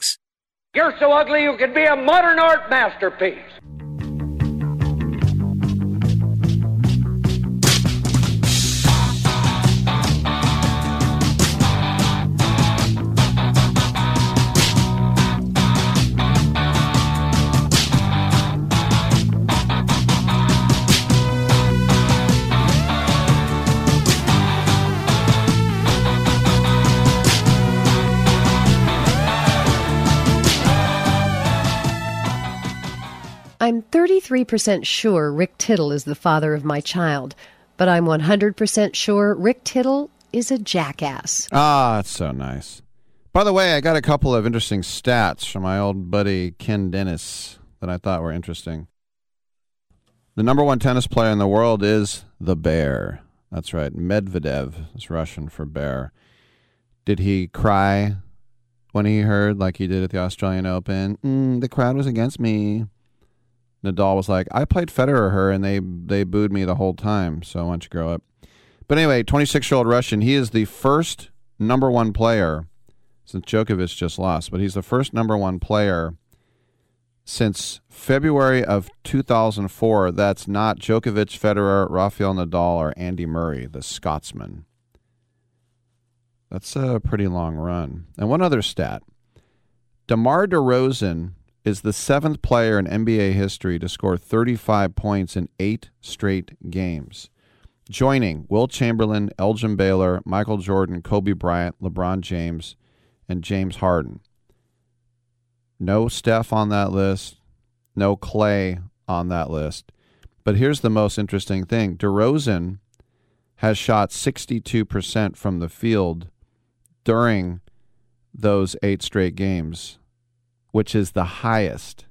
[0.73, 3.43] You're so ugly you could be a modern art masterpiece.
[33.61, 37.35] I'm 33% sure Rick Tittle is the father of my child,
[37.77, 41.47] but I'm 100% sure Rick Tittle is a jackass.
[41.51, 42.81] Ah, that's so nice.
[43.33, 46.89] By the way, I got a couple of interesting stats from my old buddy Ken
[46.89, 48.87] Dennis that I thought were interesting.
[50.33, 53.21] The number one tennis player in the world is the Bear.
[53.51, 53.93] That's right.
[53.93, 56.11] Medvedev is Russian for bear.
[57.05, 58.15] Did he cry
[58.91, 62.39] when he heard, like he did at the Australian Open, mm, the crowd was against
[62.39, 62.85] me?
[63.83, 67.41] Nadal was like, I played Federer her and they, they booed me the whole time,
[67.43, 68.23] so why don't you grow up?
[68.87, 72.67] But anyway, 26 year old Russian, he is the first number one player
[73.25, 76.15] since Djokovic just lost, but he's the first number one player
[77.23, 84.65] since February of 2004 that's not Djokovic, Federer, Rafael Nadal, or Andy Murray, the Scotsman.
[86.49, 88.07] That's a pretty long run.
[88.17, 89.03] And one other stat
[90.07, 91.31] DeMar DeRozan
[91.63, 97.29] is the seventh player in NBA history to score 35 points in eight straight games,
[97.89, 102.75] joining Wilt Chamberlain, Elgin Baylor, Michael Jordan, Kobe Bryant, LeBron James,
[103.29, 104.21] and James Harden.
[105.79, 107.37] No Steph on that list,
[107.95, 109.91] no Clay on that list.
[110.43, 112.79] But here's the most interesting thing DeRozan
[113.57, 116.29] has shot 62% from the field
[117.03, 117.61] during
[118.33, 119.99] those eight straight games,
[120.71, 122.05] which is the highest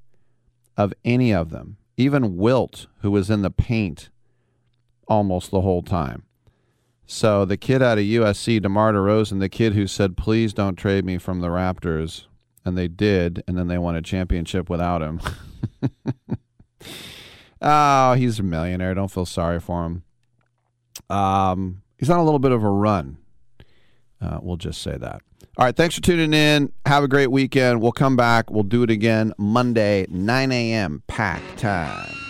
[0.77, 1.77] of any of them.
[1.97, 4.11] Even Wilt, who was in the paint
[5.07, 6.25] almost the whole time.
[7.05, 11.05] So the kid out of USC, DeMar DeRozan, the kid who said, please don't trade
[11.05, 12.27] me from the Raptors,
[12.65, 15.21] and they did, and then they won a championship without him.
[17.61, 18.95] oh, he's a millionaire.
[18.95, 20.05] Don't feel sorry for him.
[21.11, 23.19] Um, he's on a little bit of a run.
[24.23, 25.23] Uh, we'll just say that.
[25.57, 26.73] All right, thanks for tuning in.
[26.87, 27.83] Have a great weekend.
[27.83, 28.51] We'll come back.
[28.51, 31.03] We'll do it again Monday, 9 a.m.
[31.07, 32.30] pack time.